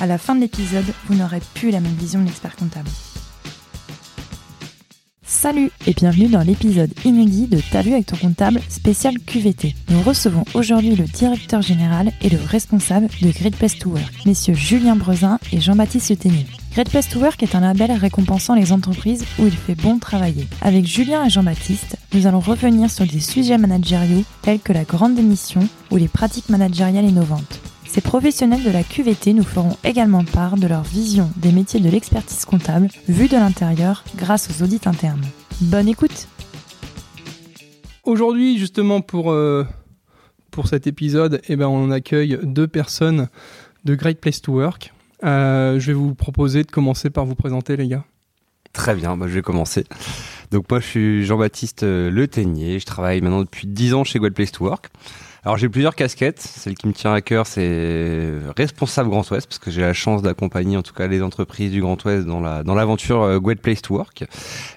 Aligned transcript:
à 0.00 0.06
la 0.06 0.18
fin 0.18 0.34
de 0.34 0.40
l'épisode, 0.40 0.84
vous 1.06 1.14
n'aurez 1.14 1.40
plus 1.54 1.70
la 1.70 1.80
même 1.80 1.94
vision 1.94 2.20
de 2.20 2.26
l'expert 2.26 2.56
comptable. 2.56 2.88
Salut 5.28 5.70
et 5.86 5.92
bienvenue 5.92 6.28
dans 6.28 6.42
l'épisode 6.42 6.92
inédit 7.04 7.46
de 7.46 7.60
T'as 7.70 7.80
avec 7.80 8.06
ton 8.06 8.16
comptable 8.16 8.60
spécial 8.68 9.14
QVT. 9.18 9.74
Nous 9.90 10.00
recevons 10.02 10.44
aujourd'hui 10.54 10.94
le 10.94 11.04
directeur 11.04 11.62
général 11.62 12.12
et 12.22 12.28
le 12.28 12.38
responsable 12.46 13.08
de 13.20 13.30
Great 13.30 13.56
Place 13.56 13.76
to 13.78 13.90
Work, 13.90 14.24
messieurs 14.24 14.54
Julien 14.54 14.96
Brezin 14.96 15.38
et 15.52 15.60
Jean-Baptiste 15.60 16.18
Ténier. 16.18 16.46
Great 16.72 16.90
Place 16.90 17.08
to 17.08 17.18
Work 17.18 17.42
est 17.42 17.54
un 17.54 17.60
label 17.60 17.92
récompensant 17.92 18.54
les 18.54 18.72
entreprises 18.72 19.24
où 19.38 19.46
il 19.46 19.56
fait 19.56 19.74
bon 19.74 19.98
travailler. 19.98 20.46
Avec 20.62 20.86
Julien 20.86 21.24
et 21.24 21.30
Jean-Baptiste, 21.30 21.96
nous 22.14 22.26
allons 22.26 22.40
revenir 22.40 22.90
sur 22.90 23.06
des 23.06 23.20
sujets 23.20 23.58
managériaux 23.58 24.24
tels 24.42 24.60
que 24.60 24.72
la 24.72 24.84
grande 24.84 25.16
démission 25.16 25.68
ou 25.90 25.96
les 25.96 26.08
pratiques 26.08 26.50
managériales 26.50 27.06
innovantes. 27.06 27.60
Ces 27.96 28.02
professionnels 28.02 28.62
de 28.62 28.70
la 28.70 28.82
QVT 28.82 29.32
nous 29.32 29.42
feront 29.42 29.74
également 29.82 30.22
part 30.22 30.56
de 30.56 30.66
leur 30.66 30.82
vision 30.82 31.30
des 31.38 31.50
métiers 31.50 31.80
de 31.80 31.88
l'expertise 31.88 32.44
comptable 32.44 32.88
vue 33.08 33.26
de 33.26 33.36
l'intérieur 33.36 34.04
grâce 34.18 34.50
aux 34.50 34.62
audits 34.62 34.82
internes. 34.84 35.24
Bonne 35.62 35.88
écoute 35.88 36.28
Aujourd'hui, 38.04 38.58
justement, 38.58 39.00
pour, 39.00 39.32
euh, 39.32 39.64
pour 40.50 40.68
cet 40.68 40.86
épisode, 40.86 41.40
eh 41.48 41.56
ben, 41.56 41.68
on 41.68 41.90
accueille 41.90 42.38
deux 42.42 42.68
personnes 42.68 43.28
de 43.86 43.94
Great 43.94 44.20
Place 44.20 44.42
to 44.42 44.52
Work. 44.52 44.92
Euh, 45.24 45.80
je 45.80 45.86
vais 45.86 45.94
vous 45.94 46.14
proposer 46.14 46.64
de 46.64 46.70
commencer 46.70 47.08
par 47.08 47.24
vous 47.24 47.34
présenter, 47.34 47.78
les 47.78 47.88
gars. 47.88 48.04
Très 48.74 48.94
bien, 48.94 49.16
bah, 49.16 49.24
je 49.26 49.32
vais 49.32 49.42
commencer. 49.42 49.86
Donc 50.50 50.70
moi, 50.70 50.80
je 50.80 50.86
suis 50.86 51.24
Jean-Baptiste 51.24 51.82
euh, 51.82 52.10
Le 52.10 52.28
Ténier. 52.28 52.78
Je 52.78 52.84
travaille 52.84 53.22
maintenant 53.22 53.40
depuis 53.40 53.66
10 53.66 53.94
ans 53.94 54.04
chez 54.04 54.18
Great 54.18 54.34
Place 54.34 54.52
to 54.52 54.66
Work. 54.66 54.90
Alors 55.46 55.58
j'ai 55.58 55.68
plusieurs 55.68 55.94
casquettes. 55.94 56.40
Celle 56.40 56.74
qui 56.74 56.88
me 56.88 56.92
tient 56.92 57.12
à 57.12 57.20
cœur, 57.20 57.46
c'est 57.46 58.32
responsable 58.56 59.10
Grand 59.10 59.30
Ouest, 59.30 59.46
parce 59.46 59.60
que 59.60 59.70
j'ai 59.70 59.80
la 59.80 59.92
chance 59.92 60.20
d'accompagner 60.20 60.76
en 60.76 60.82
tout 60.82 60.92
cas 60.92 61.06
les 61.06 61.22
entreprises 61.22 61.70
du 61.70 61.80
Grand 61.80 62.04
Ouest 62.04 62.26
dans 62.26 62.40
la 62.40 62.64
dans 62.64 62.74
l'aventure 62.74 63.22
euh, 63.22 63.38
Great 63.38 63.60
Place 63.60 63.80
to 63.80 63.94
Work, 63.94 64.24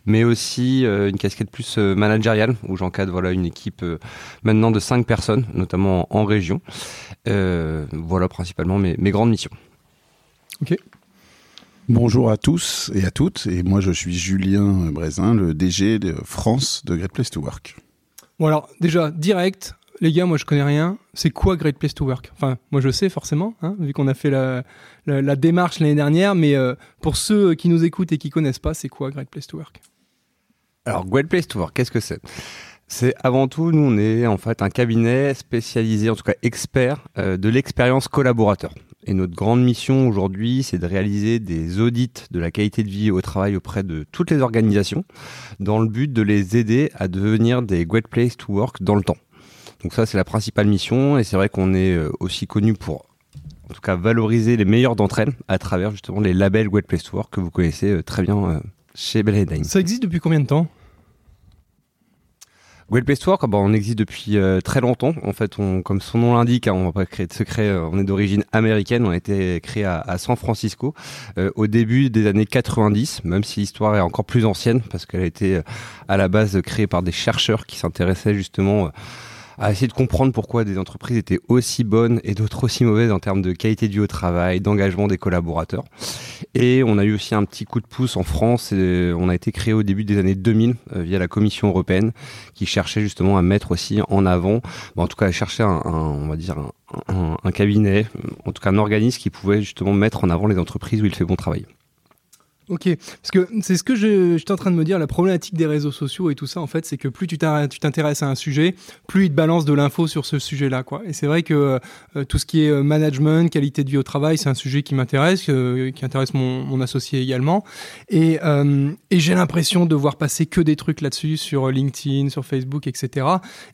mais 0.05 0.23
aussi 0.23 0.85
euh, 0.85 1.09
une 1.09 1.17
casquette 1.17 1.49
plus 1.49 1.79
euh, 1.79 1.95
managériale 1.95 2.55
où 2.67 2.77
j'encadre 2.77 3.11
voilà 3.11 3.31
une 3.31 3.47
équipe 3.47 3.83
maintenant 4.43 4.69
de 4.69 4.79
cinq 4.79 5.07
personnes, 5.07 5.47
notamment 5.55 6.05
en, 6.15 6.23
région. 6.23 6.61
voilà 7.25 8.27
principalement 8.29 8.77
mes, 8.77 8.95
mes 8.99 9.09
grandes 9.09 9.31
missions. 9.31 9.51
Ok. 10.61 10.77
Bonjour 11.87 12.29
à 12.29 12.37
tous 12.37 12.91
et 12.93 13.05
à 13.05 13.09
toutes, 13.09 13.47
et 13.47 13.63
moi 13.63 13.81
je 13.81 13.89
suis 13.89 14.13
Julien 14.13 14.91
Brézin, 14.91 15.33
le 15.33 15.55
DG 15.55 15.97
de 15.97 16.13
France 16.23 16.83
de 16.85 16.95
Great 16.95 17.11
Place 17.11 17.31
to 17.31 17.41
Work. 17.41 17.75
Bon 18.39 18.45
alors 18.45 18.69
déjà 18.79 19.09
direct, 19.09 19.73
les 20.01 20.11
gars, 20.11 20.25
moi 20.25 20.37
je 20.37 20.45
connais 20.45 20.63
rien. 20.63 20.97
C'est 21.13 21.29
quoi 21.29 21.55
Great 21.55 21.77
Place 21.77 21.93
to 21.93 22.05
Work? 22.05 22.31
Enfin, 22.33 22.57
moi 22.71 22.81
je 22.81 22.89
sais 22.89 23.09
forcément, 23.09 23.55
hein, 23.61 23.75
vu 23.79 23.93
qu'on 23.93 24.07
a 24.07 24.13
fait 24.13 24.29
la, 24.29 25.35
démarche 25.35 25.79
l'année 25.79 25.95
dernière, 25.95 26.35
mais 26.35 26.55
euh, 26.55 26.75
pour 27.01 27.17
ceux 27.17 27.55
qui 27.55 27.69
nous 27.69 27.83
écoutent 27.83 28.11
et 28.11 28.17
qui 28.17 28.29
connaissent 28.29 28.59
pas, 28.59 28.73
c'est 28.73 28.89
quoi 28.89 29.11
Great 29.11 29.29
Place 29.29 29.47
to 29.47 29.57
Work? 29.57 29.81
Alors, 30.85 31.05
Great 31.05 31.27
Place 31.27 31.47
to 31.47 31.59
Work, 31.59 31.75
qu'est-ce 31.75 31.91
que 31.91 31.99
c'est? 31.99 32.19
C'est 32.87 33.13
avant 33.23 33.47
tout, 33.47 33.71
nous, 33.71 33.83
on 33.83 33.97
est 33.99 34.25
en 34.25 34.37
fait 34.37 34.63
un 34.63 34.69
cabinet 34.69 35.35
spécialisé, 35.35 36.09
en 36.09 36.15
tout 36.15 36.23
cas 36.23 36.33
expert, 36.41 37.07
euh, 37.19 37.37
de 37.37 37.47
l'expérience 37.47 38.07
collaborateur. 38.07 38.73
Et 39.05 39.13
notre 39.13 39.35
grande 39.35 39.63
mission 39.63 40.07
aujourd'hui, 40.07 40.63
c'est 40.63 40.79
de 40.79 40.85
réaliser 40.85 41.39
des 41.39 41.79
audits 41.79 42.11
de 42.31 42.39
la 42.39 42.49
qualité 42.49 42.83
de 42.83 42.89
vie 42.89 43.11
au 43.11 43.21
travail 43.21 43.55
auprès 43.55 43.83
de 43.83 44.05
toutes 44.11 44.31
les 44.31 44.41
organisations, 44.41 45.05
dans 45.59 45.79
le 45.79 45.87
but 45.87 46.11
de 46.11 46.21
les 46.21 46.57
aider 46.57 46.89
à 46.95 47.07
devenir 47.07 47.61
des 47.61 47.85
great 47.85 48.07
place 48.07 48.35
to 48.35 48.51
work 48.53 48.81
dans 48.81 48.95
le 48.95 49.03
temps. 49.03 49.17
Donc 49.83 49.93
ça, 49.93 50.05
c'est 50.05 50.17
la 50.17 50.23
principale 50.23 50.67
mission. 50.67 51.17
Et 51.17 51.23
c'est 51.23 51.35
vrai 51.35 51.49
qu'on 51.49 51.73
est 51.73 51.93
euh, 51.93 52.11
aussi 52.19 52.47
connu 52.47 52.73
pour, 52.73 53.05
en 53.69 53.73
tout 53.73 53.81
cas, 53.81 53.95
valoriser 53.95 54.57
les 54.57 54.65
meilleures 54.65 54.95
d'entre 54.95 55.19
elles 55.19 55.33
à 55.47 55.57
travers 55.57 55.91
justement 55.91 56.19
les 56.19 56.33
labels 56.33 56.69
Great 56.69 56.87
Place 56.87 57.03
to 57.03 57.17
Work 57.17 57.33
que 57.33 57.39
vous 57.39 57.51
connaissez 57.51 57.91
euh, 57.91 58.03
très 58.03 58.23
bien 58.23 58.37
euh, 58.37 58.59
chez 58.93 59.23
Bell 59.23 59.47
Ça 59.63 59.79
existe 59.79 60.03
depuis 60.03 60.19
combien 60.19 60.39
de 60.39 60.47
temps? 60.47 60.67
Great 62.91 63.05
Place 63.05 63.19
to 63.19 63.29
Work, 63.29 63.47
bah, 63.47 63.59
on 63.59 63.71
existe 63.71 63.99
depuis 63.99 64.35
très 64.63 64.81
longtemps. 64.81 65.13
En 65.21 65.31
fait, 65.31 65.59
on, 65.59 65.83
comme 65.83 66.01
son 66.01 66.17
nom 66.17 66.33
l'indique, 66.33 66.67
hein, 66.67 66.73
on 66.73 66.85
va 66.85 66.91
pas 66.91 67.05
créer 67.05 67.27
de 67.27 67.33
secret. 67.33 67.71
on 67.71 67.99
est 67.99 68.03
d'origine 68.03 68.43
américaine. 68.51 69.05
On 69.05 69.11
a 69.11 69.15
été 69.15 69.61
créé 69.61 69.85
à, 69.85 70.17
San 70.17 70.35
Francisco 70.35 70.95
au 71.53 71.67
début 71.67 72.09
des 72.09 72.25
années 72.25 72.47
90, 72.47 73.25
même 73.25 73.43
si 73.43 73.59
l'histoire 73.59 73.95
est 73.95 73.99
encore 73.99 74.25
plus 74.25 74.43
ancienne 74.43 74.81
parce 74.81 75.05
qu'elle 75.05 75.21
a 75.21 75.27
été 75.27 75.61
à 76.07 76.17
la 76.17 76.29
base 76.29 76.59
créée 76.63 76.87
par 76.87 77.03
des 77.03 77.11
chercheurs 77.11 77.67
qui 77.67 77.77
s'intéressaient 77.77 78.33
justement 78.33 78.89
à 79.59 79.71
essayer 79.71 79.87
de 79.87 79.93
comprendre 79.93 80.31
pourquoi 80.31 80.63
des 80.63 80.77
entreprises 80.77 81.17
étaient 81.17 81.39
aussi 81.49 81.83
bonnes 81.83 82.21
et 82.23 82.33
d'autres 82.33 82.63
aussi 82.63 82.85
mauvaises 82.85 83.11
en 83.11 83.19
termes 83.19 83.41
de 83.41 83.51
qualité 83.51 83.89
du 83.89 83.99
au 83.99 84.07
travail, 84.07 84.61
d'engagement 84.61 85.07
des 85.07 85.17
collaborateurs. 85.17 85.83
Et 86.55 86.81
on 86.85 86.97
a 86.97 87.03
eu 87.03 87.13
aussi 87.13 87.35
un 87.35 87.43
petit 87.43 87.65
coup 87.65 87.81
de 87.81 87.85
pouce 87.85 88.15
en 88.15 88.23
France. 88.23 88.71
Et 88.71 89.11
on 89.15 89.29
a 89.29 89.35
été 89.35 89.51
créé 89.51 89.73
au 89.73 89.83
début 89.83 90.05
des 90.05 90.17
années 90.17 90.35
2000 90.35 90.75
euh, 90.95 91.01
via 91.03 91.19
la 91.19 91.27
Commission 91.27 91.67
européenne 91.67 92.11
qui 92.53 92.65
cherchait 92.65 93.01
justement 93.01 93.37
à 93.37 93.41
mettre 93.41 93.71
aussi 93.71 93.99
en 94.07 94.25
avant, 94.25 94.61
en 94.95 95.07
tout 95.07 95.17
cas 95.17 95.27
à 95.27 95.31
chercher 95.31 95.63
un, 95.63 95.81
on 95.85 96.27
va 96.27 96.35
dire 96.35 96.57
un, 97.07 97.37
un, 97.43 97.51
cabinet, 97.51 98.07
en 98.45 98.51
tout 98.51 98.61
cas 98.61 98.69
un 98.69 98.77
organisme 98.77 99.19
qui 99.19 99.29
pouvait 99.29 99.61
justement 99.61 99.93
mettre 99.93 100.23
en 100.23 100.29
avant 100.29 100.47
les 100.47 100.57
entreprises 100.57 101.01
où 101.01 101.05
il 101.05 101.13
fait 101.13 101.25
bon 101.25 101.35
travail. 101.35 101.65
Ok, 102.69 102.87
parce 103.21 103.31
que 103.31 103.47
c'est 103.61 103.77
ce 103.77 103.83
que 103.83 103.95
je, 103.95 104.37
j'étais 104.37 104.51
en 104.51 104.55
train 104.55 104.69
de 104.69 104.75
me 104.75 104.83
dire, 104.83 104.99
la 104.99 105.07
problématique 105.07 105.55
des 105.55 105.65
réseaux 105.65 105.91
sociaux 105.91 106.29
et 106.29 106.35
tout 106.35 106.45
ça, 106.45 106.61
en 106.61 106.67
fait, 106.67 106.85
c'est 106.85 106.97
que 106.97 107.07
plus 107.07 107.25
tu 107.25 107.39
t'intéresses 107.39 108.21
à 108.21 108.27
un 108.27 108.35
sujet, 108.35 108.75
plus 109.07 109.25
ils 109.25 109.29
te 109.29 109.33
balancent 109.33 109.65
de 109.65 109.73
l'info 109.73 110.05
sur 110.05 110.23
ce 110.27 110.37
sujet-là. 110.37 110.83
Et 111.05 111.13
c'est 111.13 111.25
vrai 111.25 111.41
que 111.41 111.79
euh, 112.15 112.23
tout 112.25 112.37
ce 112.37 112.45
qui 112.45 112.63
est 112.63 112.69
euh, 112.69 112.83
management, 112.83 113.49
qualité 113.49 113.83
de 113.83 113.89
vie 113.89 113.97
au 113.97 114.03
travail, 114.03 114.37
c'est 114.37 114.49
un 114.49 114.53
sujet 114.53 114.83
qui 114.83 114.93
m'intéresse, 114.93 115.49
euh, 115.49 115.89
qui 115.89 116.05
intéresse 116.05 116.35
mon, 116.35 116.79
associé 116.79 117.21
également. 117.21 117.63
Et, 118.09 118.39
j'ai 119.11 119.33
l'impression 119.33 119.85
de 119.85 119.95
voir 119.95 120.15
passer 120.15 120.45
que 120.45 120.61
des 120.61 120.75
trucs 120.75 121.01
là-dessus 121.01 121.35
sur 121.35 121.69
LinkedIn, 121.71 122.29
sur 122.29 122.45
Facebook, 122.45 122.87
etc. 122.87 123.25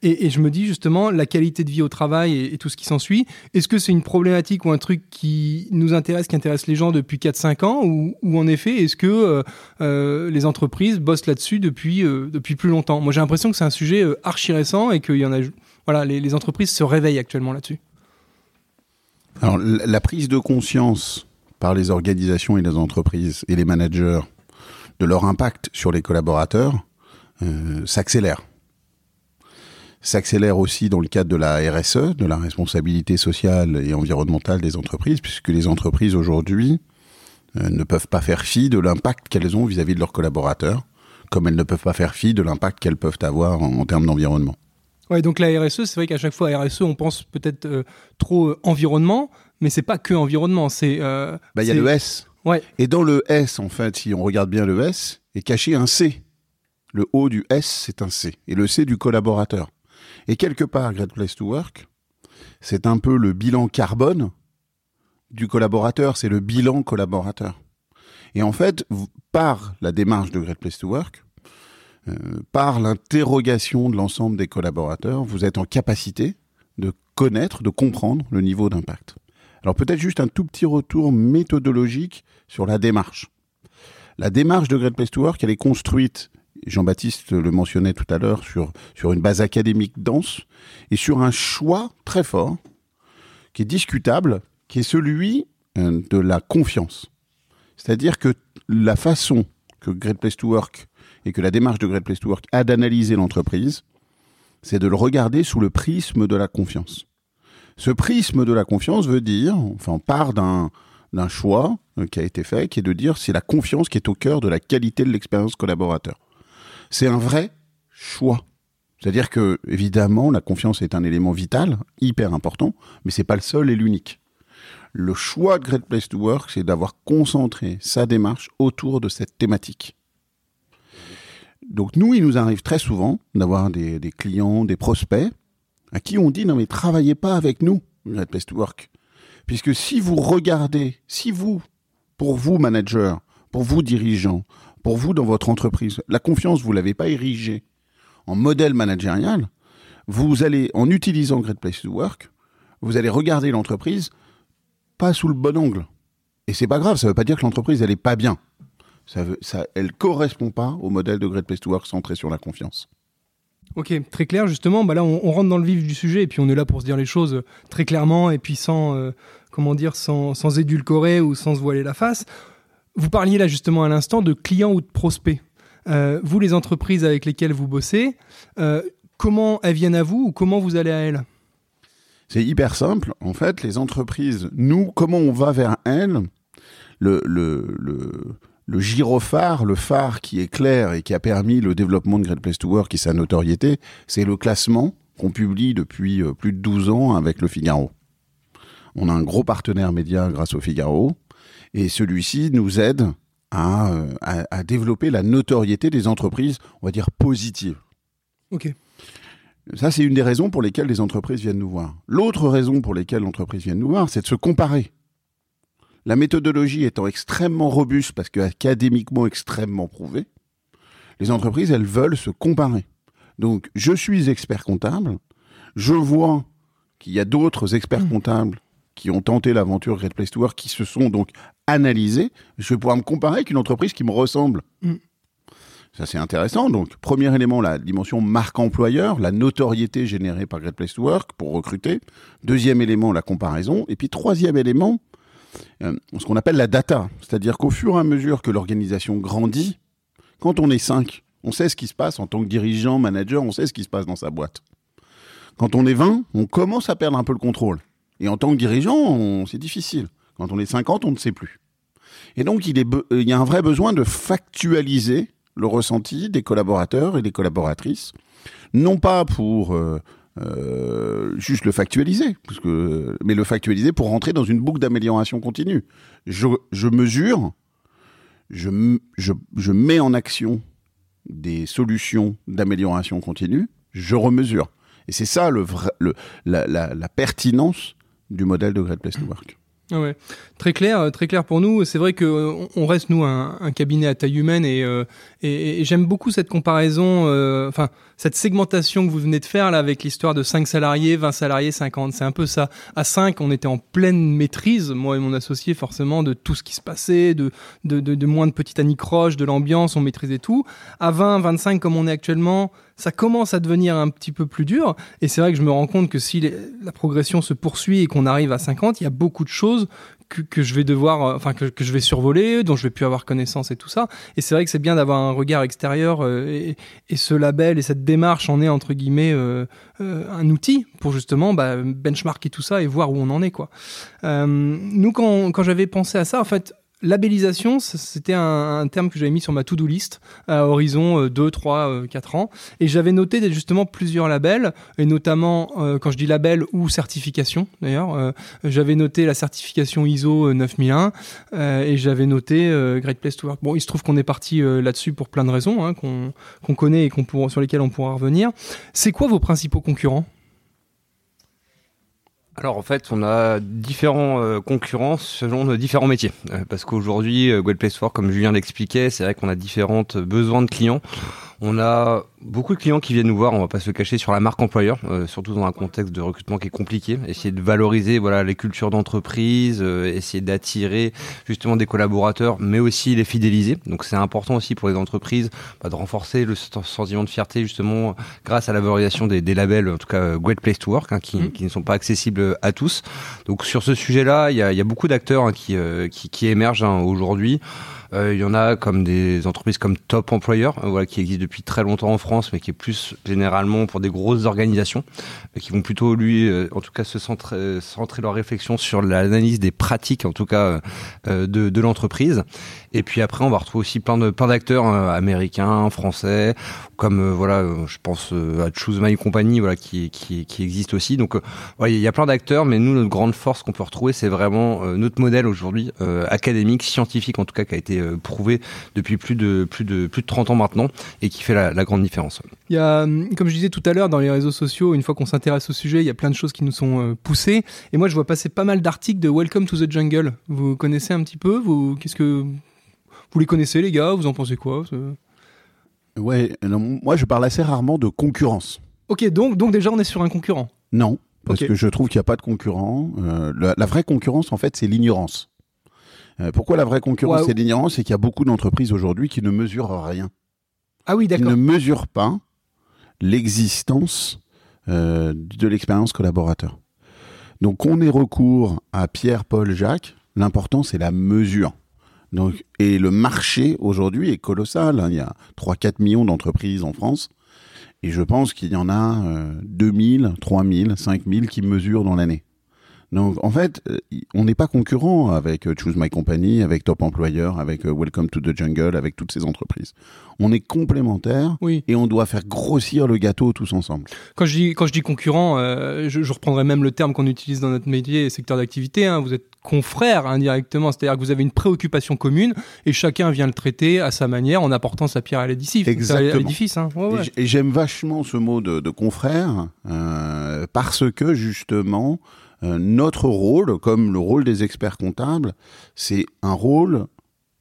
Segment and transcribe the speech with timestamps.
[0.03, 2.77] Et, je me dis justement, la qualité de vie au travail et, et tout ce
[2.77, 6.65] qui s'ensuit, est-ce que c'est une problématique ou un truc qui nous intéresse, qui intéresse
[6.67, 9.43] les gens depuis 4-5 ans, ou, ou en effet, est-ce que euh,
[9.81, 13.01] euh, les entreprises bossent là-dessus depuis, euh, depuis plus longtemps?
[13.01, 15.39] Moi, j'ai l'impression que c'est un sujet archi récent et que y en a,
[15.85, 17.79] voilà, les, entreprises se réveillent actuellement là-dessus.
[19.41, 21.27] Alors, la prise de conscience
[21.59, 24.21] par les organisations et les entreprises et les managers
[24.99, 26.85] de leur impact sur les collaborateurs
[27.85, 28.41] s'accélère.
[29.99, 34.77] S'accélère aussi dans le cadre de la RSE, de la responsabilité sociale et environnementale des
[34.77, 36.79] entreprises, puisque les entreprises aujourd'hui
[37.55, 40.83] ne peuvent pas faire fi de l'impact qu'elles ont vis-à-vis de leurs collaborateurs,
[41.31, 44.55] comme elles ne peuvent pas faire fi de l'impact qu'elles peuvent avoir en, termes d'environnement.
[45.09, 47.83] Ouais, donc la RSE, c'est vrai qu'à chaque fois, RSE, on pense peut-être euh,
[48.17, 49.29] trop euh, environnement,
[49.61, 50.97] mais c'est pas que environnement, c'est.
[50.99, 52.27] bah, il y a le S.
[52.43, 52.61] Ouais.
[52.77, 55.87] Et dans le S, en fait, si on regarde bien le S, est caché un
[55.87, 56.23] C.
[56.93, 58.35] Le O du S, c'est un C.
[58.47, 59.69] Et le C du collaborateur.
[60.27, 61.87] Et quelque part, Great Place to Work,
[62.61, 64.31] c'est un peu le bilan carbone
[65.31, 67.59] du collaborateur, c'est le bilan collaborateur.
[68.35, 68.85] Et en fait,
[69.31, 71.23] par la démarche de Great Place to Work,
[72.07, 72.13] euh,
[72.51, 76.35] par l'interrogation de l'ensemble des collaborateurs, vous êtes en capacité
[76.77, 79.15] de connaître, de comprendre le niveau d'impact.
[79.63, 83.31] Alors peut-être juste un tout petit retour méthodologique sur la démarche.
[84.17, 86.29] La démarche de Great Place to Work, elle est construite,
[86.67, 90.41] Jean-Baptiste le mentionnait tout à l'heure, sur, sur une base académique dense
[90.91, 92.57] et sur un choix très fort
[93.53, 94.41] qui est discutable,
[94.75, 97.05] qui est celui euh, de la confiance.
[97.77, 98.33] C'est-à-dire que
[98.67, 99.45] la façon
[99.79, 100.87] que Great Place to Work
[101.23, 103.83] et que la démarche de Great Place to Work a d'analyser l'entreprise,
[104.63, 107.05] c'est de le regarder sous le prisme de la confiance.
[107.77, 110.69] Ce prisme de la confiance veut dire, enfin, on part d'un
[111.29, 114.09] choix euh, qui a été fait, qui est de dire c'est la confiance qui est
[114.09, 116.19] au cœur de la qualité de l'expérience collaborateur.
[116.89, 117.51] C'est un vrai
[117.91, 118.43] choix.
[119.01, 122.75] C'est-à-dire que, évidemment, la confiance est un élément vital, hyper important,
[123.05, 124.19] mais c'est pas le seul et l'unique.
[124.97, 129.37] Le choix de Great Place to Work, c'est d'avoir concentré sa démarche autour de cette
[129.37, 129.97] thématique.
[131.69, 135.29] Donc nous, il nous arrive très souvent d'avoir des, clients, des prospects,
[135.91, 138.89] à qui on dit non mais travaillez pas avec nous, Great Place to Work.
[139.45, 141.61] Puisque si vous regardez, si vous,
[142.15, 143.19] pour vous manager,
[143.51, 144.45] pour vous dirigeants,
[144.81, 147.65] pour vous dans votre entreprise, la confiance, vous l'avez pas érigée
[148.27, 149.49] en modèle managérial,
[150.07, 152.31] vous allez, en utilisant Great Place to Work,
[152.79, 154.09] vous allez regarder l'entreprise
[154.97, 155.85] pas sous le bon angle.
[156.47, 158.37] Et c'est pas grave, ça veut pas dire que l'entreprise, elle est pas bien.
[159.05, 162.29] Ça veut, ça, elle correspond pas au modèle de Great Place to Work centré sur
[162.29, 162.89] la confiance.
[163.75, 164.83] Ok, très clair justement.
[164.83, 166.81] Bah là, on, rentre dans le vif du sujet et puis on est là pour
[166.81, 169.11] se dire les choses très clairement et puis sans, euh,
[169.51, 172.25] comment dire, sans, sans, édulcorer ou sans se voiler la face.
[172.95, 175.41] Vous parliez là justement à l'instant de clients ou de prospects.
[175.87, 178.17] Euh, vous, les entreprises avec lesquelles vous bossez,
[178.59, 178.81] euh,
[179.17, 181.23] comment elles viennent à vous ou comment vous allez à elles?
[182.27, 183.13] C'est hyper simple.
[183.21, 186.21] En fait, les entreprises, nous, comment on va vers elles
[186.99, 188.37] le, le, le
[188.67, 192.39] le gyrophare, le phare qui est clair et qui a permis le développement de Great
[192.39, 193.77] Place to Work et sa notoriété,
[194.07, 197.91] c'est le classement qu'on publie depuis euh, plus de 12 ans avec le Figaro.
[198.95, 201.11] On a un gros partenaire média grâce au Figaro
[201.73, 203.07] et celui-ci nous aide
[203.51, 207.77] à, à, à, développer la notoriété des entreprises, on va dire positives.
[208.51, 208.73] Ok.
[209.73, 211.95] Ça, c'est une des raisons pour lesquelles les entreprises viennent nous voir.
[212.07, 214.91] L'autre raison pour lesquelles l'entreprise vient nous voir, c'est de se comparer.
[216.05, 220.27] La méthodologie étant extrêmement robuste parce que académiquement extrêmement prouvée,
[221.19, 222.85] les entreprises, elles veulent se comparer.
[223.39, 225.17] Donc, je suis expert comptable,
[225.75, 226.45] je vois
[226.99, 228.59] qu'il y a d'autres experts comptables
[228.93, 231.31] qui ont tenté l'aventure Great Place to Work, qui se sont donc
[231.67, 232.31] analysés.
[232.57, 234.61] Je vais pouvoir me comparer avec une entreprise qui me ressemble.
[234.81, 234.93] Mm.
[235.97, 236.69] Ça, c'est intéressant.
[236.69, 241.31] Donc, premier élément, la dimension marque employeur, la notoriété générée par Great Place to Work
[241.37, 242.01] pour recruter.
[242.43, 243.85] Deuxième élément, la comparaison.
[243.87, 244.99] Et puis, troisième élément,
[245.83, 247.09] euh, ce qu'on appelle la data.
[247.21, 249.79] C'est-à-dire qu'au fur et à mesure que l'organisation grandit,
[250.41, 253.41] quand on est 5, on sait ce qui se passe en tant que dirigeant, manager,
[253.41, 254.61] on sait ce qui se passe dans sa boîte.
[255.55, 257.79] Quand on est 20, on commence à perdre un peu le contrôle.
[258.19, 260.09] Et en tant que dirigeant, c'est difficile.
[260.35, 261.61] Quand on est 50, on ne sait plus.
[262.35, 267.17] Et donc, il, il y a un vrai besoin de factualiser le ressenti des collaborateurs
[267.17, 268.11] et des collaboratrices,
[268.73, 269.99] non pas pour euh,
[270.41, 272.35] euh, juste le factualiser,
[273.23, 275.85] mais le factualiser pour rentrer dans une boucle d'amélioration continue.
[276.25, 277.53] Je, je mesure,
[278.49, 280.61] je, je, je, mets en action
[281.29, 284.69] des solutions d'amélioration continue, je remesure.
[285.07, 286.13] Et c'est ça le vrai, le,
[286.45, 287.95] la, la, la, pertinence
[288.29, 289.57] du modèle de Great Place to Work.
[289.91, 290.15] Ah ouais.
[290.57, 291.85] Très clair, très clair pour nous.
[291.85, 295.05] C'est vrai que on reste nous un, cabinet à taille humaine et, euh,
[295.43, 299.77] et, j'aime beaucoup cette comparaison, euh, enfin cette segmentation que vous venez de faire là
[299.77, 302.13] avec l'histoire de 5 salariés, 20 salariés, 50.
[302.13, 302.69] C'est un peu ça.
[302.95, 306.63] À 5, on était en pleine maîtrise, moi et mon associé forcément, de tout ce
[306.63, 307.51] qui se passait, de,
[307.83, 310.65] de, de, de moins de petites anicroches, de l'ambiance, on maîtrisait tout.
[310.99, 314.65] À 20, 25 comme on est actuellement, ça commence à devenir un petit peu plus
[314.65, 314.95] dur.
[315.21, 318.07] Et c'est vrai que je me rends compte que si la progression se poursuit et
[318.07, 319.87] qu'on arrive à 50, il y a beaucoup de choses
[320.29, 323.71] que, je vais devoir, enfin que, je vais survoler, dont je vais plus avoir connaissance
[323.71, 324.07] et tout ça.
[324.37, 326.73] Et c'est vrai que c'est bien d'avoir un regard extérieur euh,
[327.09, 329.65] et, ce label et cette démarche en est entre guillemets euh,
[330.01, 333.51] euh, un outil pour justement bah, benchmarker tout ça et voir où on en est
[333.51, 333.69] quoi.
[334.23, 336.73] Euh, nous quand j'avais pensé à ça, en fait
[337.05, 342.07] labellisation, c'était un, terme que j'avais mis sur ma to-do list à horizon 2, 3,
[342.09, 342.49] 4 ans.
[342.79, 347.67] Et j'avais noté justement plusieurs labels, et notamment, euh, quand je dis label ou certification
[347.81, 348.31] d'ailleurs, euh,
[348.63, 351.11] j'avais noté la certification ISO 9001
[351.53, 353.59] euh, et j'avais noté euh, Great Place to Work.
[353.61, 356.33] Bon, il se trouve qu'on est parti euh, là-dessus pour plein de raisons hein, qu'on
[356.65, 357.11] qu connaît et
[357.49, 358.51] sur lesquelles on pourra revenir.
[358.93, 360.25] C'est quoi vos principaux concurrents?
[362.57, 366.31] Alors en fait, on a différents euh, concurrents selon nos différents métiers.
[366.51, 370.05] Euh, parce qu'aujourd'hui, euh, Great Place for, comme Julien l'expliquait, c'est vrai qu'on a différents
[370.15, 371.01] besoins de clients.
[371.67, 374.31] On a beaucoup de clients qui viennent nous voir, on va pas se cacher, sur
[374.31, 377.17] la marque employeur, euh, surtout dans un contexte de recrutement qui est compliqué.
[377.27, 381.11] Essayer de valoriser voilà les cultures d'entreprise, euh, essayer d'attirer
[381.47, 383.79] justement des collaborateurs, mais aussi les fidéliser.
[383.87, 385.49] Donc c'est important aussi pour les entreprises
[385.81, 389.89] bah, de renforcer le sentiment de fierté justement grâce à la valorisation des, des labels,
[389.89, 391.51] en tout cas euh, Great Place to Work, hein, qui, mmh.
[391.51, 393.01] qui, ne sont pas accessibles à tous.
[393.47, 395.75] Donc sur ce sujet-là, il y a, y a, beaucoup d'acteurs hein, qui,
[396.11, 397.59] qui, qui, émergent hein, aujourd'hui.
[398.13, 401.63] Euh, il y en a comme des entreprises comme Top Employer, euh, qui existent depuis
[401.63, 405.03] très longtemps en France, mais qui est plus généralement pour des grosses organisations,
[405.55, 409.71] euh, qui vont plutôt, lui, en tout cas, se centrer, leur réflexion sur l'analyse des
[409.71, 410.81] pratiques, en tout cas,
[411.25, 412.43] de l'entreprise.
[412.95, 416.55] Et puis après, on va retrouver aussi plein de plein d'acteurs américains, français,
[416.95, 421.17] comme voilà, je pense à Choose My Company, voilà, qui qui, existe aussi.
[421.17, 421.35] Donc,
[421.85, 424.85] il y a plein d'acteurs, mais nous, notre grande force qu'on peut retrouver, c'est vraiment
[424.85, 425.91] notre modèle aujourd'hui
[426.29, 428.61] académique, scientifique, en tout cas, qui a été euh, prouvé
[428.95, 430.87] depuis plus de, plus, de, plus de 30 ans maintenant
[431.21, 432.41] et qui fait la, grande différence.
[432.69, 433.05] Il y a,
[433.37, 435.73] comme je disais tout à l'heure, dans les réseaux sociaux, une fois qu'on s'intéresse au
[435.73, 437.63] sujet, il y a plein de choses qui nous sont euh, poussées.
[437.93, 440.33] Et moi, je vois passer pas mal d'articles de Welcome to the Jungle.
[440.47, 441.57] Vous connaissez un petit peu?
[441.57, 442.45] Vous, qu'est-ce que,
[443.35, 444.83] vous les connaissez, les gars Vous en pensez quoi
[446.17, 448.79] Ouais, moi, je parle assez rarement de concurrence.
[449.09, 452.17] Ok, donc, donc déjà, on est sur un concurrent Non, parce que je trouve qu'il
[452.17, 453.11] n'y a pas de concurrent.
[453.17, 455.49] Euh, la, vraie concurrence, en fait, c'est l'ignorance.
[456.39, 457.95] Euh, pourquoi la vraie concurrence et l'ignorance?
[457.95, 460.29] C'est qu'il y a beaucoup d'entreprises aujourd'hui qui ne mesurent rien.
[461.05, 461.47] Ah oui, d'accord.
[461.47, 462.39] Qui ne mesurent pas
[463.19, 464.39] l'existence
[464.87, 466.79] euh, de l'expérience collaborateur.
[467.59, 470.15] Donc on est recours à Pierre, Paul, Jacques.
[470.35, 471.73] L'important c'est la mesure.
[472.35, 474.99] Donc, et le marché aujourd'hui est colossal.
[474.99, 475.07] Hein.
[475.09, 477.29] Il y a 3-4 millions d'entreprises en France.
[478.03, 482.43] Et je pense qu'il y en a euh, 2000, 3000, 5000 qui mesurent dans l'année.
[483.11, 483.97] Donc en fait, euh,
[484.33, 488.29] on n'est pas concurrent avec euh, Choose My Company, avec Top Employer, avec euh, Welcome
[488.29, 489.93] to the Jungle, avec toutes ces entreprises.
[490.39, 491.83] On est complémentaires oui.
[491.87, 494.05] et on doit faire grossir le gâteau tous ensemble.
[494.35, 497.61] Quand je dis, quand je dis concurrent, je, je, reprendrai même le terme qu'on utilise
[497.61, 499.05] dans notre métier et secteur d'activité.
[499.05, 499.21] Hein.
[499.21, 502.53] vous êtes confrères indirectement, c'est-à-dire que vous avez une préoccupation commune
[502.85, 505.87] et chacun vient le traiter à sa manière en apportant sa pierre à l'édifice.
[505.87, 506.49] Exactement.
[506.77, 506.89] Hein.
[506.95, 507.31] Ouais, ouais.
[507.35, 509.67] Et j'aime vachement ce mot de, de confrère
[510.71, 512.19] parce que justement,
[512.63, 515.53] euh, notre rôle, comme le rôle des experts comptables,
[515.95, 517.07] c'est un rôle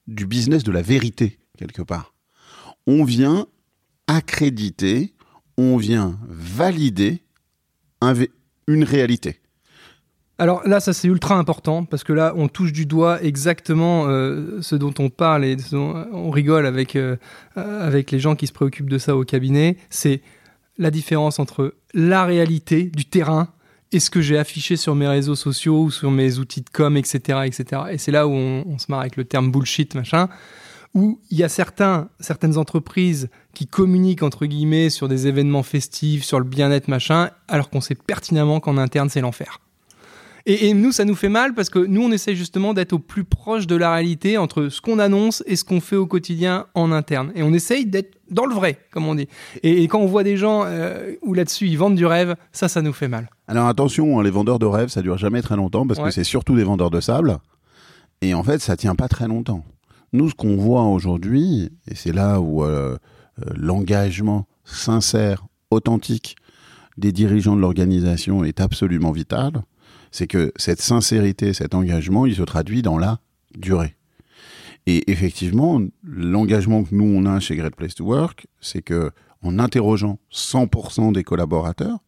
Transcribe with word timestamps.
du 0.07 0.27
business 0.27 0.63
de 0.63 0.73
la 0.73 0.83
vérité, 0.83 1.39
quelque 1.59 1.83
part. 1.83 2.15
On 2.87 3.05
vient 3.05 3.47
accréditer, 4.07 5.15
on 5.57 5.77
vient 5.77 6.19
valider 6.29 7.23
une 8.67 8.85
réalité. 8.85 9.41
Alors 10.39 10.67
là, 10.67 10.81
ça 10.81 10.93
c'est 10.93 11.07
ultra 11.07 11.37
important 11.37 11.85
parce 11.85 12.03
que 12.03 12.13
là, 12.13 12.33
on 12.37 12.49
touche 12.49 12.73
du 12.73 12.87
doigt 12.87 13.23
exactement 13.23 14.07
euh, 14.09 14.61
ce 14.63 14.75
dont 14.75 14.95
on 14.99 15.09
parle 15.09 15.45
et 15.45 15.57
on 15.73 16.31
rigole 16.31 16.67
avec, 16.67 16.97
euh, 16.97 17.17
avec 17.55 18.11
les 18.11 18.19
gens 18.19 18.35
qui 18.35 18.49
se 18.49 18.53
préoccupent 18.53 18.91
de 18.91 18.99
ça 18.99 19.17
au 19.17 19.25
cabinet. 19.25 19.77
C'est 19.91 20.23
la 20.77 20.91
différence 20.91 21.39
entre 21.39 21.75
la 21.93 22.25
réalité 22.25 22.85
du 22.85 23.05
terrain 23.05 23.49
et 23.93 24.01
ce 24.01 24.11
que 24.11 24.21
j'ai 24.21 24.37
affiché 24.37 24.77
sur 24.77 24.97
mes 24.97 25.07
réseaux 25.07 25.37
sociaux 25.37 25.85
ou 25.85 25.91
sur 25.93 26.11
mes 26.11 26.39
outils 26.39 26.63
de 26.63 26.71
com, 26.71 26.97
etc. 26.97 27.43
etc. 27.45 27.83
Et 27.93 27.99
c'est 27.99 28.11
là 28.11 28.27
où 28.27 28.33
on, 28.33 28.77
se 28.79 28.87
marre 28.89 29.01
avec 29.01 29.15
le 29.15 29.25
terme 29.25 29.53
bullshit, 29.53 29.95
machin, 29.95 30.29
où 30.95 31.21
il 31.31 31.39
y 31.39 31.45
a 31.45 31.49
certains, 31.49 32.09
certaines 32.19 32.59
entreprises 32.59 33.29
qui 33.53 33.69
communiquent, 33.69 34.25
entre 34.25 34.47
guillemets, 34.47 34.91
sur 34.91 35.07
des 35.07 35.29
événements 35.29 35.63
festifs, 35.63 36.25
sur 36.25 36.41
le 36.41 36.45
bien-être, 36.45 36.89
machin, 36.89 37.31
alors 37.47 37.71
qu'on 37.71 37.81
sait 37.81 37.95
pertinemment 37.95 38.59
qu'en 38.59 38.79
interne, 38.79 39.09
c'est 39.09 39.21
l'enfer. 39.21 39.61
Et, 40.47 40.75
nous, 40.75 40.93
ça 40.93 41.07
nous 41.07 41.15
fait 41.15 41.31
mal 41.31 41.55
parce 41.55 41.71
que 41.71 41.79
nous, 41.79 42.03
on 42.03 42.13
essaie 42.13 42.35
justement 42.35 42.75
d'être 42.75 42.93
au 42.93 42.99
plus 42.99 43.25
proche 43.25 43.67
de 43.67 43.77
la 43.77 43.93
réalité 43.95 44.37
entre 44.37 44.69
ce 44.69 44.83
qu'on 44.83 44.99
annonce 44.99 45.43
et 45.47 45.57
ce 45.57 45.65
qu'on 45.65 45.81
fait 45.81 45.97
au 45.97 46.07
quotidien 46.07 46.67
en 46.75 46.93
interne. 46.93 47.33
Et 47.35 47.43
on 47.43 47.55
essaye 47.55 47.87
d'être 47.87 48.19
dans 48.31 48.45
le 48.45 48.55
vrai, 48.55 48.79
comme 48.91 49.07
on 49.07 49.15
dit. 49.15 49.27
Et, 49.63 49.85
quand 49.85 50.01
on 50.01 50.07
voit 50.07 50.23
des 50.23 50.37
gens 50.37 50.65
euh, 50.67 51.13
où 51.23 51.33
là-dessus, 51.33 51.69
ils 51.69 51.79
vendent 51.79 51.95
du 51.95 52.05
rêve, 52.05 52.37
ça, 52.53 52.69
ça 52.69 52.83
nous 52.83 52.93
fait 52.93 53.09
mal. 53.09 53.31
Alors 53.49 53.69
attention, 53.69 54.19
hein, 54.19 54.23
les 54.23 54.31
vendeurs 54.31 54.59
de 54.59 54.67
rêve, 54.67 54.89
ça 54.89 55.01
dure 55.01 55.17
jamais 55.17 55.41
très 55.41 55.57
longtemps 55.57 55.87
parce 55.87 56.01
que 56.01 56.11
c'est 56.11 56.25
surtout 56.25 56.57
des 56.57 56.65
vendeurs 56.65 56.91
de 56.91 57.01
sable. 57.01 57.39
Et 58.21 58.35
en 58.35 58.43
fait, 58.43 58.61
ça 58.61 58.77
tient 58.77 58.95
pas 58.95 59.09
très 59.09 59.29
longtemps. 59.29 59.65
Nous, 60.13 60.31
ce 60.31 60.35
qu'on 60.35 60.57
voit 60.57 60.85
aujourd'hui, 60.85 61.71
et 61.91 61.95
c'est 61.95 62.13
là 62.13 62.41
où 62.41 62.65
euh, 62.65 62.97
euh, 63.41 63.51
l'engagement 63.57 64.47
sincère, 64.65 65.47
authentique 65.71 66.37
des 66.97 67.13
dirigeants 67.13 67.57
de 67.57 67.61
l'organisation 67.61 68.45
est 68.45 68.61
absolument 68.61 69.11
vital, 69.11 69.65
c'est 70.15 70.29
que 70.29 70.53
cette 70.55 70.81
sincérité, 70.81 71.53
cet 71.55 71.75
engagement, 71.75 72.25
il 72.25 72.37
se 72.37 72.43
traduit 72.43 72.83
dans 72.83 72.99
la 72.99 73.19
durée. 73.59 73.97
Et 74.87 75.11
effectivement, 75.11 75.83
l'engagement 76.05 76.85
que 76.85 76.95
nous 76.95 77.05
on 77.05 77.27
a 77.27 77.41
chez 77.41 77.57
Great 77.57 77.75
Place 77.75 77.97
to 77.97 78.05
Work, 78.05 78.47
c'est 78.61 78.81
que 78.81 79.11
en 79.43 79.59
interrogeant 79.59 80.21
100% 80.33 81.13
des 81.13 81.25
collaborateurs, 81.25 81.99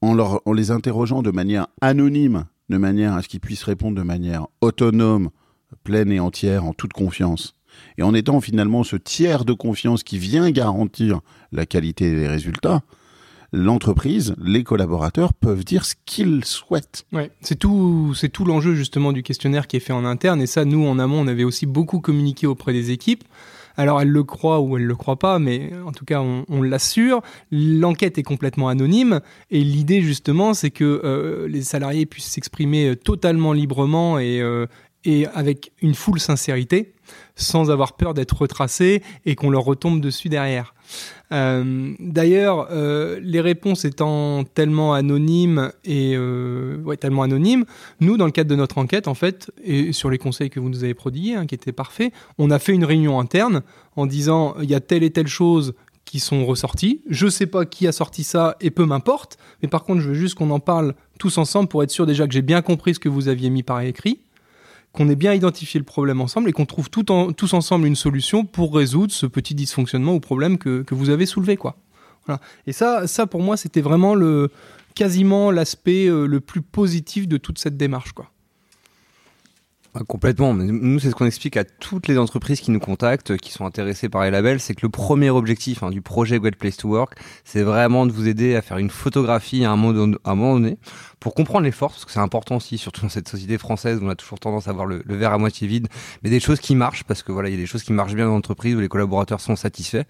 en, 0.00 0.18
en 0.18 0.52
les 0.54 0.70
interrogeant 0.70 1.20
de 1.20 1.30
manière 1.30 1.66
anonyme, 1.82 2.46
de 2.70 2.78
manière 2.78 3.12
à 3.12 3.20
ce 3.20 3.28
qu'ils 3.28 3.40
puissent 3.40 3.64
répondre 3.64 3.98
de 3.98 4.02
manière 4.02 4.46
autonome, 4.62 5.28
pleine 5.84 6.10
et 6.10 6.18
entière, 6.18 6.64
en 6.64 6.72
toute 6.72 6.94
confiance, 6.94 7.56
et 7.98 8.02
en 8.02 8.14
étant 8.14 8.40
finalement 8.40 8.84
ce 8.84 8.96
tiers 8.96 9.44
de 9.44 9.52
confiance 9.52 10.02
qui 10.02 10.16
vient 10.16 10.50
garantir 10.50 11.20
la 11.52 11.66
qualité 11.66 12.10
des 12.16 12.26
résultats, 12.26 12.80
l'entreprise, 13.52 14.34
les 14.42 14.64
collaborateurs 14.64 15.34
peuvent 15.34 15.64
dire 15.64 15.84
ce 15.84 15.94
qu'ils 16.06 16.44
souhaitent. 16.44 17.06
Ouais, 17.12 17.30
c'est 17.40 17.58
tout, 17.58 18.14
c'est 18.14 18.30
tout 18.30 18.44
l'enjeu 18.44 18.74
justement 18.74 19.12
du 19.12 19.22
questionnaire 19.22 19.66
qui 19.66 19.76
est 19.76 19.80
fait 19.80 19.92
en 19.92 20.04
interne. 20.04 20.40
Et 20.40 20.46
ça, 20.46 20.64
nous 20.64 20.86
en 20.86 20.98
amont, 20.98 21.20
on 21.20 21.28
avait 21.28 21.44
aussi 21.44 21.66
beaucoup 21.66 22.00
communiqué 22.00 22.46
auprès 22.46 22.72
des 22.72 22.90
équipes. 22.90 23.24
Alors 23.76 24.00
elles 24.02 24.08
le 24.08 24.22
croient 24.22 24.60
ou 24.60 24.76
elles 24.76 24.84
le 24.84 24.96
croient 24.96 25.18
pas, 25.18 25.38
mais 25.38 25.72
en 25.86 25.92
tout 25.92 26.04
cas 26.04 26.20
on, 26.20 26.62
l'assure. 26.62 27.22
L'enquête 27.50 28.18
est 28.18 28.22
complètement 28.22 28.68
anonyme 28.68 29.20
et 29.50 29.64
l'idée 29.64 30.02
justement 30.02 30.54
c'est 30.54 30.70
que 30.70 31.00
euh, 31.04 31.48
les 31.48 31.62
salariés 31.62 32.06
puissent 32.06 32.30
s'exprimer 32.30 32.96
totalement 32.96 33.52
librement 33.52 34.18
et, 34.18 34.40
euh, 34.40 34.66
et 35.04 35.26
avec 35.28 35.72
une 35.80 35.94
foule 35.94 36.20
sincérité, 36.20 36.94
sans 37.34 37.70
avoir 37.70 37.96
peur 37.96 38.14
d'être 38.14 38.36
retracés 38.36 39.02
et 39.26 39.34
qu'on 39.34 39.50
leur 39.50 39.64
retombe 39.64 40.00
dessus 40.00 40.28
derrière. 40.28 40.74
Euh, 41.32 41.94
d'ailleurs, 41.98 42.68
euh, 42.70 43.18
les 43.22 43.40
réponses 43.40 43.84
étant 43.84 44.44
tellement 44.44 44.92
anonymes 44.92 45.72
et 45.84 46.14
euh, 46.14 46.94
tellement 46.96 47.22
anonymes, 47.22 47.64
nous, 48.00 48.16
dans 48.16 48.26
le 48.26 48.32
cadre 48.32 48.50
de 48.50 48.56
notre 48.56 48.78
enquête, 48.78 49.08
en 49.08 49.14
fait, 49.14 49.50
et 49.64 49.92
sur 49.92 50.10
les 50.10 50.18
conseils 50.18 50.50
que 50.50 50.60
vous 50.60 50.68
nous 50.68 50.84
avez 50.84 50.94
prodigués, 50.94 51.34
hein, 51.34 51.46
qui 51.46 51.54
étaient 51.54 51.72
parfaits, 51.72 52.12
on 52.38 52.50
a 52.50 52.58
fait 52.58 52.72
une 52.72 52.84
réunion 52.84 53.18
interne 53.18 53.62
en 53.96 54.06
disant 54.06 54.54
il 54.62 54.70
y 54.70 54.74
a 54.74 54.80
telle 54.80 55.02
et 55.02 55.10
telle 55.10 55.26
chose 55.26 55.74
qui 56.04 56.20
sont 56.20 56.44
ressorties. 56.44 57.00
Je 57.08 57.28
sais 57.28 57.46
pas 57.46 57.64
qui 57.64 57.86
a 57.86 57.92
sorti 57.92 58.24
ça 58.24 58.56
et 58.60 58.70
peu 58.70 58.84
m'importe, 58.84 59.38
mais 59.62 59.68
par 59.68 59.84
contre, 59.84 60.00
je 60.00 60.08
veux 60.08 60.14
juste 60.14 60.34
qu'on 60.34 60.50
en 60.50 60.60
parle 60.60 60.94
tous 61.18 61.38
ensemble 61.38 61.68
pour 61.68 61.82
être 61.82 61.90
sûr 61.90 62.06
déjà 62.06 62.26
que 62.26 62.34
j'ai 62.34 62.42
bien 62.42 62.60
compris 62.60 62.94
ce 62.94 63.00
que 63.00 63.08
vous 63.08 63.28
aviez 63.28 63.48
mis 63.48 63.62
par 63.62 63.80
écrit 63.80 64.20
qu'on 64.92 65.08
ait 65.08 65.16
bien 65.16 65.32
identifié 65.32 65.78
le 65.78 65.84
problème 65.84 66.20
ensemble 66.20 66.48
et 66.48 66.52
qu'on 66.52 66.66
trouve 66.66 66.90
tous 66.90 67.54
ensemble 67.54 67.86
une 67.86 67.96
solution 67.96 68.44
pour 68.44 68.74
résoudre 68.74 69.12
ce 69.12 69.26
petit 69.26 69.54
dysfonctionnement 69.54 70.14
ou 70.14 70.20
problème 70.20 70.58
que, 70.58 70.84
vous 70.90 71.10
avez 71.10 71.26
soulevé. 71.26 71.56
Quoi. 71.56 71.76
Et 72.66 72.72
ça, 72.72 73.06
ça, 73.06 73.26
pour 73.26 73.42
moi, 73.42 73.56
c'était 73.56 73.80
vraiment 73.80 74.14
le, 74.14 74.50
quasiment 74.94 75.50
l'aspect 75.50 76.06
euh, 76.06 76.26
le 76.26 76.40
plus 76.40 76.62
positif 76.62 77.26
de 77.26 77.38
toute 77.38 77.58
cette 77.58 77.76
démarche. 77.76 78.12
Quoi. 78.12 78.30
Complètement. 80.08 80.54
Nous, 80.54 80.98
c'est 81.00 81.10
ce 81.10 81.14
qu'on 81.14 81.26
explique 81.26 81.58
à 81.58 81.64
toutes 81.64 82.08
les 82.08 82.16
entreprises 82.16 82.60
qui 82.60 82.70
nous 82.70 82.80
contactent, 82.80 83.36
qui 83.36 83.52
sont 83.52 83.66
intéressées 83.66 84.08
par 84.08 84.22
les 84.22 84.30
labels, 84.30 84.58
c'est 84.58 84.74
que 84.74 84.80
le 84.82 84.88
premier 84.88 85.28
objectif 85.28 85.82
hein, 85.82 85.90
du 85.90 86.00
projet 86.00 86.38
Great 86.40 86.56
Place 86.56 86.78
to 86.78 86.88
Work, 86.88 87.18
c'est 87.44 87.62
vraiment 87.62 88.06
de 88.06 88.12
vous 88.12 88.26
aider 88.26 88.56
à 88.56 88.62
faire 88.62 88.78
une 88.78 88.88
photographie 88.88 89.66
à 89.66 89.70
un 89.70 89.76
moment 89.76 90.54
donné 90.54 90.78
pour 91.22 91.34
comprendre 91.34 91.64
les 91.64 91.70
forces, 91.70 91.94
parce 91.94 92.04
que 92.04 92.10
c'est 92.10 92.18
important 92.18 92.56
aussi, 92.56 92.78
surtout 92.78 93.02
dans 93.02 93.08
cette 93.08 93.28
société 93.28 93.56
française 93.56 94.00
où 94.02 94.06
on 94.06 94.08
a 94.08 94.16
toujours 94.16 94.40
tendance 94.40 94.66
à 94.66 94.72
voir 94.72 94.86
le, 94.86 95.04
verre 95.06 95.32
à 95.32 95.38
moitié 95.38 95.68
vide, 95.68 95.86
mais 96.24 96.30
des 96.30 96.40
choses 96.40 96.58
qui 96.58 96.74
marchent, 96.74 97.04
parce 97.04 97.22
que 97.22 97.30
voilà, 97.30 97.48
il 97.48 97.52
y 97.52 97.54
a 97.54 97.60
des 97.60 97.66
choses 97.66 97.84
qui 97.84 97.92
marchent 97.92 98.14
bien 98.14 98.26
dans 98.26 98.32
l'entreprise 98.32 98.74
où 98.74 98.80
les 98.80 98.88
collaborateurs 98.88 99.40
sont 99.40 99.54
satisfaits, 99.54 100.02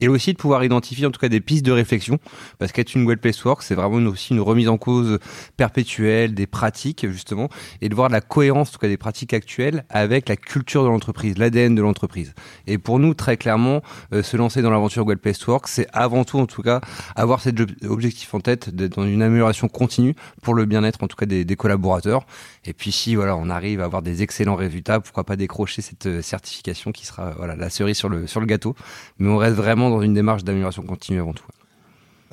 et 0.00 0.08
aussi 0.08 0.32
de 0.32 0.38
pouvoir 0.38 0.64
identifier 0.64 1.06
en 1.06 1.12
tout 1.12 1.20
cas 1.20 1.28
des 1.28 1.40
pistes 1.40 1.64
de 1.64 1.70
réflexion, 1.70 2.18
parce 2.58 2.72
qu'être 2.72 2.96
une 2.96 3.04
Great 3.04 3.20
Place 3.20 3.44
Work, 3.44 3.62
c'est 3.62 3.76
vraiment 3.76 3.98
aussi 4.10 4.34
une 4.34 4.40
remise 4.40 4.68
en 4.68 4.76
cause 4.76 5.20
perpétuelle 5.56 6.34
des 6.34 6.48
pratiques 6.48 7.08
justement, 7.08 7.48
et 7.80 7.88
de 7.88 7.94
voir 7.94 8.08
la 8.08 8.20
cohérence 8.20 8.70
en 8.70 8.72
tout 8.72 8.78
cas 8.78 8.88
des 8.88 8.96
pratiques 8.96 9.34
actuelles 9.34 9.84
avec 9.88 10.28
la 10.28 10.34
culture 10.34 10.82
de 10.82 10.88
l'entreprise, 10.88 11.38
l'ADN 11.38 11.76
de 11.76 11.82
l'entreprise. 11.82 12.34
Et 12.66 12.78
pour 12.78 12.98
nous, 12.98 13.14
très 13.14 13.36
clairement, 13.36 13.82
euh, 14.12 14.24
se 14.24 14.36
lancer 14.36 14.62
dans 14.62 14.70
l'aventure 14.70 15.04
Great 15.04 15.20
Place 15.20 15.46
Work, 15.46 15.68
c'est 15.68 15.86
avant 15.92 16.24
tout 16.24 16.40
en 16.40 16.46
tout 16.46 16.62
cas 16.62 16.80
avoir 17.14 17.40
cet 17.40 17.60
objectif 17.88 18.34
en 18.34 18.40
tête 18.40 18.74
d'être 18.74 18.96
dans 18.96 19.06
une 19.06 19.22
amélioration 19.22 19.68
continue 19.68 20.16
pour 20.42 20.55
le 20.56 20.64
bien-être 20.64 21.02
en 21.02 21.08
tout 21.08 21.16
cas 21.16 21.26
des, 21.26 21.56
collaborateurs. 21.56 22.26
Et 22.64 22.72
puis 22.72 22.92
si 22.92 23.14
voilà, 23.14 23.36
on 23.36 23.48
arrive 23.48 23.80
à 23.80 23.84
avoir 23.84 24.02
des 24.02 24.22
excellents 24.22 24.56
résultats, 24.56 25.00
pourquoi 25.00 25.24
pas 25.24 25.36
décrocher 25.36 25.82
cette 25.82 26.06
euh, 26.06 26.22
certification 26.22 26.92
qui 26.92 27.06
sera 27.06 27.34
la 27.46 27.70
cerise 27.70 27.96
sur 27.96 28.08
le 28.08 28.46
gâteau. 28.46 28.74
Mais 29.18 29.28
on 29.28 29.36
reste 29.36 29.56
vraiment 29.56 29.90
dans 29.90 30.02
une 30.02 30.14
démarche 30.14 30.44
d'amélioration 30.44 30.82
continue 30.82 31.20
avant 31.20 31.32
tout. 31.32 31.46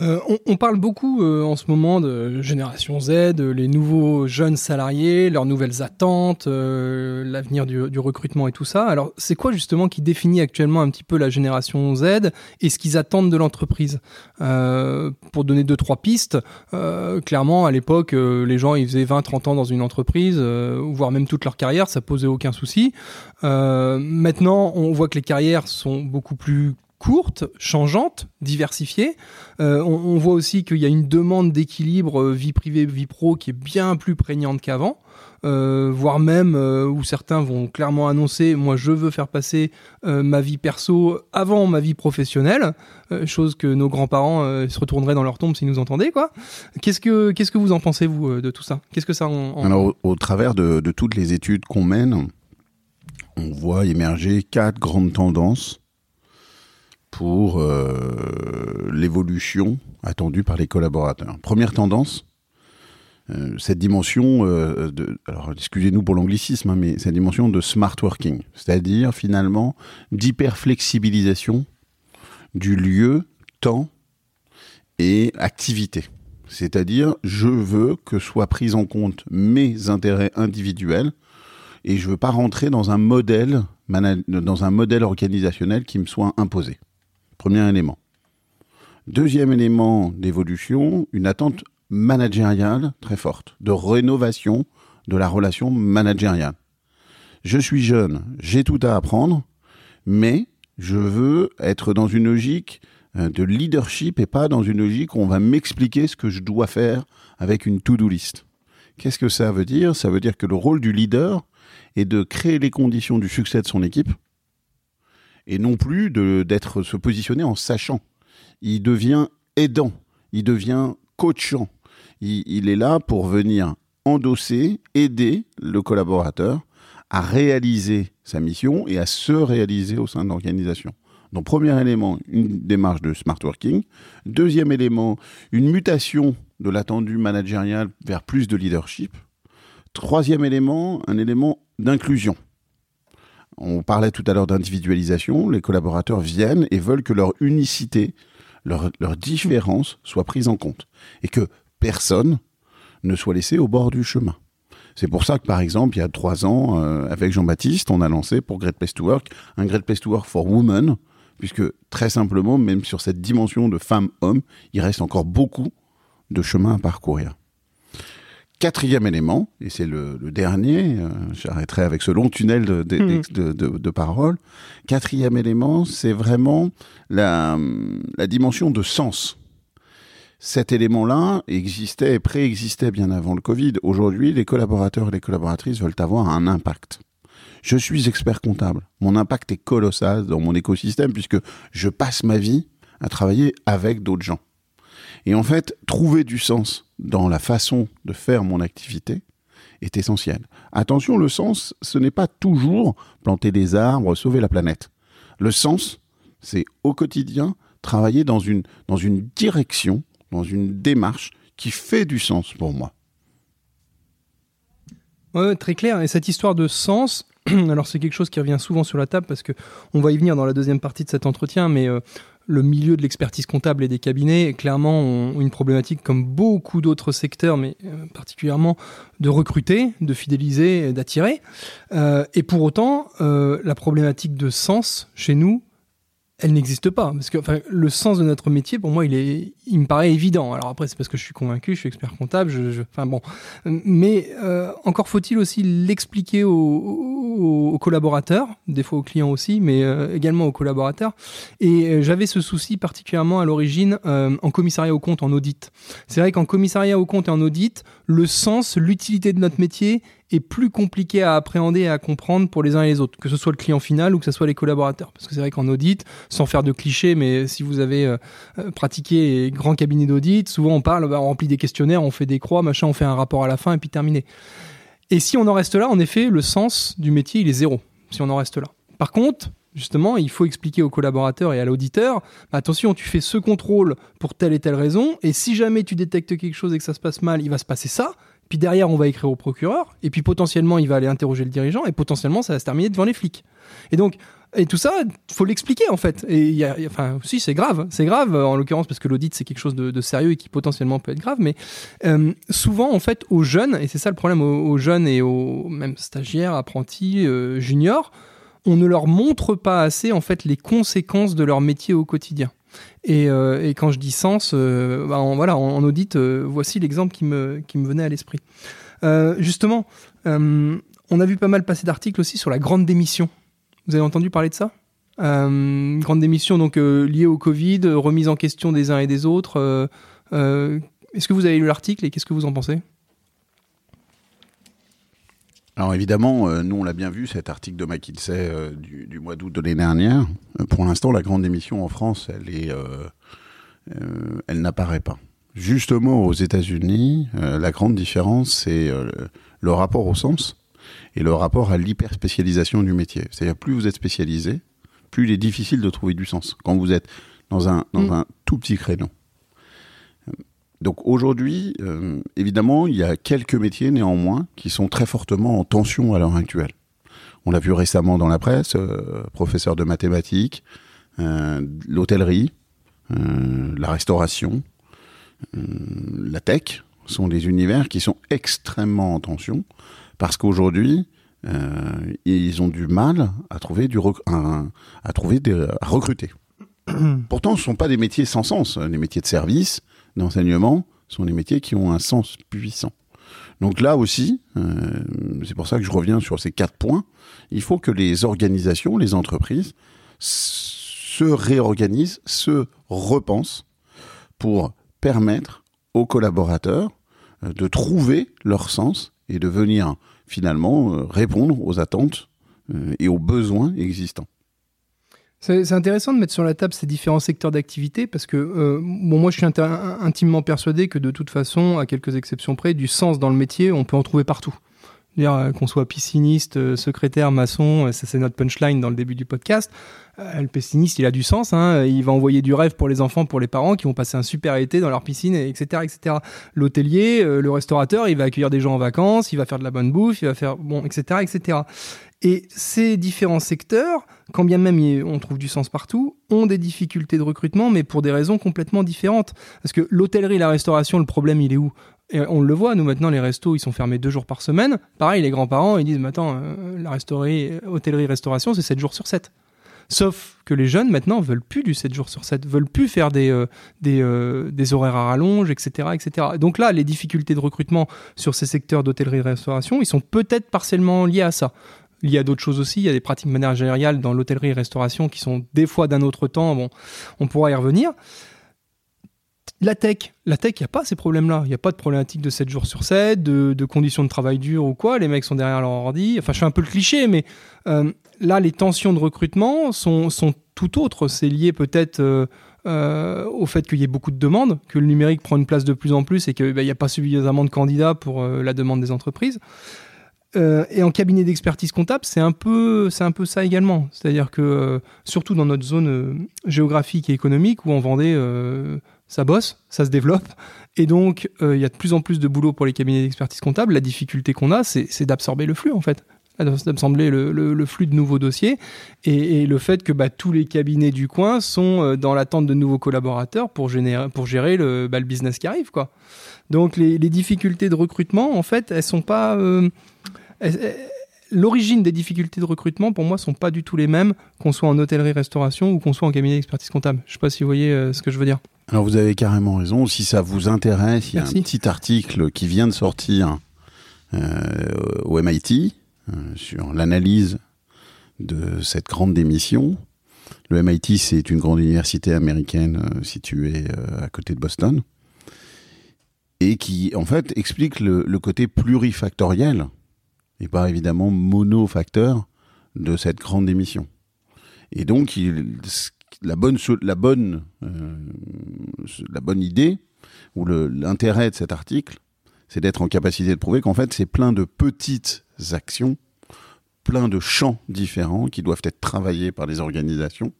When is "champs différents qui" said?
577.21-578.41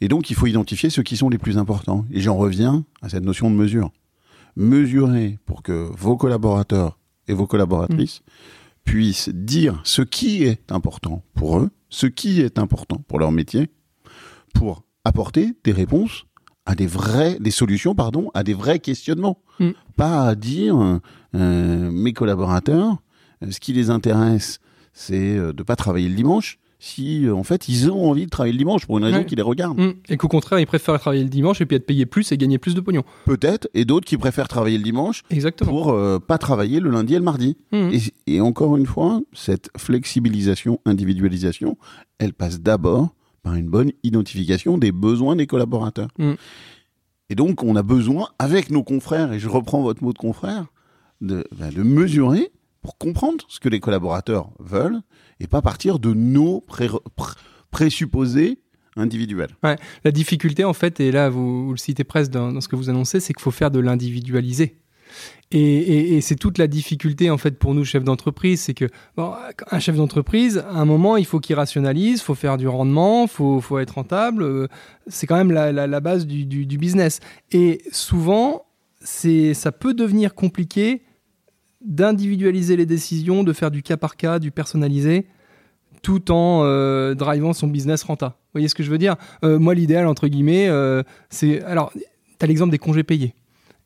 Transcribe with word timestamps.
Et 0.00 0.08
donc, 0.08 0.30
il 0.30 0.36
faut 0.36 0.46
identifier 0.46 0.88
ceux 0.88 1.02
qui 1.02 1.18
sont 1.18 1.28
les 1.28 1.38
plus 1.38 1.58
importants. 1.58 2.06
Et 2.10 2.20
j'en 2.22 2.36
reviens 2.36 2.84
à 3.02 3.10
cette 3.10 3.24
notion 3.24 3.50
de 3.50 3.56
mesure. 3.56 3.90
Mesurer 4.56 5.38
pour 5.44 5.62
que 5.62 5.72
vos 5.72 6.16
collaborateurs 6.16 6.98
et 7.26 7.34
vos 7.34 7.46
collaboratrices 7.46 8.20
mmh. 8.20 8.57
Puissent 8.88 9.28
dire 9.28 9.80
ce 9.84 10.00
qui 10.00 10.44
est 10.44 10.72
important 10.72 11.22
pour 11.34 11.58
eux, 11.58 11.70
ce 11.90 12.06
qui 12.06 12.40
est 12.40 12.58
important 12.58 13.04
pour 13.06 13.18
leur 13.18 13.32
métier, 13.32 13.68
pour 14.54 14.82
apporter 15.04 15.52
des 15.62 15.72
réponses 15.72 16.24
à 16.64 16.74
des 16.74 16.86
vrais, 16.86 17.36
des 17.38 17.50
solutions, 17.50 17.94
pardon, 17.94 18.30
à 18.32 18.42
des 18.42 18.54
vrais 18.54 18.78
questionnements. 18.78 19.42
Mm. 19.60 19.70
Pas 19.96 20.26
à 20.26 20.34
dire 20.34 21.00
euh, 21.34 21.90
mes 21.90 22.14
collaborateurs, 22.14 22.96
ce 23.46 23.60
qui 23.60 23.74
les 23.74 23.90
intéresse, 23.90 24.58
c'est 24.94 25.36
de 25.36 25.62
pas 25.62 25.76
travailler 25.76 26.08
le 26.08 26.14
dimanche. 26.14 26.58
Si 26.80 27.28
en 27.28 27.42
fait 27.42 27.68
ils 27.68 27.90
ont 27.90 28.08
envie 28.08 28.24
de 28.26 28.30
travailler 28.30 28.52
le 28.52 28.58
dimanche 28.58 28.86
pour 28.86 28.98
une 28.98 29.04
raison 29.04 29.18
Ouais. 29.18 29.26
qui 29.26 29.34
les 29.34 29.42
regarde. 29.42 29.78
Mm. 29.80 29.94
Et 30.10 30.16
qu'au 30.16 30.28
contraire, 30.28 30.60
ils 30.60 30.66
préfèrent 30.66 30.98
travailler 31.00 31.24
le 31.24 31.28
dimanche 31.28 31.60
et 31.60 31.66
puis 31.66 31.76
être 31.76 31.86
payés 31.86 32.06
plus 32.06 32.30
et 32.30 32.36
gagner 32.38 32.58
plus 32.58 32.74
de 32.76 32.80
pognon. 32.80 33.02
Peut-être, 33.24 33.68
et 33.74 33.84
d'autres 33.84 34.06
qui 34.06 34.16
préfèrent 34.16 34.46
travailler 34.46 34.78
le 34.78 34.84
dimanche 34.84 35.22
Exactement. 35.30 35.70
pour 35.70 35.90
euh, 35.90 36.18
pas 36.20 36.38
travailler 36.38 36.78
le 36.78 36.90
lundi 36.90 37.14
et 37.14 37.18
le 37.18 37.24
mardi. 37.24 37.56
Mm. 37.72 37.90
Et, 38.26 38.34
et 38.34 38.40
encore 38.40 38.76
une 38.76 38.86
fois, 38.86 39.20
cette 39.32 39.70
flexibilisation, 39.76 40.80
individualisation, 40.84 41.76
elle 42.18 42.32
passe 42.32 42.60
d'abord 42.60 43.14
par 43.42 43.54
une 43.54 43.68
bonne 43.68 43.90
identification 44.04 44.78
des 44.78 44.92
besoins 44.92 45.34
des 45.36 45.46
collaborateurs. 45.48 46.08
Mm. 46.18 46.34
Et 47.30 47.34
donc, 47.34 47.62
on 47.62 47.76
a 47.76 47.82
besoin, 47.82 48.28
avec 48.38 48.70
nos 48.70 48.82
confrères, 48.82 49.32
et 49.32 49.38
je 49.38 49.48
reprends 49.48 49.82
votre 49.82 50.02
mot 50.02 50.12
de 50.12 50.18
confrère, 50.18 50.66
de, 51.20 51.44
ben, 51.58 51.70
de 51.72 51.82
mesurer 51.82 52.50
pour 52.82 52.96
comprendre 52.96 53.44
ce 53.48 53.58
que 53.60 53.68
les 53.68 53.80
collaborateurs 53.80 54.50
veulent 54.60 55.00
et 55.40 55.46
pas 55.46 55.62
partir 55.62 55.98
de 55.98 56.12
nos 56.12 56.60
pré 56.60 56.88
pré 57.16 57.34
présupposés 57.70 58.58
individuels. 58.96 59.50
Ouais. 59.62 59.76
La 60.04 60.10
difficulté, 60.10 60.64
en 60.64 60.72
fait, 60.72 61.00
et 61.00 61.12
là, 61.12 61.28
vous, 61.28 61.70
le 61.70 61.76
citez 61.76 62.04
presque 62.04 62.32
dans, 62.32 62.60
ce 62.60 62.68
que 62.68 62.76
vous 62.76 62.90
annoncez, 62.90 63.20
c'est 63.20 63.32
qu'il 63.32 63.42
faut 63.42 63.50
faire 63.50 63.70
de 63.70 63.78
l'individualisé. 63.78 64.76
Et, 65.50 66.20
c'est 66.20 66.36
toute 66.36 66.58
la 66.58 66.66
difficulté 66.66 67.30
en 67.30 67.38
fait 67.38 67.58
pour 67.58 67.72
nous 67.72 67.82
chefs 67.82 68.04
d'entreprise, 68.04 68.60
c'est 68.60 68.74
que 68.74 68.84
un 69.16 69.78
chef 69.78 69.96
d'entreprise, 69.96 70.58
à 70.68 70.80
un 70.80 70.84
moment, 70.84 71.16
il 71.16 71.24
faut 71.24 71.40
qu'il 71.40 71.56
rationalise, 71.56 72.20
faut 72.20 72.34
faire 72.34 72.58
du 72.58 72.68
rendement, 72.68 73.26
faut, 73.26 73.62
faut 73.62 73.78
être 73.78 73.92
rentable. 73.92 74.42
Euh, 74.42 74.66
c'est 75.06 75.26
quand 75.26 75.36
même 75.36 75.50
la, 75.50 76.00
base 76.00 76.26
du, 76.26 76.44
du, 76.44 76.78
business. 76.78 77.20
Et 77.52 77.80
souvent, 77.90 78.66
ça 79.00 79.72
peut 79.72 79.94
devenir 79.94 80.34
compliqué 80.34 81.02
d'individualiser 81.88 82.76
les 82.76 82.86
décisions, 82.86 83.42
de 83.42 83.52
faire 83.52 83.70
du 83.70 83.82
cas 83.82 83.96
par 83.96 84.16
cas, 84.16 84.38
du 84.38 84.50
personnalisé, 84.52 85.26
tout 86.02 86.30
en 86.30 86.62
euh, 86.62 87.14
drivant 87.14 87.52
son 87.52 87.66
business 87.66 88.04
renta. 88.04 88.28
Vous 88.28 88.52
voyez 88.54 88.68
ce 88.68 88.74
que 88.74 88.82
je 88.82 88.90
veux 88.90 88.98
dire? 88.98 89.16
Euh, 89.42 89.58
Moi, 89.58 89.74
l'idéal 89.74 90.06
entre 90.06 90.28
guillemets, 90.28 90.68
euh, 90.68 91.02
c'est 91.30 91.62
alors, 91.62 91.92
tu 91.94 92.00
as 92.40 92.46
l'exemple 92.46 92.70
des 92.70 92.78
congés 92.78 93.02
payés. 93.02 93.34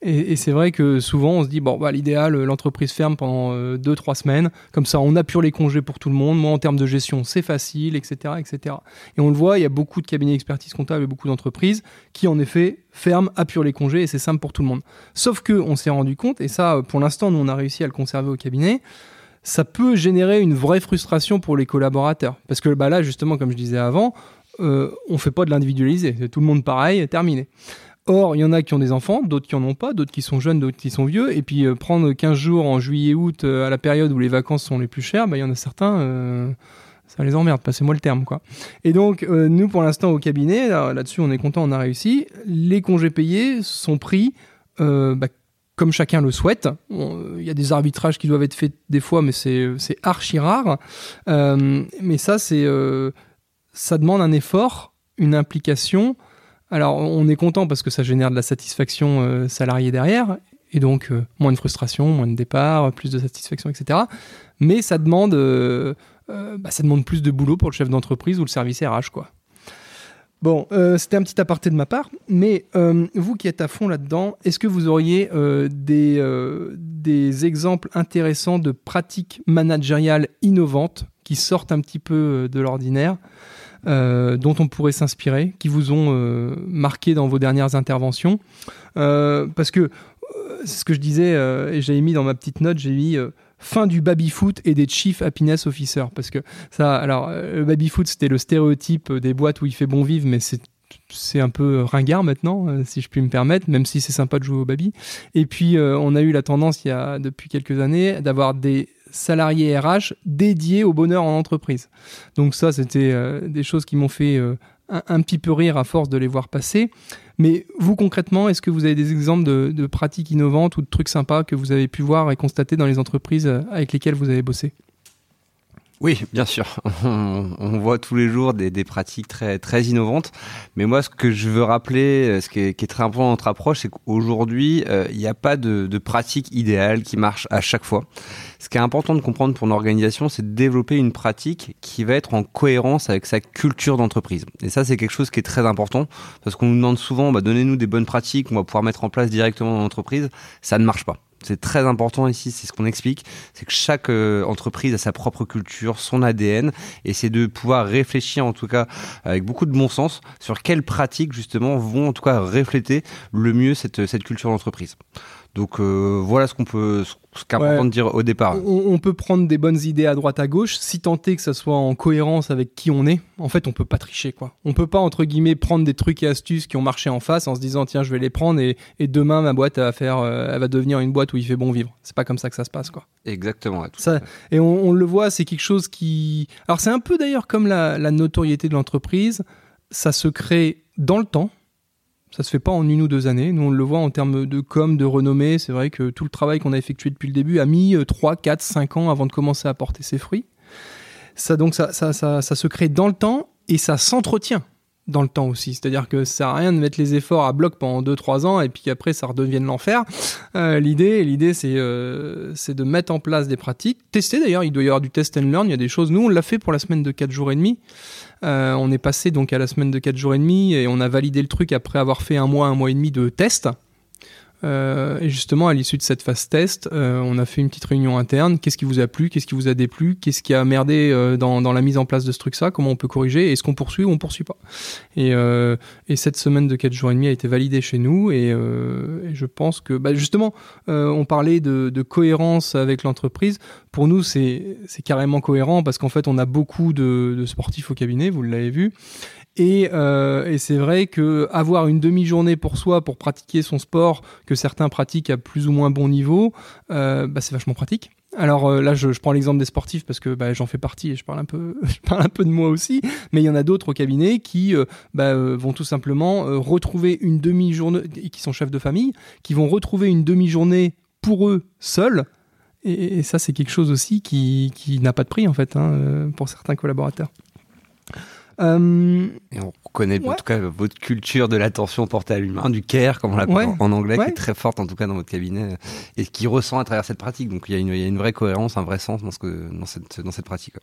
Et, 0.05 0.35
c'est 0.35 0.51
vrai 0.51 0.73
que 0.73 0.99
souvent 0.99 1.31
on 1.31 1.45
se 1.45 1.49
dit 1.49 1.61
bon 1.61 1.79
bah 1.79 1.93
l'idéal 1.93 2.35
l'entreprise 2.35 2.91
ferme 2.93 3.17
pendant 3.17 3.53
euh, 3.53 3.77
deux 3.77 3.95
trois 3.95 4.17
semaines. 4.17 4.51
Comme 4.73 4.85
ça 4.85 4.99
on 4.99 5.15
apure 5.15 5.43
les 5.43 5.53
congés 5.53 5.81
pour 5.81 6.01
tout 6.01 6.09
le 6.09 6.15
monde. 6.17 6.39
Moi 6.39 6.51
en 6.51 6.59
termes 6.59 6.77
de 6.77 6.87
gestion 6.87 7.23
c'est 7.23 7.43
facile 7.43 7.95
etc 7.95 8.35
etc 8.39 8.77
et 9.17 9.21
on 9.21 9.29
le 9.29 9.35
voit 9.35 9.59
il 9.59 9.63
y 9.63 9.65
a 9.65 9.69
beaucoup 9.69 10.01
de 10.03 10.07
cabinets 10.07 10.33
d'expertise 10.33 10.73
comptable 10.73 11.05
et 11.05 11.07
beaucoup 11.07 11.29
d'entreprises 11.29 11.85
qui 12.13 12.27
en 12.27 12.39
effet 12.41 12.81
ferment 12.91 13.31
apurent 13.37 13.63
les 13.63 13.73
congés 13.73 14.03
et 14.03 14.07
c'est 14.09 14.19
simple 14.19 14.41
pour 14.41 14.53
tout 14.53 14.63
le 14.63 14.69
monde. 14.69 14.81
Sauf 15.15 15.41
que 15.41 15.53
on 15.53 15.77
s'est 15.77 15.91
rendu 15.91 16.17
compte 16.17 16.41
et 16.41 16.49
ça 16.49 16.83
pour 16.89 16.99
l'instant 16.99 17.31
nous 17.31 17.39
on 17.39 17.49
a 17.49 17.55
réussi 17.55 17.85
à 17.85 17.87
le 17.87 17.93
conserver 17.93 18.31
au 18.31 18.37
cabinet 18.37 18.83
ça 19.45 19.65
peut 19.65 19.97
générer 19.97 20.41
une 20.41 20.55
vraie 20.55 20.79
frustration 20.81 21.41
pour 21.41 21.57
les 21.57 21.67
collaborateurs. 21.67 22.37
Parce 22.47 22.61
que 22.61 22.69
bah 22.71 22.89
là 22.89 23.03
justement 23.03 23.37
comme 23.37 23.51
je 23.53 23.57
disais 23.57 23.79
avant 23.79 24.15
euh, 24.61 24.91
on 25.09 25.17
fait 25.17 25.31
pas 25.31 25.45
de 25.45 25.51
l'individualiser. 25.51 26.15
C'est 26.19 26.29
tout 26.29 26.41
le 26.41 26.47
monde 26.47 26.65
pareil 26.65 27.07
terminé 27.09 27.49
Or, 28.07 28.35
il 28.35 28.41
y 28.41 28.45
en 28.45 28.53
a 28.53 28.63
qui 28.63 28.75
ont 28.75 28.81
des 28.81 28.91
enfants, 28.91 29.23
d'autres 29.23 29.47
qui 29.47 29.55
en 29.55 29.63
ont 29.63 29.75
pas, 29.75 29.93
d'autres 29.93 30.11
qui 30.11 30.23
sont 30.23 30.41
jeunes, 30.41 30.59
d'autres 30.59 30.77
qui 30.77 30.91
sont 30.91 31.05
vieux. 31.05 31.37
Et 31.37 31.43
puis, 31.43 31.65
euh, 31.65 31.77
prendre 31.77 32.13
15 32.13 32.37
jours 32.37 32.67
en 32.67 32.81
juillet-août 32.81 33.45
euh, 33.45 33.67
à 33.67 33.71
la 33.71 33.79
période 33.79 34.11
où 34.11 34.19
les 34.19 34.29
vacances 34.29 34.65
sont 34.65 34.81
les 34.81 34.89
plus 34.89 35.03
chères, 35.03 35.29
bah, 35.29 35.37
il 35.37 35.41
y 35.41 35.45
en 35.45 35.51
a 35.51 35.55
certains, 35.55 36.01
euh, 36.01 36.53
ça 37.07 37.23
les 37.23 37.37
emmerde, 37.37 37.61
passez-moi 37.63 37.95
le 37.95 38.01
terme. 38.01 38.25
quoi. 38.25 38.41
Et 38.83 38.93
donc, 38.93 39.23
nous, 39.23 39.69
pour 39.69 39.83
l'instant, 39.83 40.11
au 40.11 40.19
cabinet, 40.19 40.69
là, 40.69 40.93
là-dessus, 40.93 41.21
on 41.21 41.31
est 41.31 41.39
content, 41.39 41.63
on 41.63 41.71
a 41.71 41.79
réussi. 41.79 42.27
Les 42.45 42.83
congés 42.83 43.11
payés 43.11 43.63
sont 43.63 43.99
pris 43.99 44.35
bah, 44.79 45.29
comme 45.77 45.93
chacun 45.93 46.21
le 46.21 46.33
souhaite. 46.33 46.69
Il 46.91 47.43
y 47.43 47.51
a 47.51 47.55
des 47.55 47.73
arbitrages 47.73 48.19
qui 48.19 48.27
doivent 48.27 48.43
être 48.43 48.55
faits 48.55 48.73
des 48.89 49.01
fois, 49.01 49.23
mais 49.23 49.33
c'est 49.33 49.77
archi 50.03 50.39
rare. 50.39 50.79
Mais 51.27 52.19
ça, 52.19 52.39
c'est 52.39 52.67
ça 53.75 53.99
demande 53.99 54.23
un 54.23 54.33
effort, 54.33 54.95
une 55.19 55.35
implication. 55.35 56.17
Alors, 56.73 56.97
on 56.97 57.29
est 57.29 57.37
content 57.37 57.67
parce 57.67 57.83
que 57.83 57.91
ça 57.91 58.03
génère 58.03 58.31
de 58.31 58.35
la 58.35 58.41
satisfaction 58.41 59.21
euh, 59.21 59.47
salariée 59.47 59.93
derrière, 59.93 60.39
et 60.73 60.81
donc 60.81 61.13
euh, 61.13 61.27
moins 61.39 61.53
de 61.53 61.59
frustration, 61.59 62.09
moins 62.09 62.27
de 62.27 62.35
départ, 62.35 62.93
plus 62.93 63.11
de 63.11 63.19
satisfaction, 63.19 63.69
etc. 63.69 64.01
Mais 64.59 64.81
ça 64.81 64.97
demande, 64.97 65.35
euh, 65.35 65.93
bah, 66.29 66.71
ça 66.71 66.83
demande 66.83 67.05
plus 67.05 67.21
de 67.21 67.31
boulot 67.31 67.59
pour 67.59 67.69
le 67.69 67.75
chef 67.75 67.91
d'entreprise 67.91 68.41
ou 68.41 68.45
le 68.45 68.49
service 68.49 68.83
RH, 68.83 69.11
quoi. 69.13 69.29
Bon, 70.41 70.67
c'était 70.99 71.17
un 71.17 71.23
petit 71.23 71.41
aparté 71.41 71.71
de 71.71 71.77
ma 71.77 71.87
part, 71.87 72.11
mais 72.27 72.65
vous 73.15 73.37
qui 73.37 73.47
êtes 73.47 73.61
à 73.61 73.69
fond 73.69 73.87
là-dedans, 73.87 74.37
est-ce 74.45 74.59
que 74.59 74.67
vous 74.67 74.89
auriez 74.89 75.31
des 75.71 77.47
exemples 77.47 77.89
intéressants 77.95 78.59
de 78.59 78.73
pratiques 78.73 79.41
managériales 79.47 80.27
innovantes 80.41 81.05
qui 81.23 81.37
sortent 81.37 81.71
un 81.71 81.81
petit 81.81 82.01
peu 82.01 82.49
de 82.51 82.59
l'ordinaire? 82.59 83.19
Euh, 83.87 84.37
dont 84.37 84.55
on 84.61 84.69
pourrait 84.69 84.93
s'inspirer, 84.93 85.55
qui 85.59 85.67
vous 85.67 85.91
ont 85.91 86.15
euh, 86.15 86.55
marqué 86.69 87.15
dans 87.15 87.27
vos 87.27 87.41
dernières 87.41 87.75
interventions. 87.75 88.39
Euh, 88.97 89.47
parce 89.55 89.71
que 89.71 89.91
c'est 90.65 90.79
ce 90.79 90.85
que 90.85 90.95
je 90.95 91.01
disais, 91.01 91.33
et 91.33 91.83
j'avais 91.83 92.01
mis 92.01 92.13
dans 92.13 92.23
ma 92.23 92.35
petite 92.35 92.61
note, 92.61 92.79
j'ai 92.79 92.93
mis 92.93 93.17
fin 93.59 93.89
du 93.89 94.01
baby-foot 94.01 94.61
et 94.65 94.75
des 94.75 94.87
chief 94.87 95.21
happiness 95.21 95.67
officers. 95.67 96.07
Parce 96.15 96.31
que 96.31 96.39
ça, 96.71 96.97
alors, 96.97 97.31
le 97.31 97.65
baby-foot, 97.65 98.07
c'était 98.07 98.29
le 98.29 98.39
stéréotype 98.39 99.13
des 99.13 99.35
boîtes 99.35 99.61
où 99.61 99.67
il 99.67 99.75
fait 99.75 99.87
bon 99.87 100.05
vivre, 100.05 100.27
mais 100.27 100.41
c'est 100.41 100.63
c'est 101.09 101.41
un 101.41 101.49
peu 101.49 101.83
ringard 101.83 102.23
maintenant, 102.23 102.67
si 102.85 103.01
je 103.01 103.09
puis 103.09 103.23
me 103.23 103.29
permettre, 103.29 103.69
même 103.69 103.87
si 103.87 104.01
c'est 104.01 104.13
sympa 104.13 104.39
de 104.39 104.45
jouer 104.45 104.59
au 104.59 104.65
baby. 104.65 104.93
Et 105.35 105.47
puis, 105.47 105.77
on 105.79 106.15
a 106.15 106.21
eu 106.21 106.33
la 106.33 106.43
tendance, 106.43 106.85
il 106.85 106.89
y 106.89 106.91
a 106.93 107.19
depuis 107.19 107.49
quelques 107.49 107.81
années, 107.81 108.21
d'avoir 108.21 108.55
des 108.55 108.89
salariés 109.13 109.79
RH 109.79 110.15
dédiés 110.27 110.85
au 110.85 110.93
bonheur 110.93 111.23
en 111.23 111.39
entreprise. 111.39 111.89
Donc 112.35 112.55
ça, 112.55 112.73
c'était 112.73 113.13
euh, 113.13 113.47
des 113.47 113.63
choses 113.63 113.85
qui 113.85 113.97
m'ont 113.97 114.09
fait 114.09 114.37
euh, 114.37 114.57
un, 114.89 115.21
petit 115.23 115.39
peu 115.39 115.53
rire 115.53 115.77
à 115.77 115.85
force 115.85 116.09
de 116.09 116.19
les 116.19 116.27
voir 116.27 116.49
passer. 116.49 116.91
Mais 117.39 117.67
vous, 117.79 117.97
concrètement, 117.97 118.49
est-ce 118.49 118.61
que 118.61 118.71
vous 118.71 118.85
avez 118.85 118.95
des 118.95 119.13
exemples 119.13 119.45
de, 119.45 119.73
de, 119.75 119.87
pratiques 119.87 120.31
innovantes 120.31 120.77
ou 120.77 120.83
de 120.83 120.89
trucs 120.89 121.09
sympas 121.09 121.45
que 121.45 121.55
vous 121.55 121.73
avez 121.73 121.89
pu 121.89 122.03
voir 122.03 122.31
et 122.31 122.37
constater 122.37 122.77
dans 122.77 122.87
les 122.87 122.99
entreprises 122.99 123.47
avec 123.47 123.93
lesquelles 123.93 124.15
vous 124.15 124.29
avez 124.29 124.43
bossé? 124.43 124.73
Oui, 126.03 126.25
bien 126.33 126.45
sûr. 126.45 126.81
On, 127.05 127.79
voit 127.79 127.97
tous 127.97 128.17
les 128.17 128.29
jours 128.29 128.55
des, 128.55 128.73
des, 128.73 128.83
pratiques 128.83 129.29
très, 129.29 129.61
très 129.61 129.85
innovantes. 129.85 130.33
Mais 130.75 130.85
moi, 130.85 131.01
ce 131.01 131.09
que 131.09 131.31
je 131.31 131.49
veux 131.49 131.63
rappeler, 131.63 132.29
euh, 132.29 132.41
ce 132.41 132.49
qui 132.49 132.59
est, 132.59 132.75
qui 132.75 132.85
est 132.85 132.89
très 132.89 133.05
important 133.05 133.27
dans 133.27 133.31
notre 133.31 133.47
approche, 133.47 133.79
c'est 133.83 133.89
qu'aujourd'hui, 133.89 134.83
euh, 134.89 135.07
il 135.13 135.19
n'y 135.19 135.29
a 135.29 135.35
pas 135.35 135.57
de, 135.57 135.87
de, 135.87 135.99
pratique 135.99 136.49
idéale 136.51 137.05
qui 137.05 137.17
marche 137.17 137.47
à 137.53 137.61
chaque 137.61 137.85
fois. 137.85 138.03
Ce 138.59 138.69
qui 138.69 138.79
est 138.79 138.81
important 138.81 139.15
de 139.15 139.21
comprendre 139.21 139.55
pour 139.55 139.69
une 139.69 139.73
organisation, 139.73 140.29
c'est 140.29 140.43
de 140.43 140.57
développer 140.57 140.97
une 140.97 141.13
pratique 141.13 141.77
qui 141.81 142.03
va 142.03 142.15
être 142.15 142.35
en 142.35 142.43
cohérence 142.43 143.09
avec 143.09 143.25
sa 143.25 143.41
culture 143.41 143.97
d'entreprise. 143.97 144.45
Et 144.61 144.71
ça, 144.71 144.85
c'est 144.85 144.97
quelque 144.97 145.13
chose 145.13 145.31
qui 145.31 145.39
est 145.39 145.45
très 145.45 145.65
important 145.65 146.09
parce 146.43 146.57
qu'on 146.57 146.67
nous 146.67 146.77
demande 146.77 146.99
souvent, 146.99 147.31
bah, 147.31 147.43
donnez-nous 147.43 147.77
des 147.77 147.87
bonnes 147.87 148.07
pratiques, 148.07 148.51
on 148.51 148.57
va 148.57 148.65
pouvoir 148.65 148.83
mettre 148.83 149.05
en 149.05 149.09
place 149.09 149.31
directement 149.31 149.77
dans 149.77 149.83
l'entreprise. 149.83 150.31
Ça 150.63 150.79
ne 150.79 150.85
marche 150.85 151.05
pas 151.05 151.19
c'est 151.47 151.61
très 151.61 151.87
important 151.87 152.29
ici, 152.29 152.51
c'est 152.51 152.67
ce 152.67 152.73
qu'on 152.73 152.87
explique, 152.87 153.25
c'est 153.55 153.65
que 153.65 153.73
chaque 153.73 154.09
euh, 154.09 154.45
entreprise 154.45 154.95
a 154.95 154.99
sa 154.99 155.13
propre 155.13 155.45
culture, 155.45 155.99
son 155.99 156.23
ADN, 156.23 156.73
et 157.05 157.13
c'est 157.13 157.31
de 157.31 157.47
pouvoir 157.47 157.87
réfléchir 157.87 158.47
en 158.47 158.53
tout 158.53 158.67
cas 158.67 158.87
avec 159.25 159.45
beaucoup 159.45 159.67
de 159.67 159.73
bon 159.73 159.89
sens 159.89 160.21
sur 160.41 160.63
quelles 160.63 160.83
pratiques 160.83 161.33
justement 161.33 161.77
vont 161.77 162.09
en 162.09 162.13
tout 162.13 162.23
cas 162.23 162.41
refléter 162.41 163.03
le 163.33 163.53
mieux 163.53 163.75
cette, 163.75 164.07
cette 164.07 164.25
culture 164.25 164.51
d'entreprise. 164.51 164.97
Donc 165.55 165.81
euh, 165.81 166.19
voilà 166.25 166.47
ce 166.47 166.55
qu'on 166.55 166.65
peut, 166.65 167.05
ce 167.05 167.15
important 167.55 167.85
de 167.85 167.91
dire 167.91 168.15
au 168.15 168.23
départ. 168.23 168.57
On, 168.65 168.99
peut 168.99 169.13
prendre 169.13 169.47
des 169.47 169.59
bonnes 169.59 169.79
idées 169.85 170.07
à 170.07 170.15
droite 170.15 170.39
à 170.39 170.47
gauche, 170.47 170.77
si 170.77 171.01
tenter 171.01 171.37
que 171.37 171.43
ça 171.43 171.53
soit 171.53 171.77
en 171.77 171.95
cohérence 171.95 172.51
avec 172.51 172.75
qui 172.75 172.91
on 172.91 173.07
est. 173.07 173.21
En 173.39 173.51
fait, 173.51 173.67
on 173.67 173.73
peut 173.73 173.85
pas 173.85 173.99
tricher 173.99 174.33
quoi. 174.33 174.55
On 174.65 174.73
peut 174.73 174.87
pas 174.87 174.99
entre 174.99 175.25
guillemets 175.25 175.55
prendre 175.55 175.85
des 175.85 175.93
trucs 175.93 176.23
et 176.23 176.27
astuces 176.27 176.67
qui 176.67 176.79
ont 176.79 176.83
marché 176.83 177.11
en 177.11 177.21
face 177.21 177.49
en 177.49 177.55
se 177.55 177.61
disant 177.61 177.85
tiens 177.85 178.03
je 178.03 178.11
vais 178.11 178.19
les 178.19 178.31
prendre 178.31 178.61
et, 178.61 178.77
demain 179.01 179.43
ma 179.43 179.53
boîte 179.53 179.77
elle 179.77 179.85
va 179.85 179.93
faire, 179.93 180.19
euh, 180.19 180.49
elle 180.51 180.61
va 180.61 180.69
devenir 180.69 181.01
une 181.01 181.13
boîte 181.13 181.35
où 181.35 181.37
il 181.37 181.45
fait 181.45 181.57
bon 181.57 181.71
vivre. 181.71 181.95
C'est 182.03 182.17
pas 182.17 182.25
comme 182.25 182.39
ça 182.39 182.49
que 182.49 182.57
ça 182.57 182.65
se 182.65 182.71
passe 182.71 182.91
quoi. 182.91 183.07
Exactement. 183.27 183.85
ça 183.99 184.21
et 184.51 184.59
on, 184.59 184.93
le 184.93 185.05
voit, 185.05 185.31
c'est 185.31 185.45
quelque 185.45 185.61
chose 185.61 185.87
qui. 185.89 186.49
Alors 186.67 186.81
c'est 186.81 186.91
un 186.91 187.01
peu 187.01 187.19
d'ailleurs 187.19 187.47
comme 187.47 187.67
la 187.67 188.11
notoriété 188.11 188.71
de 188.71 188.75
l'entreprise, 188.75 189.43
ça 189.91 190.13
se 190.13 190.29
crée 190.29 190.85
dans 190.97 191.19
le 191.19 191.25
temps 191.25 191.51
ça 192.35 192.43
se 192.43 192.51
fait 192.51 192.59
pas 192.59 192.73
en 192.73 192.89
une 192.89 193.03
ou 193.03 193.09
deux 193.09 193.27
années. 193.27 193.53
Nous, 193.53 193.63
on 193.63 193.71
le 193.71 193.85
voit 193.85 193.99
en 193.99 194.11
termes 194.11 194.47
de 194.47 194.61
com, 194.61 194.97
de 194.97 195.05
renommée. 195.05 195.59
C'est 195.59 195.73
vrai 195.73 195.91
que 195.91 196.11
tout 196.11 196.25
le 196.25 196.31
travail 196.31 196.59
qu'on 196.59 196.73
a 196.73 196.79
effectué 196.79 197.11
depuis 197.11 197.29
le 197.29 197.35
début 197.35 197.61
a 197.61 197.67
mis 197.67 197.95
3, 198.07 198.37
4, 198.37 198.63
5 198.63 198.97
ans 198.97 199.11
avant 199.11 199.27
de 199.27 199.33
commencer 199.33 199.69
à 199.69 199.75
porter 199.75 200.03
ses 200.03 200.19
fruits. 200.19 200.47
Donc, 201.51 201.75
ça 201.75 201.93
se 201.93 202.67
crée 202.67 202.89
dans 202.89 203.07
le 203.07 203.13
temps 203.13 203.49
et 203.69 203.79
ça 203.79 203.99
s'entretient 203.99 204.63
dans 205.09 205.23
le 205.23 205.29
temps 205.29 205.49
aussi. 205.49 205.75
C'est-à-dire 205.75 206.09
que 206.09 206.25
ça 206.25 206.35
sert 206.35 206.49
à 206.49 206.55
rien 206.55 206.73
de 206.73 206.79
mettre 206.79 206.99
les 207.01 207.15
efforts 207.15 207.45
à 207.45 207.53
bloc 207.53 207.77
pendant 207.77 208.03
2-3 208.03 208.47
ans 208.47 208.61
et 208.61 208.69
puis 208.69 208.83
qu'après 208.85 209.13
ça 209.13 209.27
redevienne 209.27 209.65
l'enfer. 209.65 210.05
Euh, 210.55 210.81
l'idée, 210.81 211.25
l'idée 211.25 211.55
c'est, 211.55 211.77
euh, 211.77 212.53
c'est 212.55 212.75
de 212.75 212.85
mettre 212.85 213.13
en 213.13 213.19
place 213.19 213.49
des 213.49 213.57
pratiques. 213.57 213.99
Tester 214.13 214.41
d'ailleurs, 214.41 214.65
il 214.65 214.71
doit 214.71 214.83
y 214.83 214.87
avoir 214.87 215.01
du 215.01 215.11
test 215.11 215.37
and 215.37 215.51
learn. 215.51 215.67
Il 215.67 215.71
y 215.71 215.75
a 215.75 215.79
des 215.79 215.89
choses. 215.89 216.11
Nous, 216.11 216.25
on 216.25 216.29
l'a 216.29 216.43
fait 216.43 216.59
pour 216.59 216.73
la 216.73 216.79
semaine 216.79 217.03
de 217.03 217.11
4 217.11 217.31
jours 217.31 217.51
et 217.51 217.57
demi. 217.57 217.79
Euh, 218.45 218.75
on 218.75 218.91
est 218.91 218.99
passé 218.99 219.31
donc 219.31 219.53
à 219.53 219.59
la 219.59 219.67
semaine 219.67 219.91
de 219.91 219.99
4 219.99 220.17
jours 220.17 220.35
et 220.35 220.39
demi 220.39 220.75
et 220.75 220.87
on 220.89 221.01
a 221.01 221.09
validé 221.09 221.43
le 221.43 221.49
truc 221.49 221.73
après 221.73 221.99
avoir 221.99 222.23
fait 222.23 222.37
un 222.37 222.47
mois, 222.47 222.69
un 222.69 222.75
mois 222.75 222.91
et 222.91 222.95
demi 222.95 223.11
de 223.11 223.29
test. 223.29 223.69
Euh, 224.65 225.19
et 225.21 225.29
justement, 225.29 225.69
à 225.69 225.75
l'issue 225.75 225.97
de 225.97 226.03
cette 226.03 226.23
phase 226.23 226.49
test, 226.49 226.89
euh, 226.93 227.21
on 227.25 227.39
a 227.39 227.45
fait 227.45 227.61
une 227.61 227.69
petite 227.69 227.85
réunion 227.85 228.19
interne. 228.19 228.59
Qu'est-ce 228.59 228.79
qui 228.79 228.85
vous 228.85 229.01
a 229.01 229.07
plu? 229.07 229.29
Qu'est-ce 229.29 229.47
qui 229.47 229.55
vous 229.55 229.69
a 229.69 229.75
déplu? 229.75 230.17
Qu'est-ce 230.17 230.43
qui 230.43 230.55
a 230.55 230.65
merdé 230.65 231.11
euh, 231.11 231.37
dans, 231.37 231.61
dans, 231.61 231.73
la 231.73 231.83
mise 231.83 231.99
en 231.99 232.05
place 232.05 232.25
de 232.25 232.33
ce 232.33 232.39
truc-là? 232.39 232.71
Comment 232.71 232.91
on 232.91 232.97
peut 232.97 233.09
corriger? 233.09 233.53
Est-ce 233.53 233.63
qu'on 233.63 233.75
poursuit 233.75 234.05
ou 234.05 234.11
on 234.11 234.19
poursuit 234.19 234.45
pas? 234.45 234.57
Et, 235.17 235.35
euh, 235.35 235.77
et, 236.09 236.17
cette 236.17 236.37
semaine 236.37 236.69
de 236.69 236.77
4 236.77 236.93
jours 236.93 237.11
et 237.11 237.15
demi 237.15 237.27
a 237.27 237.31
été 237.31 237.49
validée 237.49 237.81
chez 237.81 237.99
nous. 237.99 238.31
Et, 238.31 238.49
et 238.49 239.35
je 239.35 239.47
pense 239.47 239.81
que, 239.81 239.95
bah 239.95 240.15
justement, 240.15 240.55
on 240.87 241.25
parlait 241.25 241.61
de, 241.61 241.91
de, 241.93 242.03
cohérence 242.03 242.75
avec 242.75 243.03
l'entreprise. 243.03 243.59
Pour 243.91 244.07
nous, 244.07 244.23
c'est 244.23 244.77
carrément 245.05 245.41
cohérent 245.41 245.83
parce 245.83 245.99
qu'en 245.99 246.09
fait, 246.09 246.29
on 246.29 246.39
a 246.39 246.45
beaucoup 246.45 246.93
de, 246.93 247.35
de 247.37 247.47
sportifs 247.47 247.91
au 247.91 247.95
cabinet, 247.95 248.31
vous 248.31 248.43
l'avez 248.43 248.71
vu. 248.71 248.93
Et, 249.57 249.91
euh, 249.93 250.47
et 250.47 250.59
c'est 250.59 250.77
vrai 250.77 251.07
que 251.07 251.49
avoir 251.53 251.87
une 251.87 252.01
demi-journée 252.01 252.57
pour 252.57 252.79
soi 252.79 253.05
pour 253.05 253.17
pratiquer 253.19 253.61
son 253.63 253.79
sport 253.79 254.23
que 254.47 254.55
certains 254.55 254.89
pratiquent 254.89 255.31
à 255.31 255.37
plus 255.37 255.69
ou 255.69 255.73
moins 255.73 255.91
bon 255.91 256.09
niveau, 256.09 256.53
euh, 256.91 257.27
bah 257.27 257.41
c'est 257.41 257.55
vachement 257.55 257.75
pratique. 257.75 258.11
Alors 258.35 258.67
euh, 258.67 258.81
là, 258.81 258.95
je, 258.95 259.09
prends 259.21 259.33
l'exemple 259.33 259.59
des 259.59 259.67
sportifs 259.67 260.07
parce 260.07 260.21
que 260.21 260.35
bah, 260.35 260.55
j'en 260.55 260.65
fais 260.65 260.79
partie 260.79 261.11
et 261.11 261.17
je 261.17 261.25
parle 261.25 261.39
un 261.39 261.45
peu, 261.45 261.77
je 261.83 262.01
parle 262.01 262.23
un 262.23 262.31
peu 262.31 262.45
de 262.45 262.51
moi 262.51 262.71
aussi. 262.71 263.03
Mais 263.33 263.43
il 263.43 263.45
y 263.45 263.51
en 263.51 263.55
a 263.55 263.63
d'autres 263.63 263.91
au 263.91 263.93
cabinet 263.93 264.39
qui 264.39 264.75
bah, 265.13 265.35
vont 265.35 265.75
tout 265.75 265.85
simplement 265.85 266.45
retrouver 266.59 267.19
une 267.21 267.39
demi-journée, 267.39 268.09
qui 268.09 268.41
sont 268.41 268.53
chefs 268.53 268.71
de 268.71 268.79
famille, 268.79 269.13
qui 269.43 269.53
vont 269.53 269.69
retrouver 269.69 270.09
une 270.09 270.25
demi-journée 270.25 270.95
pour 271.21 271.49
eux 271.49 271.65
seuls. 271.79 272.25
Et, 272.85 273.23
ça, 273.23 273.39
c'est 273.39 273.53
quelque 273.53 273.71
chose 273.71 273.93
aussi 273.93 274.23
qui, 274.23 274.73
qui 274.75 274.99
n'a 274.99 275.13
pas 275.13 275.23
de 275.23 275.29
prix 275.29 275.47
en 275.47 275.53
fait 275.53 275.77
hein, 275.77 276.31
pour 276.37 276.49
certains 276.49 276.75
collaborateurs. 276.75 277.29
Euh, 278.61 279.29
et 279.51 279.61
on 279.61 279.73
connaît 279.93 280.27
en 280.27 280.35
tout 280.35 280.45
cas 280.45 280.59
votre 280.59 280.95
culture 280.99 281.49
de 281.49 281.57
l'attention 281.57 282.07
portée 282.07 282.35
à 282.35 282.39
l'humain, 282.39 282.71
du 282.71 282.83
care, 282.83 283.21
comme 283.21 283.33
on 283.33 283.37
l'appelle 283.37 283.69
en 283.79 283.93
anglais, 283.93 284.17
qui 284.19 284.25
est 284.25 284.33
très 284.33 284.55
forte 284.55 284.81
en 284.81 284.87
tout 284.87 284.95
cas 284.95 285.07
dans 285.07 285.15
votre 285.15 285.31
cabinet 285.31 285.77
et 286.17 286.25
qui 286.25 286.47
ressent 286.47 286.79
à 286.79 286.85
travers 286.85 287.05
cette 287.05 287.19
pratique. 287.19 287.49
Donc 287.49 287.65
il 287.69 287.75
y, 287.75 287.79
a 287.79 287.81
une, 287.81 287.89
il 287.89 287.99
y 287.99 288.05
a 288.05 288.07
une 288.07 288.19
vraie 288.19 288.33
cohérence, 288.33 288.77
un 288.77 288.83
vrai 288.83 288.99
sens 288.99 289.23
dans, 289.23 289.31
ce 289.31 289.39
que, 289.39 289.69
dans, 289.73 289.87
cette, 289.87 290.21
dans 290.21 290.31
cette 290.31 290.45
pratique. 290.45 290.75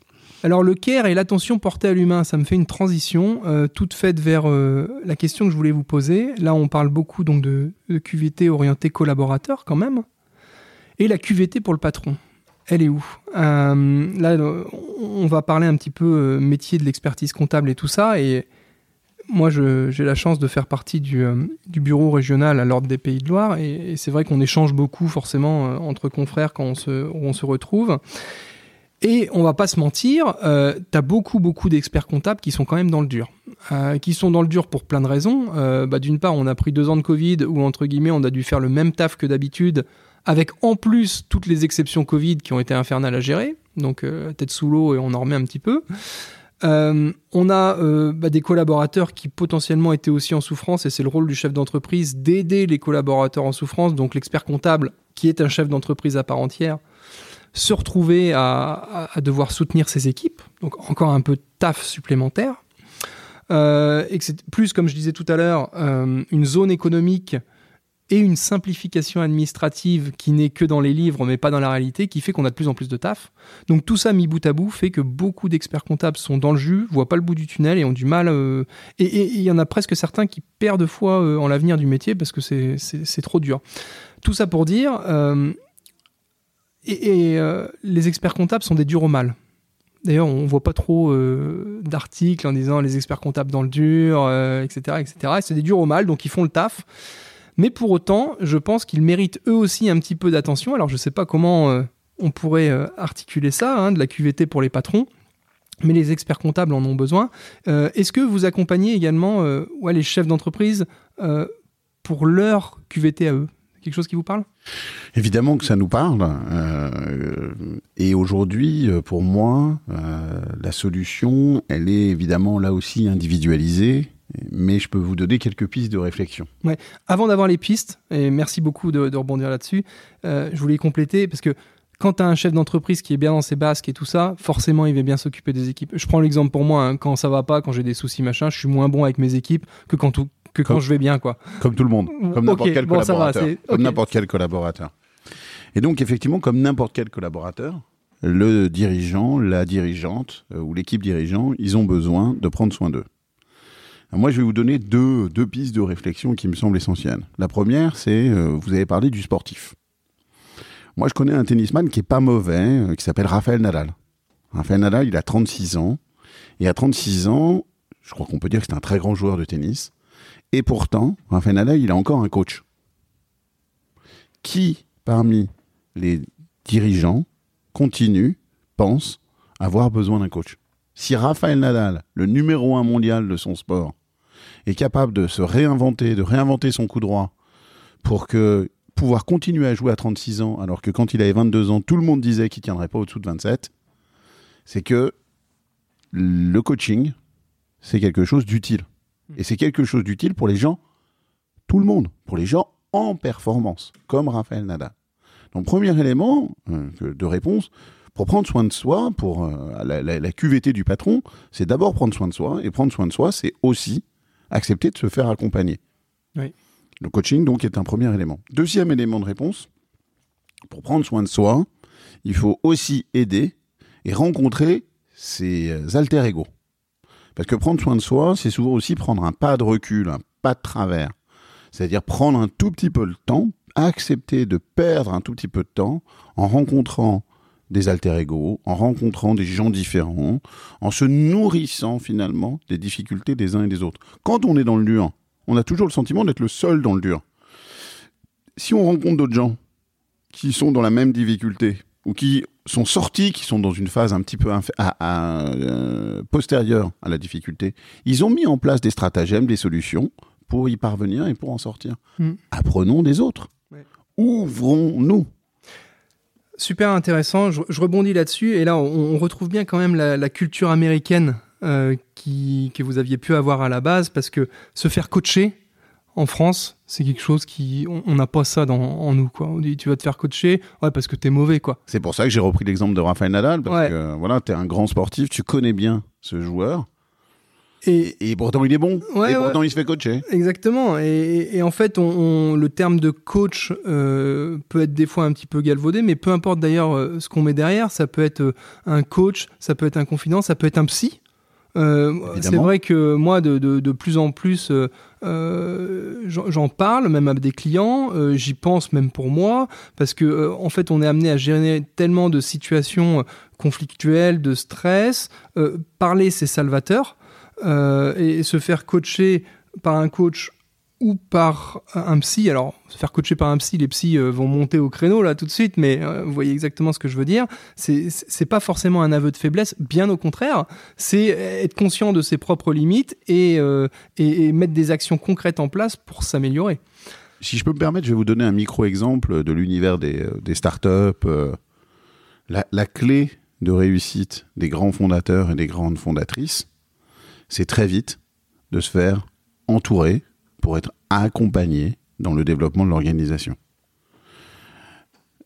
Alors 0.44 0.64
le 0.64 0.74
care 0.74 1.06
et 1.06 1.14
l'attention 1.14 1.60
portée 1.60 1.90
à 1.90 1.94
l'humain, 1.94 2.24
ça 2.24 2.38
me 2.38 2.44
fait 2.44 2.56
une 2.56 2.66
transition 2.66 3.42
euh, 3.46 3.68
toute 3.68 3.94
faite 3.94 4.20
vers 4.20 4.50
euh, 4.50 4.88
la 5.06 5.16
question 5.16 5.46
que 5.46 5.52
je 5.52 5.58
voulais 5.58 5.72
vous 5.72 5.84
poser. 5.84 6.34
Là, 6.38 6.54
on 6.54 6.68
parle 6.68 6.90
beaucoup 6.90 7.24
donc 7.24 7.42
de, 7.42 7.72
de 7.90 7.98
QVT 7.98 8.50
orienté 8.50 8.90
collaborateur 8.90 9.66
quand 9.66 9.76
même, 9.76 10.04
et 10.98 11.08
la 11.08 11.18
QVT 11.18 11.62
pour 11.62 11.74
le 11.74 11.80
patron 11.80 12.18
elle 12.70 12.82
est 12.84 12.90
où? 12.90 13.04
Euh, 13.36 14.08
Là, 14.18 14.38
on 15.02 15.28
va 15.28 15.42
parler 15.42 15.68
un 15.68 15.76
petit 15.76 15.90
peu 15.90 16.06
euh, 16.06 16.40
métier 16.40 16.78
de 16.78 16.84
l'expertise 16.84 17.34
comptable 17.34 17.70
et 17.70 17.76
tout 17.76 17.88
ça. 17.88 18.20
Et 18.20 18.48
moi, 19.28 19.50
j'ai 19.50 20.04
la 20.04 20.16
chance 20.16 20.40
de 20.40 20.48
faire 20.48 20.66
partie 20.66 21.02
du, 21.02 21.24
euh, 21.24 21.36
bureau 21.68 22.12
régional 22.12 22.60
à 22.60 22.66
l'Ordre 22.66 22.88
des 22.88 22.98
Pays 22.98 23.20
de 23.20 23.30
Loire. 23.30 23.58
Et, 23.58 23.96
c'est 23.96 24.12
vrai 24.12 24.24
qu'on 24.24 24.42
échange 24.42 24.74
beaucoup, 24.74 25.08
forcément, 25.08 25.66
entre 25.88 26.10
confrères 26.10 26.54
quand 26.54 26.64
on 26.64 26.76
se, 26.76 27.10
on 27.14 27.34
se 27.34 27.46
retrouve. 27.46 28.00
Et 29.02 29.30
on 29.32 29.44
va 29.44 29.54
pas 29.54 29.68
se 29.68 29.80
mentir, 29.80 30.36
euh, 30.44 30.78
tu 30.92 30.98
as 30.98 31.02
beaucoup, 31.02 31.40
beaucoup 31.40 31.70
d'experts 31.70 32.06
comptables 32.06 32.42
qui 32.42 32.52
sont 32.52 32.66
quand 32.66 32.76
même 32.76 32.92
dans 32.92 33.00
le 33.00 33.08
dur. 33.08 33.30
qui 34.02 34.14
sont 34.14 34.32
dans 34.32 34.42
le 34.42 34.48
dur 34.48 34.68
pour 34.68 34.84
plein 34.84 35.00
de 35.00 35.08
raisons. 35.08 35.46
Bah, 35.86 36.00
d'une 36.00 36.20
part, 36.20 36.34
on 36.34 36.48
a 36.48 36.56
pris 36.56 36.72
deux 36.72 36.90
ans 36.90 36.98
de 36.98 37.02
Covid 37.02 37.46
où, 37.48 37.62
entre 37.62 37.86
guillemets, 37.86 38.12
on 38.12 38.24
a 38.24 38.30
dû 38.30 38.44
faire 38.44 38.60
le 38.60 38.70
même 38.70 38.92
taf 38.92 39.16
que 39.16 39.26
d'habitude 39.26 39.86
avec 40.30 40.52
en 40.62 40.76
plus 40.76 41.26
toutes 41.28 41.48
les 41.48 41.66
exceptions 41.66 42.06
Covid 42.06 42.38
qui 42.38 42.54
ont 42.54 42.60
été 42.60 42.76
infernales 42.76 43.16
à 43.16 43.20
gérer, 43.20 43.56
donc 43.78 44.04
euh, 44.04 44.32
tête 44.32 44.52
sous 44.52 44.70
l'eau 44.70 44.94
et 44.94 45.00
on 45.00 45.16
en 45.16 45.22
remet 45.22 45.34
un 45.34 45.44
petit 45.44 45.58
peu. 45.58 45.82
Euh, 46.64 47.12
on 47.32 47.50
a 47.50 47.76
euh, 47.80 48.14
bah, 48.14 48.30
des 48.30 48.42
collaborateurs 48.42 49.16
qui 49.16 49.28
potentiellement 49.28 49.92
étaient 49.92 50.12
aussi 50.12 50.36
en 50.36 50.42
souffrance 50.42 50.86
et 50.86 50.92
c'est 50.92 51.02
le 51.02 51.10
rôle 51.10 51.26
du 51.26 51.34
chef 51.34 51.52
d'entreprise 51.52 52.16
d'aider 52.16 52.68
les 52.68 52.78
collaborateurs 52.78 53.44
en 53.44 53.52
souffrance, 53.52 53.96
donc 53.96 54.14
l'expert 54.14 54.46
comptable 54.46 54.92
qui 55.16 55.30
est 55.30 55.42
un 55.42 55.50
chef 55.50 55.68
d'entreprise 55.68 56.16
à 56.16 56.24
part 56.24 56.38
entière, 56.38 56.78
se 57.54 57.74
retrouver 57.74 58.32
à, 58.34 59.10
devoir 59.24 59.52
soutenir 59.52 59.90
ses 59.90 60.08
équipes, 60.08 60.44
donc 60.62 60.92
encore 60.92 61.10
un 61.10 61.22
peu 61.22 61.38
de 61.38 61.42
taf 61.58 61.82
supplémentaire. 61.82 62.54
et 63.50 63.54
que 64.20 64.24
c'est 64.24 64.46
plus, 64.52 64.74
comme 64.74 64.88
je 64.88 64.94
disais 64.94 65.12
tout 65.12 65.26
à 65.28 65.38
l'heure, 65.38 65.72
une 65.76 66.46
zone 66.46 66.70
économique 66.70 67.36
et 68.12 68.18
une 68.18 68.36
simplification 68.36 69.22
administrative 69.22 70.12
qui 70.18 70.32
n'est 70.32 70.50
que 70.50 70.66
dans 70.66 70.82
les 70.82 70.94
livres 70.94 71.26
mais 71.26 71.38
pas 71.38 71.52
dans 71.52 71.60
la 71.60 71.70
réalité, 71.70 72.08
qui 72.08 72.22
fait 72.22 72.32
qu'on 72.32 72.46
a 72.46 72.50
de 72.50 72.56
plus 72.56 72.68
en 72.68 72.74
plus 72.74 72.88
de 72.88 72.98
taf. 72.98 73.32
Donc 73.68 73.86
tout 73.86 73.98
ça 73.98 74.14
mis 74.14 74.28
bout 74.28 74.44
à 74.46 74.54
bout 74.54 74.72
fait 74.72 74.90
que 74.92 75.02
beaucoup 75.02 75.48
d'experts 75.48 75.84
comptables 75.84 76.18
sont 76.18 76.38
dans 76.38 76.52
le 76.52 76.58
jus, 76.58 76.88
voient 76.92 77.08
pas 77.08 77.16
le 77.16 77.22
bout 77.22 77.36
du 77.36 77.46
tunnel 77.46 77.78
et 77.78 77.86
ont 77.86 77.92
du 77.92 78.06
mal. 78.06 78.28
Euh, 78.28 78.64
et 78.98 79.26
il 79.26 79.42
y 79.42 79.52
en 79.52 79.60
a 79.60 79.66
presque 79.66 79.96
certains 79.96 80.26
qui 80.26 80.42
perdent 80.60 80.86
foi 80.88 81.22
euh, 81.22 81.38
en 81.38 81.48
l'avenir 81.48 81.78
du 81.78 81.86
métier 81.86 82.16
parce 82.16 82.32
que 82.32 82.42
c'est 82.42 83.22
trop 83.22 83.40
dur. 83.40 83.62
Tout 84.24 84.34
ça 84.34 84.48
pour 84.48 84.66
dire, 84.66 85.00
euh, 85.08 85.54
et, 86.86 87.38
les 87.84 88.08
experts 88.08 88.34
comptables 88.34 88.64
sont 88.64 88.76
des 88.76 88.86
durs 88.86 89.04
au 89.04 89.08
mal. 89.08 89.36
D'ailleurs, 90.06 90.28
on 90.28 90.46
voit 90.46 90.64
pas 90.64 90.74
trop 90.74 91.14
d'articles 91.82 92.48
en 92.48 92.54
disant 92.54 92.80
les 92.82 92.96
experts 92.96 93.20
comptables 93.20 93.52
dans 93.52 93.62
le 93.62 93.70
dur, 93.70 94.30
etc., 94.64 94.98
etc. 95.00 95.34
C'est 95.42 95.54
des 95.54 95.62
durs 95.62 95.78
au 95.78 95.86
mal, 95.86 96.06
donc 96.06 96.26
ils 96.26 96.30
font 96.30 96.44
le 96.44 96.50
taf. 96.50 96.86
Mais 97.60 97.70
pour 97.70 97.92
autant, 97.92 98.38
je 98.40 98.58
pense 98.58 98.86
qu'ils 98.86 99.02
méritent 99.02 99.42
eux 99.46 99.54
aussi 99.54 99.90
un 99.90 100.00
petit 100.00 100.16
peu 100.16 100.32
d'attention. 100.32 100.76
Alors 100.76 100.88
je 100.88 100.94
ne 100.94 100.98
sais 100.98 101.12
pas 101.12 101.26
comment 101.26 101.70
euh, 101.70 101.84
on 102.18 102.32
pourrait 102.32 102.70
euh, 102.70 102.88
articuler 102.96 103.52
ça, 103.52 103.78
hein, 103.78 103.92
de 103.92 104.00
la 104.00 104.08
QVT 104.08 104.46
pour 104.46 104.62
les 104.62 104.70
patrons, 104.70 105.08
mais 105.84 105.94
les 105.94 106.14
experts 106.14 106.40
comptables 106.40 106.74
en 106.74 106.82
ont 106.86 106.96
besoin. 106.96 107.30
Euh, 107.68 107.90
est-ce 107.96 108.14
que 108.14 108.22
vous 108.22 108.46
accompagnez 108.46 108.94
également 108.94 109.44
les 109.92 110.04
chefs 110.04 110.26
d'entreprise 110.26 110.86
pour 112.02 112.26
leur 112.26 112.80
QVT 112.88 113.28
à 113.28 113.34
eux? 113.34 113.50
Quelque 113.82 113.94
chose 113.94 114.08
qui 114.08 114.16
vous 114.16 114.24
parle? 114.24 114.46
Évidemment 115.16 115.58
que 115.58 115.66
ça 115.66 115.76
nous 115.76 115.90
parle. 115.90 116.26
et 117.98 118.14
aujourd'hui, 118.14 118.90
pour 119.04 119.22
moi, 119.22 119.82
la 120.62 120.72
solution, 120.72 121.62
elle 121.68 121.90
est 121.90 122.08
évidemment 122.08 122.58
là 122.58 122.72
aussi 122.72 123.10
individualisée 123.10 124.10
mais 124.52 124.80
je 124.80 124.90
peux 124.90 124.98
vous 124.98 125.16
donner 125.16 125.40
quelques 125.40 125.68
pistes 125.68 125.92
de 125.92 125.98
réflexion. 125.98 126.48
Ouais. 126.64 126.78
Avant 127.08 127.28
d'avoir 127.28 127.48
les 127.48 127.58
pistes, 127.58 128.00
et 128.12 128.30
merci 128.30 128.62
beaucoup 128.62 128.92
de, 128.92 129.16
rebondir 129.16 129.50
là-dessus, 129.50 129.84
euh, 130.26 130.50
je 130.54 130.60
voulais 130.60 130.78
compléter 130.78 131.28
parce 131.28 131.42
que 131.42 131.56
quand 132.00 132.14
tu 132.14 132.24
as 132.24 132.28
un 132.28 132.36
chef 132.36 132.54
d'entreprise 132.54 133.02
qui 133.02 133.14
est 133.14 133.18
bien 133.18 133.32
dans 133.32 133.42
ses 133.42 133.56
basques 133.56 133.90
et 133.90 133.94
tout 133.94 134.06
ça, 134.06 134.34
forcément, 134.38 134.86
il 134.86 134.96
va 134.96 135.02
bien 135.02 135.18
s'occuper 135.18 135.52
des 135.52 135.68
équipes. 135.68 135.92
Je 135.94 136.08
prends 136.08 136.22
l'exemple 136.22 136.50
pour 136.50 136.64
moi, 136.64 136.86
hein, 136.86 136.98
quand 136.98 137.16
ça 137.16 137.28
va 137.28 137.44
pas, 137.44 137.62
quand 137.62 137.74
j'ai 137.74 137.84
des 137.84 137.94
soucis, 137.94 138.24
machin, 138.24 138.50
je 138.50 138.58
suis 138.58 138.70
moins 138.70 138.88
bon 138.88 139.04
avec 139.04 139.18
mes 139.18 139.36
équipes 139.36 139.66
que 139.88 139.98
quand, 139.98 140.12
tout, 140.12 140.30
que 140.54 140.62
quand 140.62 140.76
Comme- 140.76 140.84
je 140.84 140.90
vais 140.90 140.98
bien, 140.98 141.20
quoi. 141.20 141.38
Comme 141.60 141.76
tout 141.76 141.84
le 141.84 141.90
monde, 141.90 142.08
comme 142.34 142.46
n'importe 142.46 142.74
quel 142.74 142.86
bon, 142.86 143.04
ça 143.04 143.14
va, 143.14 143.32
collaborateur. 143.32 143.58
Comme 143.68 143.76
ok. 143.76 143.82
n'importe 143.82 144.10
quel 144.12 144.28
collaborateur. 144.28 144.92
Et 145.76 145.82
donc, 145.82 146.02
effectivement, 146.02 146.40
comme 146.40 146.60
n'importe 146.60 146.94
quel 146.94 147.10
collaborateur, 147.10 147.82
le 148.22 148.70
dirigeant, 148.70 149.40
la 149.40 149.66
dirigeante 149.66 150.46
euh, 150.54 150.60
ou 150.60 150.74
l'équipe 150.74 151.02
dirigeant, 151.02 151.54
ils 151.58 151.78
ont 151.78 151.84
besoin 151.84 152.36
de 152.40 152.48
prendre 152.48 152.74
soin 152.74 152.90
d'eux. 152.90 153.06
Moi, 154.12 154.32
je 154.32 154.38
vais 154.38 154.44
vous 154.44 154.54
donner 154.54 154.80
deux, 154.80 155.30
deux 155.30 155.46
pistes 155.46 155.76
de 155.76 155.82
réflexion 155.82 156.34
qui 156.34 156.48
me 156.48 156.56
semblent 156.56 156.78
essentielles. 156.78 157.26
La 157.38 157.48
première, 157.48 157.96
c'est, 157.96 158.30
euh, 158.30 158.58
vous 158.60 158.74
avez 158.74 158.88
parlé 158.88 159.12
du 159.12 159.22
sportif. 159.22 159.76
Moi, 160.98 161.08
je 161.08 161.14
connais 161.14 161.34
un 161.34 161.46
tennisman 161.46 161.90
qui 161.90 162.00
est 162.00 162.04
pas 162.04 162.20
mauvais, 162.20 162.58
euh, 162.58 162.96
qui 162.96 163.04
s'appelle 163.04 163.28
Raphaël 163.28 163.62
Nadal. 163.62 163.94
Raphaël 164.52 164.82
Nadal, 164.82 165.08
il 165.08 165.16
a 165.16 165.22
36 165.22 165.78
ans. 165.78 166.00
Et 166.60 166.68
à 166.68 166.74
36 166.74 167.28
ans, 167.28 167.66
je 168.02 168.12
crois 168.12 168.26
qu'on 168.26 168.40
peut 168.40 168.50
dire 168.50 168.62
que 168.62 168.66
c'est 168.68 168.76
un 168.76 168.80
très 168.80 168.98
grand 168.98 169.14
joueur 169.14 169.38
de 169.38 169.46
tennis. 169.46 169.92
Et 170.54 170.64
pourtant, 170.64 171.16
Raphaël 171.30 171.56
Nadal, 171.56 171.80
il 171.80 171.92
a 171.92 171.96
encore 171.96 172.24
un 172.24 172.30
coach. 172.30 172.64
Qui, 174.42 174.86
parmi 175.06 175.50
les 175.96 176.22
dirigeants, 176.66 177.26
continue, 177.74 178.40
pense 178.76 179.20
avoir 179.60 179.92
besoin 179.92 180.20
d'un 180.20 180.30
coach? 180.30 180.58
Si 180.96 181.16
Raphaël 181.16 181.60
Nadal, 181.60 182.04
le 182.16 182.26
numéro 182.26 182.76
un 182.76 182.84
mondial 182.84 183.28
de 183.28 183.38
son 183.38 183.54
sport, 183.54 183.94
est 184.66 184.76
capable 184.76 185.14
de 185.14 185.28
se 185.28 185.42
réinventer, 185.42 186.16
de 186.16 186.22
réinventer 186.22 186.72
son 186.72 186.88
coup 186.88 187.00
droit 187.00 187.34
pour 188.04 188.28
que 188.28 188.70
pouvoir 188.96 189.26
continuer 189.26 189.68
à 189.68 189.76
jouer 189.76 189.92
à 189.92 189.96
36 189.96 190.42
ans, 190.42 190.60
alors 190.60 190.82
que 190.82 190.92
quand 190.92 191.14
il 191.14 191.22
avait 191.22 191.34
22 191.34 191.70
ans, 191.72 191.82
tout 191.82 191.96
le 191.96 192.02
monde 192.04 192.22
disait 192.22 192.50
qu'il 192.50 192.62
tiendrait 192.64 192.88
pas 192.90 193.00
au-dessous 193.00 193.20
de 193.20 193.26
27, 193.28 193.72
c'est 194.66 194.82
que 194.82 195.14
le 196.12 196.62
coaching, 196.62 197.14
c'est 197.82 198.00
quelque 198.00 198.26
chose 198.26 198.46
d'utile. 198.46 198.82
Et 199.38 199.44
c'est 199.44 199.58
quelque 199.58 199.84
chose 199.84 200.04
d'utile 200.04 200.34
pour 200.34 200.48
les 200.48 200.56
gens, 200.56 200.80
tout 201.68 201.80
le 201.80 201.86
monde, 201.86 202.08
pour 202.26 202.36
les 202.36 202.46
gens 202.46 202.68
en 202.94 203.16
performance, 203.16 203.92
comme 204.08 204.28
Raphaël 204.28 204.66
Nadal. 204.66 204.92
Donc, 205.54 205.66
premier 205.66 205.98
élément 206.00 206.56
euh, 206.70 206.90
de 207.02 207.26
réponse, 207.26 207.70
pour 208.16 208.26
prendre 208.26 208.48
soin 208.48 208.64
de 208.64 208.74
soi, 208.74 209.12
pour 209.16 209.46
euh, 209.46 209.84
la, 209.86 210.02
la- 210.02 210.20
la 210.20 210.32
QVT 210.32 210.74
du 210.74 210.84
patron, 210.84 211.22
c'est 211.52 211.66
d'abord 211.68 211.94
prendre 211.94 212.14
soin 212.14 212.28
de 212.28 212.34
soi, 212.34 212.60
et 212.64 212.72
prendre 212.72 212.92
soin 212.92 213.08
de 213.08 213.14
soi, 213.14 213.32
c'est 213.32 213.54
aussi 213.62 214.04
accepter 214.50 214.92
de 214.92 214.98
se 214.98 215.10
faire 215.10 215.30
accompagner. 215.30 215.80
Oui. 216.36 216.54
Le 217.02 217.10
coaching, 217.10 217.46
donc, 217.46 217.64
est 217.64 217.78
un 217.78 217.84
premier 217.84 218.14
élément. 218.14 218.40
Deuxième 218.52 218.92
élément 218.92 219.20
de 219.20 219.26
réponse, 219.26 219.70
pour 220.70 220.82
prendre 220.82 221.06
soin 221.06 221.24
de 221.24 221.28
soi, 221.28 221.66
il 222.24 222.36
faut 222.36 222.60
aussi 222.64 223.06
aider 223.14 223.56
et 224.06 224.14
rencontrer 224.14 224.86
ses 225.16 225.72
euh, 225.72 225.98
alter 225.98 226.26
ego. 226.26 226.46
Parce 227.36 227.48
que 227.48 227.56
prendre 227.56 227.80
soin 227.80 227.96
de 227.96 228.02
soi, 228.02 228.36
c'est 228.36 228.50
souvent 228.50 228.72
aussi 228.72 228.96
prendre 228.96 229.24
un 229.24 229.32
pas 229.32 229.56
de 229.56 229.64
recul, 229.64 230.10
un 230.10 230.20
pas 230.42 230.54
de 230.54 230.62
travers. 230.62 231.12
C'est-à-dire 231.72 232.04
prendre 232.04 232.40
un 232.40 232.48
tout 232.48 232.72
petit 232.72 232.90
peu 232.90 233.06
le 233.06 233.16
temps, 233.26 233.50
accepter 233.76 234.46
de 234.46 234.58
perdre 234.58 235.14
un 235.14 235.22
tout 235.22 235.34
petit 235.34 235.48
peu 235.48 235.64
de 235.64 235.70
temps 235.70 236.04
en 236.36 236.48
rencontrant 236.48 237.24
des 237.70 237.88
alter 237.90 238.18
ego, 238.20 238.60
en 238.66 238.76
rencontrant 238.76 239.36
des 239.36 239.46
gens 239.46 239.70
différents, 239.70 240.40
en 240.82 240.92
se 240.92 241.06
nourrissant 241.06 242.00
finalement 242.00 242.60
des 242.70 242.78
difficultés 242.78 243.36
des 243.36 243.56
uns 243.56 243.64
et 243.66 243.68
des 243.68 243.84
autres. 243.84 244.00
Quand 244.24 244.46
on 244.46 244.58
est 244.58 244.64
dans 244.64 244.78
le 244.78 244.86
dur, 244.86 245.12
on 245.48 245.56
a 245.58 245.64
toujours 245.64 245.88
le 245.88 245.94
sentiment 245.94 246.26
d'être 246.26 246.40
le 246.40 246.48
seul 246.48 246.82
dans 246.82 246.94
le 246.94 247.02
dur. 247.02 247.22
Si 248.58 248.74
on 248.74 248.84
rencontre 248.86 249.18
d'autres 249.18 249.34
gens 249.34 249.56
qui 250.34 250.52
sont 250.54 250.72
dans 250.72 250.82
la 250.82 250.90
même 250.90 251.12
difficulté 251.12 251.78
ou 252.06 252.14
qui 252.14 252.44
sont 252.66 252.86
sortis, 252.86 253.32
qui 253.32 253.46
sont 253.46 253.60
dans 253.60 253.72
une 253.72 253.88
phase 253.88 254.14
un 254.14 254.22
petit 254.22 254.38
peu 254.38 254.52
à- 254.52 254.62
à, 254.78 255.48
euh, 255.54 256.22
postérieure 256.30 256.92
à 257.02 257.10
la 257.10 257.18
difficulté, 257.18 257.74
ils 258.06 258.24
ont 258.24 258.30
mis 258.30 258.46
en 258.46 258.58
place 258.58 258.82
des 258.82 258.92
stratagèmes, 258.92 259.48
des 259.48 259.56
solutions 259.56 260.12
pour 260.48 260.70
y 260.70 260.78
parvenir 260.78 261.28
et 261.28 261.34
pour 261.36 261.52
en 261.52 261.58
sortir. 261.58 261.96
Mm. 262.20 262.32
Apprenons 262.52 263.02
des 263.04 263.20
autres. 263.20 263.48
Ouais. 263.72 263.86
Ouvrons-nous. 264.18 265.26
Super 266.60 266.90
intéressant. 266.92 267.52
Je, 267.52 267.62
je 267.70 267.82
rebondis 267.82 268.14
là-dessus. 268.14 268.56
Et 268.56 268.66
là, 268.66 268.78
on, 268.78 269.16
on 269.16 269.18
retrouve 269.18 269.50
bien 269.50 269.66
quand 269.66 269.78
même 269.80 269.96
la, 269.96 270.18
la 270.18 270.30
culture 270.30 270.70
américaine 270.70 271.36
euh, 271.64 271.96
qui, 272.16 272.72
que 272.76 272.84
vous 272.84 272.98
aviez 272.98 273.18
pu 273.18 273.34
avoir 273.34 273.62
à 273.62 273.70
la 273.70 273.82
base, 273.82 274.10
parce 274.10 274.30
que 274.30 274.48
se 274.74 274.88
faire 274.90 275.10
coacher 275.10 275.54
en 276.16 276.26
France, 276.26 276.78
c'est 276.86 277.04
quelque 277.06 277.22
chose 277.22 277.46
qui. 277.46 277.86
On 277.90 278.16
n'a 278.16 278.28
pas 278.28 278.44
ça 278.44 278.66
dans, 278.66 278.80
en 278.82 279.14
nous. 279.14 279.30
Quoi. 279.30 279.48
On 279.48 279.60
dit 279.60 279.78
tu 279.78 279.88
vas 279.90 279.96
te 279.96 280.04
faire 280.04 280.18
coacher, 280.18 280.62
ouais, 280.82 280.92
parce 280.92 281.08
que 281.08 281.16
t'es 281.16 281.30
mauvais. 281.30 281.60
quoi. 281.62 281.80
C'est 281.86 282.00
pour 282.02 282.14
ça 282.14 282.24
que 282.26 282.30
j'ai 282.30 282.40
repris 282.42 282.66
l'exemple 282.66 282.94
de 282.94 283.00
Rafael 283.02 283.32
Nadal, 283.32 283.62
parce 283.62 283.76
Ouais. 283.84 283.90
que 283.90 284.16
voilà, 284.16 284.42
tu 284.42 284.52
es 284.52 284.56
un 284.56 284.66
grand 284.66 284.88
sportif, 284.88 285.30
tu 285.30 285.44
connais 285.44 285.72
bien 285.74 286.04
ce 286.20 286.42
joueur, 286.42 286.88
Et, 287.86 288.32
et 288.32 288.36
pourtant 288.36 288.66
il 288.66 288.74
est 288.74 288.78
bon, 288.78 289.00
Ouais, 289.16 289.32
et 289.32 289.36
ouais. 289.38 289.42
pourtant 289.44 289.64
il 289.64 289.70
se 289.70 289.76
fait 289.76 289.86
coacher. 289.86 290.22
Exactement. 290.32 291.00
Et, 291.00 291.50
et 291.54 291.62
en 291.64 291.72
fait, 291.72 291.98
on, 291.98 292.04
on- 292.10 292.56
le 292.56 292.68
terme 292.70 293.00
de 293.00 293.10
coach 293.10 293.72
euh, 293.88 294.58
peut 294.68 294.82
être 294.82 294.94
des 294.94 295.06
fois 295.06 295.24
un 295.26 295.32
petit 295.34 295.48
peu 295.48 295.62
galvaudé, 295.62 296.02
mais 296.02 296.16
peu 296.16 296.32
importe 296.32 296.60
d'ailleurs 296.60 296.96
euh, 296.96 297.20
ce 297.20 297.30
qu'on 297.30 297.42
met 297.42 297.54
derrière. 297.54 297.90
Ça 297.92 298.06
peut 298.08 298.24
être 298.24 298.42
euh, 298.42 298.54
un 298.86 299.02
coach, 299.04 299.48
ça 299.60 299.76
peut 299.76 299.86
être 299.86 299.98
un 299.98 300.06
confident, 300.06 300.42
ça 300.42 300.56
peut 300.56 300.68
être 300.68 300.78
un 300.78 300.86
psy. 300.86 301.22
Euh, 301.78 302.14
c'est 302.42 302.56
vrai 302.56 302.80
que 302.80 303.14
moi, 303.14 303.42
de, 303.42 303.60
de- 303.60 303.80
de 303.80 303.92
plus 303.92 304.18
en 304.18 304.32
plus, 304.32 304.72
euh, 305.24 306.22
j'en 306.26 306.68
parle, 306.68 307.08
même 307.10 307.28
à 307.28 307.34
des 307.36 307.52
clients, 307.52 308.10
euh, 308.14 308.34
j'y 308.36 308.56
pense 308.56 308.92
même 308.92 309.12
pour 309.12 309.30
moi, 309.30 309.68
parce 309.96 310.14
que 310.14 310.50
en 310.52 310.70
fait, 310.70 310.92
on 310.92 311.02
est 311.02 311.08
amené 311.08 311.30
à 311.30 311.38
gérer 311.38 311.84
tellement 311.96 312.30
de 312.30 312.42
situations 312.42 313.24
conflictuelles, 313.58 314.42
de 314.42 314.54
stress. 314.56 315.30
Parler, 316.00 316.32
c'est 316.32 316.48
salvateur. 316.48 317.18
Euh, 317.66 318.16
et 318.16 318.44
se 318.44 318.58
faire 318.58 318.86
coacher 318.86 319.44
par 319.84 319.98
un 319.98 320.08
coach 320.08 320.50
ou 321.02 321.16
par 321.16 321.82
un 321.94 322.18
psy. 322.20 322.50
Alors, 322.50 322.74
se 322.88 322.98
faire 322.98 323.12
coacher 323.12 323.36
par 323.36 323.50
un 323.50 323.58
psy, 323.58 323.78
les 323.78 323.90
psys 323.90 324.18
euh, 324.18 324.30
vont 324.30 324.48
monter 324.48 324.80
au 324.80 324.90
créneau 324.90 325.22
là 325.22 325.36
tout 325.36 325.46
de 325.46 325.52
suite, 325.52 325.76
mais 325.76 326.00
euh, 326.02 326.24
vous 326.24 326.32
voyez 326.32 326.54
exactement 326.54 326.94
ce 326.94 327.00
que 327.00 327.10
je 327.10 327.18
veux 327.18 327.26
dire. 327.26 327.48
C'est 327.76 328.46
pas 328.46 328.62
forcément 328.62 329.04
un 329.04 329.12
aveu 329.12 329.32
de 329.32 329.36
faiblesse, 329.36 329.76
bien 329.78 330.10
au 330.10 330.16
contraire. 330.16 330.66
C'est 330.96 331.28
être 331.28 331.74
conscient 331.74 332.14
de 332.14 332.22
ses 332.22 332.38
propres 332.38 332.74
limites 332.74 333.18
et, 333.28 333.56
et, 333.56 334.46
et 334.46 334.52
mettre 334.54 334.74
des 334.74 334.92
actions 334.92 335.18
concrètes 335.18 335.60
en 335.60 335.68
place 335.68 335.98
pour 335.98 336.24
s'améliorer. 336.24 336.80
Si 337.42 337.58
je 337.58 337.66
peux 337.66 337.74
me 337.74 337.78
permettre, 337.78 338.06
je 338.06 338.12
vais 338.12 338.18
vous 338.18 338.26
donner 338.26 338.46
un 338.46 338.54
micro-exemple 338.54 339.44
de 339.44 339.52
l'univers 339.52 339.98
des, 339.98 340.28
des 340.42 340.56
startups. 340.56 341.28
La, 342.48 342.66
la 342.72 342.86
clé 342.86 343.32
de 343.62 343.72
réussite 343.72 344.46
des 344.56 344.70
grands 344.70 344.94
fondateurs 344.94 345.52
et 345.52 345.56
des 345.56 345.68
grandes 345.68 345.98
fondatrices, 345.98 346.69
c'est 347.50 347.66
très 347.66 347.88
vite 347.88 348.20
de 348.72 348.80
se 348.80 348.90
faire 348.90 349.26
entourer 349.68 350.24
pour 350.62 350.78
être 350.78 350.92
accompagné 351.10 351.98
dans 352.20 352.34
le 352.34 352.44
développement 352.44 352.86
de 352.86 352.90
l'organisation. 352.90 353.56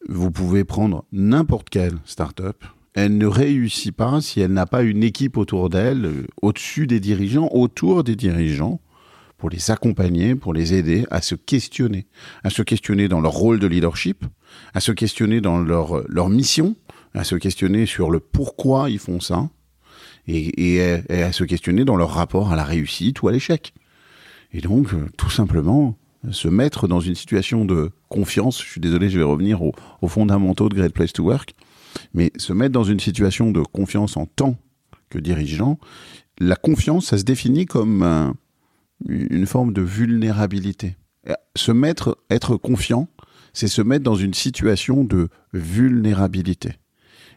Vous 0.07 0.31
pouvez 0.31 0.65
prendre 0.65 1.05
n'importe 1.11 1.69
quelle 1.69 1.97
startup, 2.03 2.63
elle 2.93 3.17
ne 3.17 3.25
réussit 3.25 3.95
pas 3.95 4.21
si 4.21 4.41
elle 4.41 4.53
n'a 4.53 4.65
pas 4.65 4.83
une 4.83 5.03
équipe 5.03 5.37
autour 5.37 5.69
d'elle, 5.69 6.05
euh, 6.05 6.27
au-dessus 6.41 6.85
des 6.85 6.99
dirigeants, 6.99 7.49
autour 7.51 8.03
des 8.03 8.15
dirigeants, 8.15 8.81
pour 9.37 9.49
les 9.49 9.71
accompagner, 9.71 10.35
pour 10.35 10.53
les 10.53 10.73
aider 10.73 11.05
à 11.09 11.21
se 11.21 11.35
questionner, 11.35 12.05
à 12.43 12.49
se 12.49 12.61
questionner 12.61 13.07
dans 13.07 13.19
leur 13.19 13.33
rôle 13.33 13.59
de 13.59 13.67
leadership, 13.67 14.25
à 14.73 14.79
se 14.79 14.91
questionner 14.91 15.41
dans 15.41 15.57
leur, 15.57 16.03
leur 16.07 16.29
mission, 16.29 16.75
à 17.13 17.23
se 17.23 17.35
questionner 17.35 17.85
sur 17.85 18.09
le 18.11 18.19
pourquoi 18.19 18.89
ils 18.89 18.99
font 18.99 19.19
ça, 19.19 19.49
et, 20.27 20.77
et, 20.77 21.01
et 21.09 21.23
à 21.23 21.31
se 21.31 21.43
questionner 21.43 21.85
dans 21.85 21.95
leur 21.95 22.11
rapport 22.11 22.51
à 22.51 22.55
la 22.55 22.63
réussite 22.63 23.21
ou 23.21 23.27
à 23.27 23.31
l'échec. 23.31 23.73
Et 24.51 24.61
donc, 24.61 24.93
euh, 24.93 25.07
tout 25.17 25.29
simplement, 25.29 25.97
se 26.31 26.47
mettre 26.47 26.87
dans 26.87 26.99
une 27.01 27.15
situation 27.15 27.65
de 27.65 27.91
confiance, 28.07 28.61
je 28.63 28.67
suis 28.69 28.81
désolé, 28.81 29.09
je 29.09 29.17
vais 29.17 29.23
revenir 29.25 29.61
aux, 29.61 29.73
aux 30.01 30.07
fondamentaux 30.07 30.69
de 30.69 30.75
Great 30.75 30.93
Place 30.93 31.11
to 31.13 31.23
Work, 31.23 31.53
mais 32.13 32.31
se 32.37 32.53
mettre 32.53 32.71
dans 32.73 32.83
une 32.83 32.99
situation 32.99 33.51
de 33.51 33.61
confiance 33.61 34.15
en 34.15 34.25
tant 34.25 34.55
que 35.09 35.19
dirigeant, 35.19 35.79
la 36.39 36.55
confiance, 36.55 37.07
ça 37.07 37.17
se 37.17 37.23
définit 37.23 37.65
comme 37.65 38.03
un- 38.03 38.35
une 39.07 39.45
forme 39.45 39.73
de 39.73 39.81
vulnérabilité. 39.81 40.95
Euh, 41.27 41.33
Se 41.55 41.71
mettre, 41.71 42.17
être 42.29 42.55
confiant, 42.57 43.07
c'est 43.53 43.67
se 43.67 43.81
mettre 43.81 44.03
dans 44.03 44.15
une 44.15 44.33
situation 44.33 45.03
de 45.03 45.29
vulnérabilité. 45.53 46.71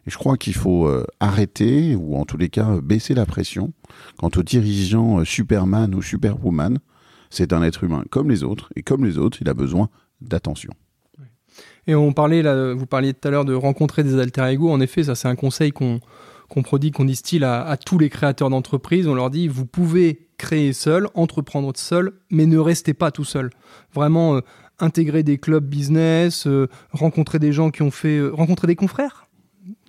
Et 0.07 0.11
je 0.11 0.19
crois 0.19 0.37
qu'il 0.37 0.55
faut 0.55 0.87
euh, 0.87 1.05
arrêter, 1.19 1.97
ou 1.97 2.17
en 2.17 2.25
tous 2.25 2.37
les 2.37 2.49
cas 2.49 2.71
euh, 2.71 2.81
baisser 2.81 3.15
la 3.15 3.27
pression, 3.27 3.73
quant 4.19 4.31
au 4.37 4.43
dirigeant 4.43 5.21
euh, 5.21 5.25
Superman 5.25 5.95
ou 5.95 6.03
Superwoman. 6.03 6.79
C'est 7.29 7.53
un 7.53 7.63
être 7.63 7.83
humain 7.83 8.05
comme 8.11 8.31
les 8.31 8.45
autres, 8.45 8.71
et 8.77 8.83
comme 8.83 9.05
les 9.05 9.19
autres, 9.19 9.39
il 9.41 9.49
a 9.49 9.55
besoin 9.55 9.89
d'attention. 10.21 10.73
Et 11.89 11.95
on 11.95 12.13
parlait 12.13 12.43
là, 12.43 12.73
vous 12.75 12.87
parliez 12.87 13.15
tout 13.15 13.27
à 13.27 13.31
l'heure 13.31 13.45
de 13.45 13.55
rencontrer 13.55 14.05
des 14.05 14.19
alter 14.19 14.45
ego. 14.49 14.71
En 14.71 14.81
effet, 14.81 15.05
ça 15.05 15.15
c'est 15.15 15.29
un 15.29 15.37
conseil 15.37 15.73
qu'on 15.73 16.01
qu'on 16.49 16.63
prodigue, 16.63 16.95
qu'on 16.95 17.05
distille 17.05 17.43
à, 17.43 17.67
à 17.67 17.77
tous 17.77 17.99
les 17.99 18.09
créateurs 18.09 18.51
d'entreprises. 18.51 19.09
On 19.09 19.15
leur 19.15 19.31
dit 19.31 19.49
vous 19.49 19.67
pouvez 19.67 20.29
créer 20.39 20.73
seul, 20.73 21.09
entreprendre 21.15 21.73
seul, 21.77 22.13
mais 22.31 22.47
ne 22.47 22.59
restez 22.59 22.95
pas 22.95 23.11
tout 23.11 23.25
seul. 23.25 23.51
Vraiment, 23.93 24.41
intégrer 24.79 25.25
des 25.25 25.39
clubs 25.39 25.65
business, 25.65 26.47
rencontrer 26.93 27.39
des 27.41 27.53
gens 27.53 27.71
qui 27.71 27.83
ont 27.83 27.91
fait, 27.91 28.21
rencontrer 28.29 28.69
des 28.69 28.77
confrères 28.77 29.26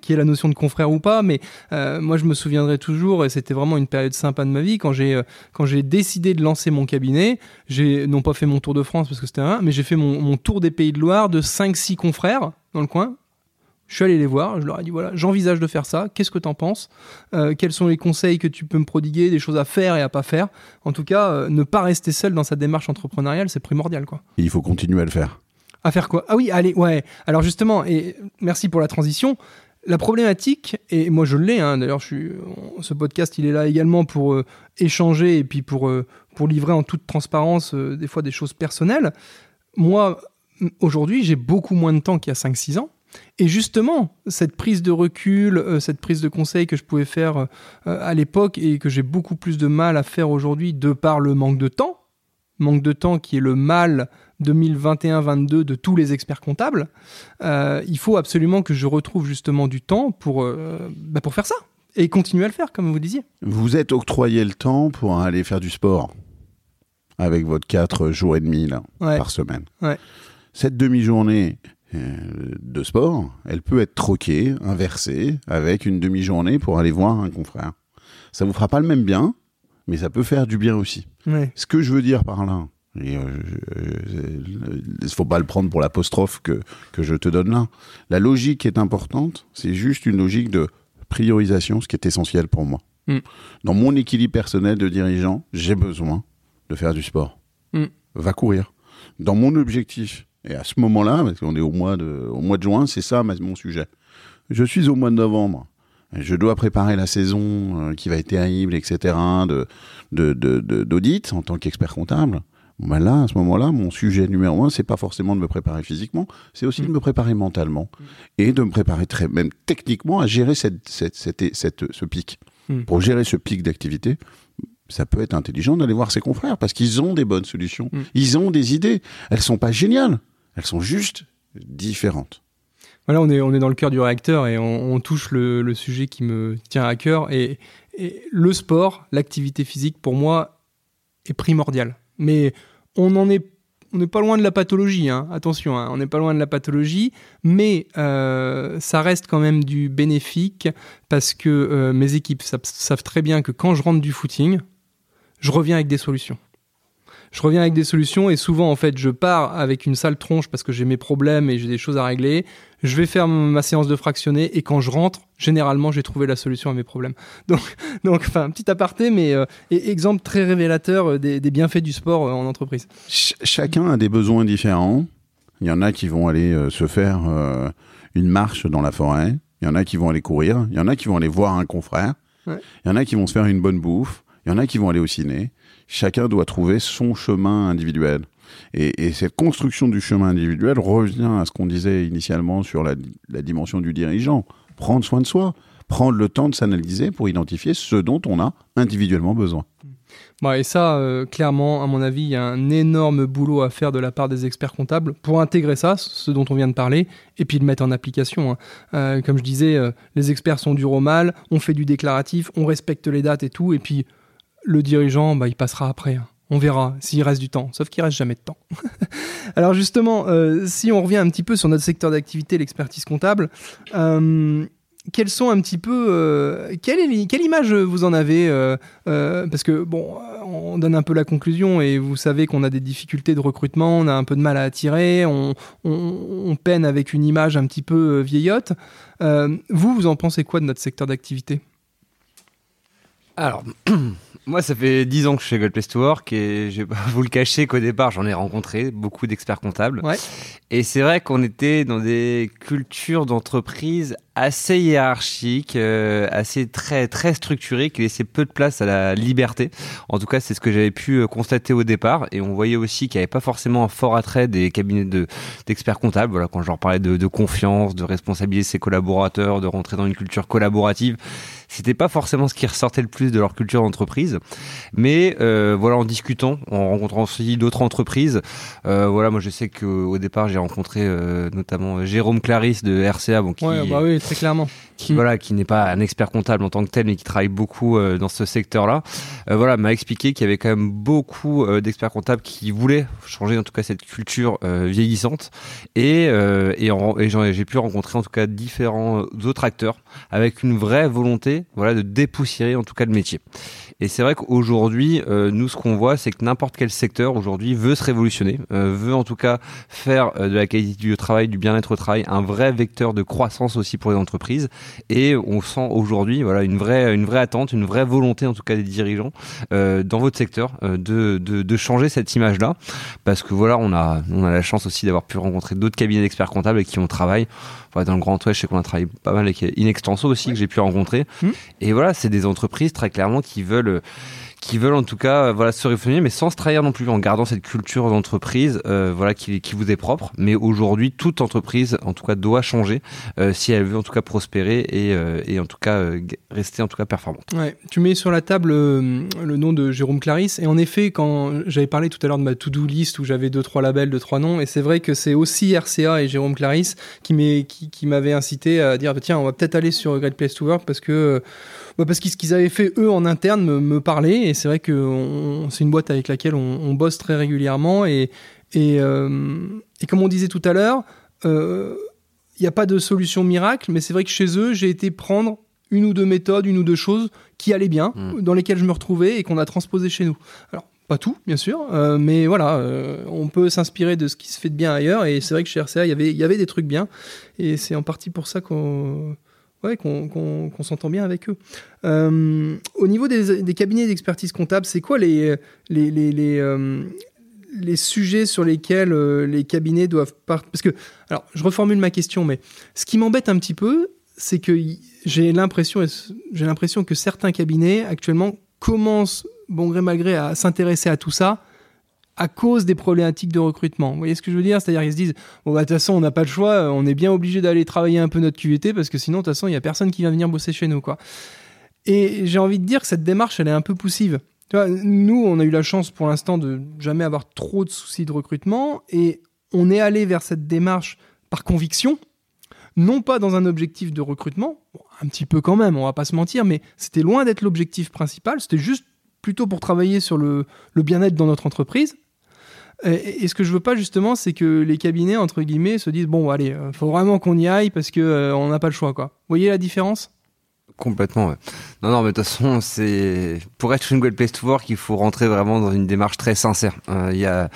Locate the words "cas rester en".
345.80-346.88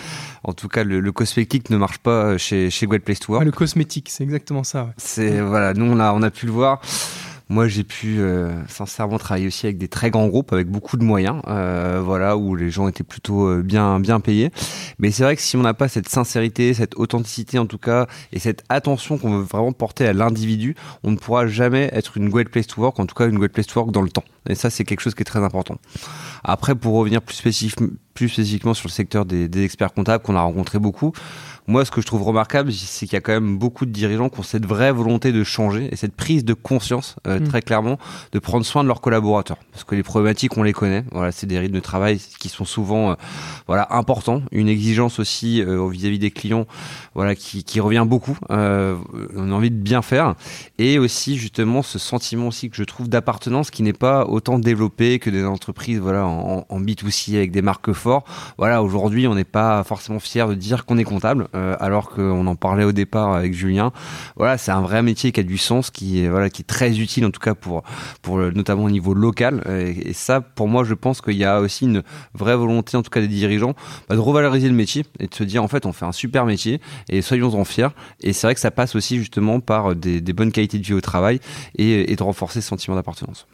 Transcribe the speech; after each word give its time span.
en 0.44 0.54
tout 0.54 0.68
cas, 0.68 0.84
le, 0.84 1.00
le 1.00 1.12
cosmétique 1.12 1.70
ne 1.70 1.78
marche 1.78 2.00
pas 2.00 2.40
chez 2.40 2.72
chez 2.72 2.88
Great 2.88 3.04
Place 3.04 3.20
to 3.20 3.34
Work. 3.34 3.44
Ah, 3.44 3.46
Le 3.46 3.52
cosmétique, 3.52 4.10
c'est 4.10 4.24
exactement 4.24 4.64
ça. 4.64 4.86
ouais. 4.86 4.92
C'est 4.98 5.40
voilà, 5.40 5.76
nous 5.76 5.86
on 5.86 6.00
a 6.00 6.14
on 6.14 6.24
a 6.24 6.32
pu 6.32 6.48
le 6.48 6.52
voir. 6.52 6.82
Moi, 7.52 7.68
j'ai 7.68 7.84
pu 7.84 8.22
euh, 8.22 8.50
sincèrement 8.70 9.18
travailler 9.18 9.48
aussi 9.48 9.66
avec 9.66 9.78
des 9.78 9.90
très 9.90 10.10
grands 10.10 10.30
groupes, 10.30 10.54
avec 10.54 10.70
beaucoup 10.70 10.96
de 10.96 11.04
moyens, 11.04 11.42
euh, 11.50 12.02
voilà, 12.02 12.38
où 12.38 12.56
les 12.56 12.70
gens 12.72 12.88
étaient 12.88 13.04
plutôt 13.04 13.46
euh, 13.46 13.62
bien 13.62 14.00
bien 14.00 14.22
payés. 14.22 14.52
Mais 15.00 15.12
c'est 15.12 15.24
vrai 15.24 15.36
que 15.36 15.42
si 15.42 15.58
on 15.58 15.62
n'a 15.62 15.74
pas 15.74 15.90
cette 15.90 16.08
sincérité, 16.08 16.74
cette 16.74 16.96
authenticité 16.96 17.60
en 17.60 17.66
tout 17.66 17.78
cas, 17.78 18.08
et 18.32 18.40
cette 18.40 18.64
attention 18.70 19.18
qu'on 19.18 19.40
veut 19.40 19.44
vraiment 19.44 19.74
porter 19.74 20.08
à 20.08 20.14
l'individu, 20.14 20.78
on 21.04 21.12
ne 21.12 21.18
pourra 21.18 21.46
jamais 21.46 21.90
être 21.92 22.16
une 22.16 22.30
great 22.30 22.48
place 22.48 22.68
to 22.68 22.80
work, 22.82 22.98
en 23.02 23.06
tout 23.06 23.16
cas 23.16 23.28
une 23.28 23.38
great 23.38 23.52
place 23.52 23.68
to 23.68 23.78
work 23.82 23.92
dans 23.92 24.02
le 24.02 24.10
temps. 24.10 24.24
Et 24.48 24.56
ça, 24.56 24.70
c'est 24.70 24.86
quelque 24.86 25.02
chose 25.02 25.14
qui 25.14 25.22
est 25.22 25.26
très 25.26 25.44
important. 25.44 25.76
Après, 26.46 26.74
pour 26.74 26.94
revenir 26.96 27.22
plus, 27.22 27.36
spécif- 27.36 27.76
plus 28.14 28.30
spécifiquement 28.30 28.74
sur 28.74 28.88
le 28.88 28.94
secteur 28.94 29.26
des, 29.26 29.50
des 29.50 29.66
experts 29.66 29.94
comptables 29.94 30.24
qu'on 30.24 30.38
a 30.38 30.42
rencontré 30.42 30.80
beaucoup, 30.80 31.12
moi, 31.68 31.86
ce 31.86 31.92
que 31.92 32.02
je 32.02 32.06
trouve 32.06 32.24
remarquable, 32.24 32.72
c'est 32.72 33.06
qu'il 33.06 33.14
y 33.14 33.18
a 33.18 33.22
quand 33.22 33.34
même 33.34 33.58
beaucoup 33.58 33.86
de 33.86 33.92
dirigeants 33.92 34.30
qui 34.30 34.40
ont 34.40 34.44
cette 34.44 34.66
vraie 34.66 34.92
volonté 34.92 35.32
de 35.32 35.44
changer 35.44 35.90
et 35.92 35.96
cette 35.96 36.16
prise 36.16 36.44
de 36.46 36.54
conscience, 36.54 37.16
euh, 37.28 37.40
Mm. 37.40 37.48
très 37.48 37.62
clairement, 37.62 37.98
de 38.32 38.40
prendre 38.40 38.66
soin 38.66 38.84
de 38.84 38.88
leurs 38.88 39.02
collaborateurs. 39.02 39.58
Parce 39.72 39.84
que 39.84 39.96
les 39.96 40.04
problématiques, 40.04 40.58
on 40.58 40.64
les 40.64 40.74
connaît. 40.74 41.04
Voilà, 41.12 41.32
c'est 41.32 41.48
des 41.48 41.60
rythmes 41.60 41.76
de 41.76 41.80
travail 41.80 42.20
qui 42.40 42.50
sont 42.50 42.66
souvent, 42.66 43.12
euh, 43.12 43.16
voilà, 43.68 43.88
importants. 43.92 44.42
Une 44.52 44.68
exigence 44.68 45.20
aussi 45.20 45.62
euh, 45.62 45.88
vis-à-vis 45.90 46.20
des 46.20 46.32
clients, 46.32 46.66
voilà, 47.16 47.36
qui, 47.36 47.64
qui 47.64 47.80
revient 47.80 48.06
beaucoup. 48.08 48.38
Euh, 48.50 48.98
on 49.36 49.52
a 49.52 49.54
envie 49.54 49.72
de 49.72 49.76
bien 49.76 50.02
faire 50.02 50.36
et 50.78 51.00
aussi 51.00 51.38
justement 51.38 51.82
ce 51.84 52.00
sentiment 52.00 52.48
aussi 52.48 52.70
que 52.70 52.76
je 52.76 52.84
trouve 52.84 53.10
d'appartenance 53.10 53.72
qui 53.72 53.84
n'est 53.84 53.94
pas 53.94 54.26
autant 54.26 54.60
développé 54.60 55.20
que 55.20 55.30
des 55.30 55.44
entreprises, 55.46 56.00
voilà, 56.00 56.26
en, 56.26 56.66
en 56.68 56.82
B2C 56.82 57.36
avec 57.36 57.52
des 57.52 57.62
marques 57.62 57.94
forts. 57.94 58.24
Voilà, 58.58 58.84
aujourd'hui, 58.84 59.28
on 59.28 59.36
n'est 59.36 59.44
pas 59.44 59.84
forcément 59.84 60.20
fier 60.20 60.48
de 60.48 60.56
dire 60.56 60.86
qu'on 60.86 60.98
est 60.98 61.04
comptable, 61.04 61.48
euh, 61.56 61.76
alors 61.80 62.10
qu'on 62.10 62.46
en 62.48 62.56
parlait 62.56 62.84
au 62.84 62.92
départ 62.92 63.34
avec 63.34 63.54
Julien. 63.54 63.92
Voilà, 64.36 64.58
c'est 64.58 64.72
un 64.72 64.82
vrai 64.82 65.02
métier 65.02 65.32
qui 65.32 65.40
a 65.40 65.44
du 65.44 65.58
sens, 65.58 65.92
qui 65.92 66.24
est 66.24 66.30
voilà, 66.30 66.50
qui 66.50 66.62
est 66.62 66.66
très 66.66 67.00
utile 67.00 67.26
en 67.26 67.32
tout 67.32 67.40
cas 67.40 67.56
pour 67.56 67.84
pour 68.22 68.38
notamment 68.38 68.84
au 68.84 68.90
niveau 68.90 69.14
local. 69.14 69.64
Et, 69.70 70.14
ça, 70.14 70.42
pour 70.42 70.68
moi, 70.68 70.84
je 70.84 70.94
pense 70.94 71.22
qu'il 71.22 71.38
y 71.38 71.46
a 71.46 71.62
aussi 71.62 71.86
une 71.86 72.04
vraie 72.34 72.56
volonté, 72.56 72.98
en 72.98 73.02
tout 73.02 73.10
cas 73.10 73.22
des 73.22 73.28
dirigeants, 73.28 73.76
bah, 74.10 74.16
de 74.16 74.20
revaloriser 74.20 74.68
le 74.68 74.76
métier 74.76 75.06
et 75.20 75.28
de 75.28 75.34
se 75.34 75.44
dire 75.44 75.64
en 75.64 75.68
fait, 75.68 75.86
on 75.86 75.94
fait 75.94 76.06
un 76.06 76.12
super 76.12 76.46
métier 76.46 76.82
et 77.10 77.22
soyons-en 77.22 77.64
fiers. 77.64 77.90
Et 78.22 78.34
c'est 78.34 78.48
vrai 78.48 78.54
que 78.54 78.60
ça 78.60 78.72
passe 78.72 78.96
aussi 78.96 79.18
justement 79.18 79.60
par 79.60 79.96
des, 79.96 80.22
bonnes 80.34 80.52
qualités 80.52 80.80
de 80.80 80.84
vie 80.84 80.94
au 80.94 81.02
travail 81.02 81.40
et, 81.78 82.16
de 82.16 82.24
renforcer 82.24 82.62
ce 82.62 82.68
sentiment 82.68 82.96
d'appartenance. 82.96 83.48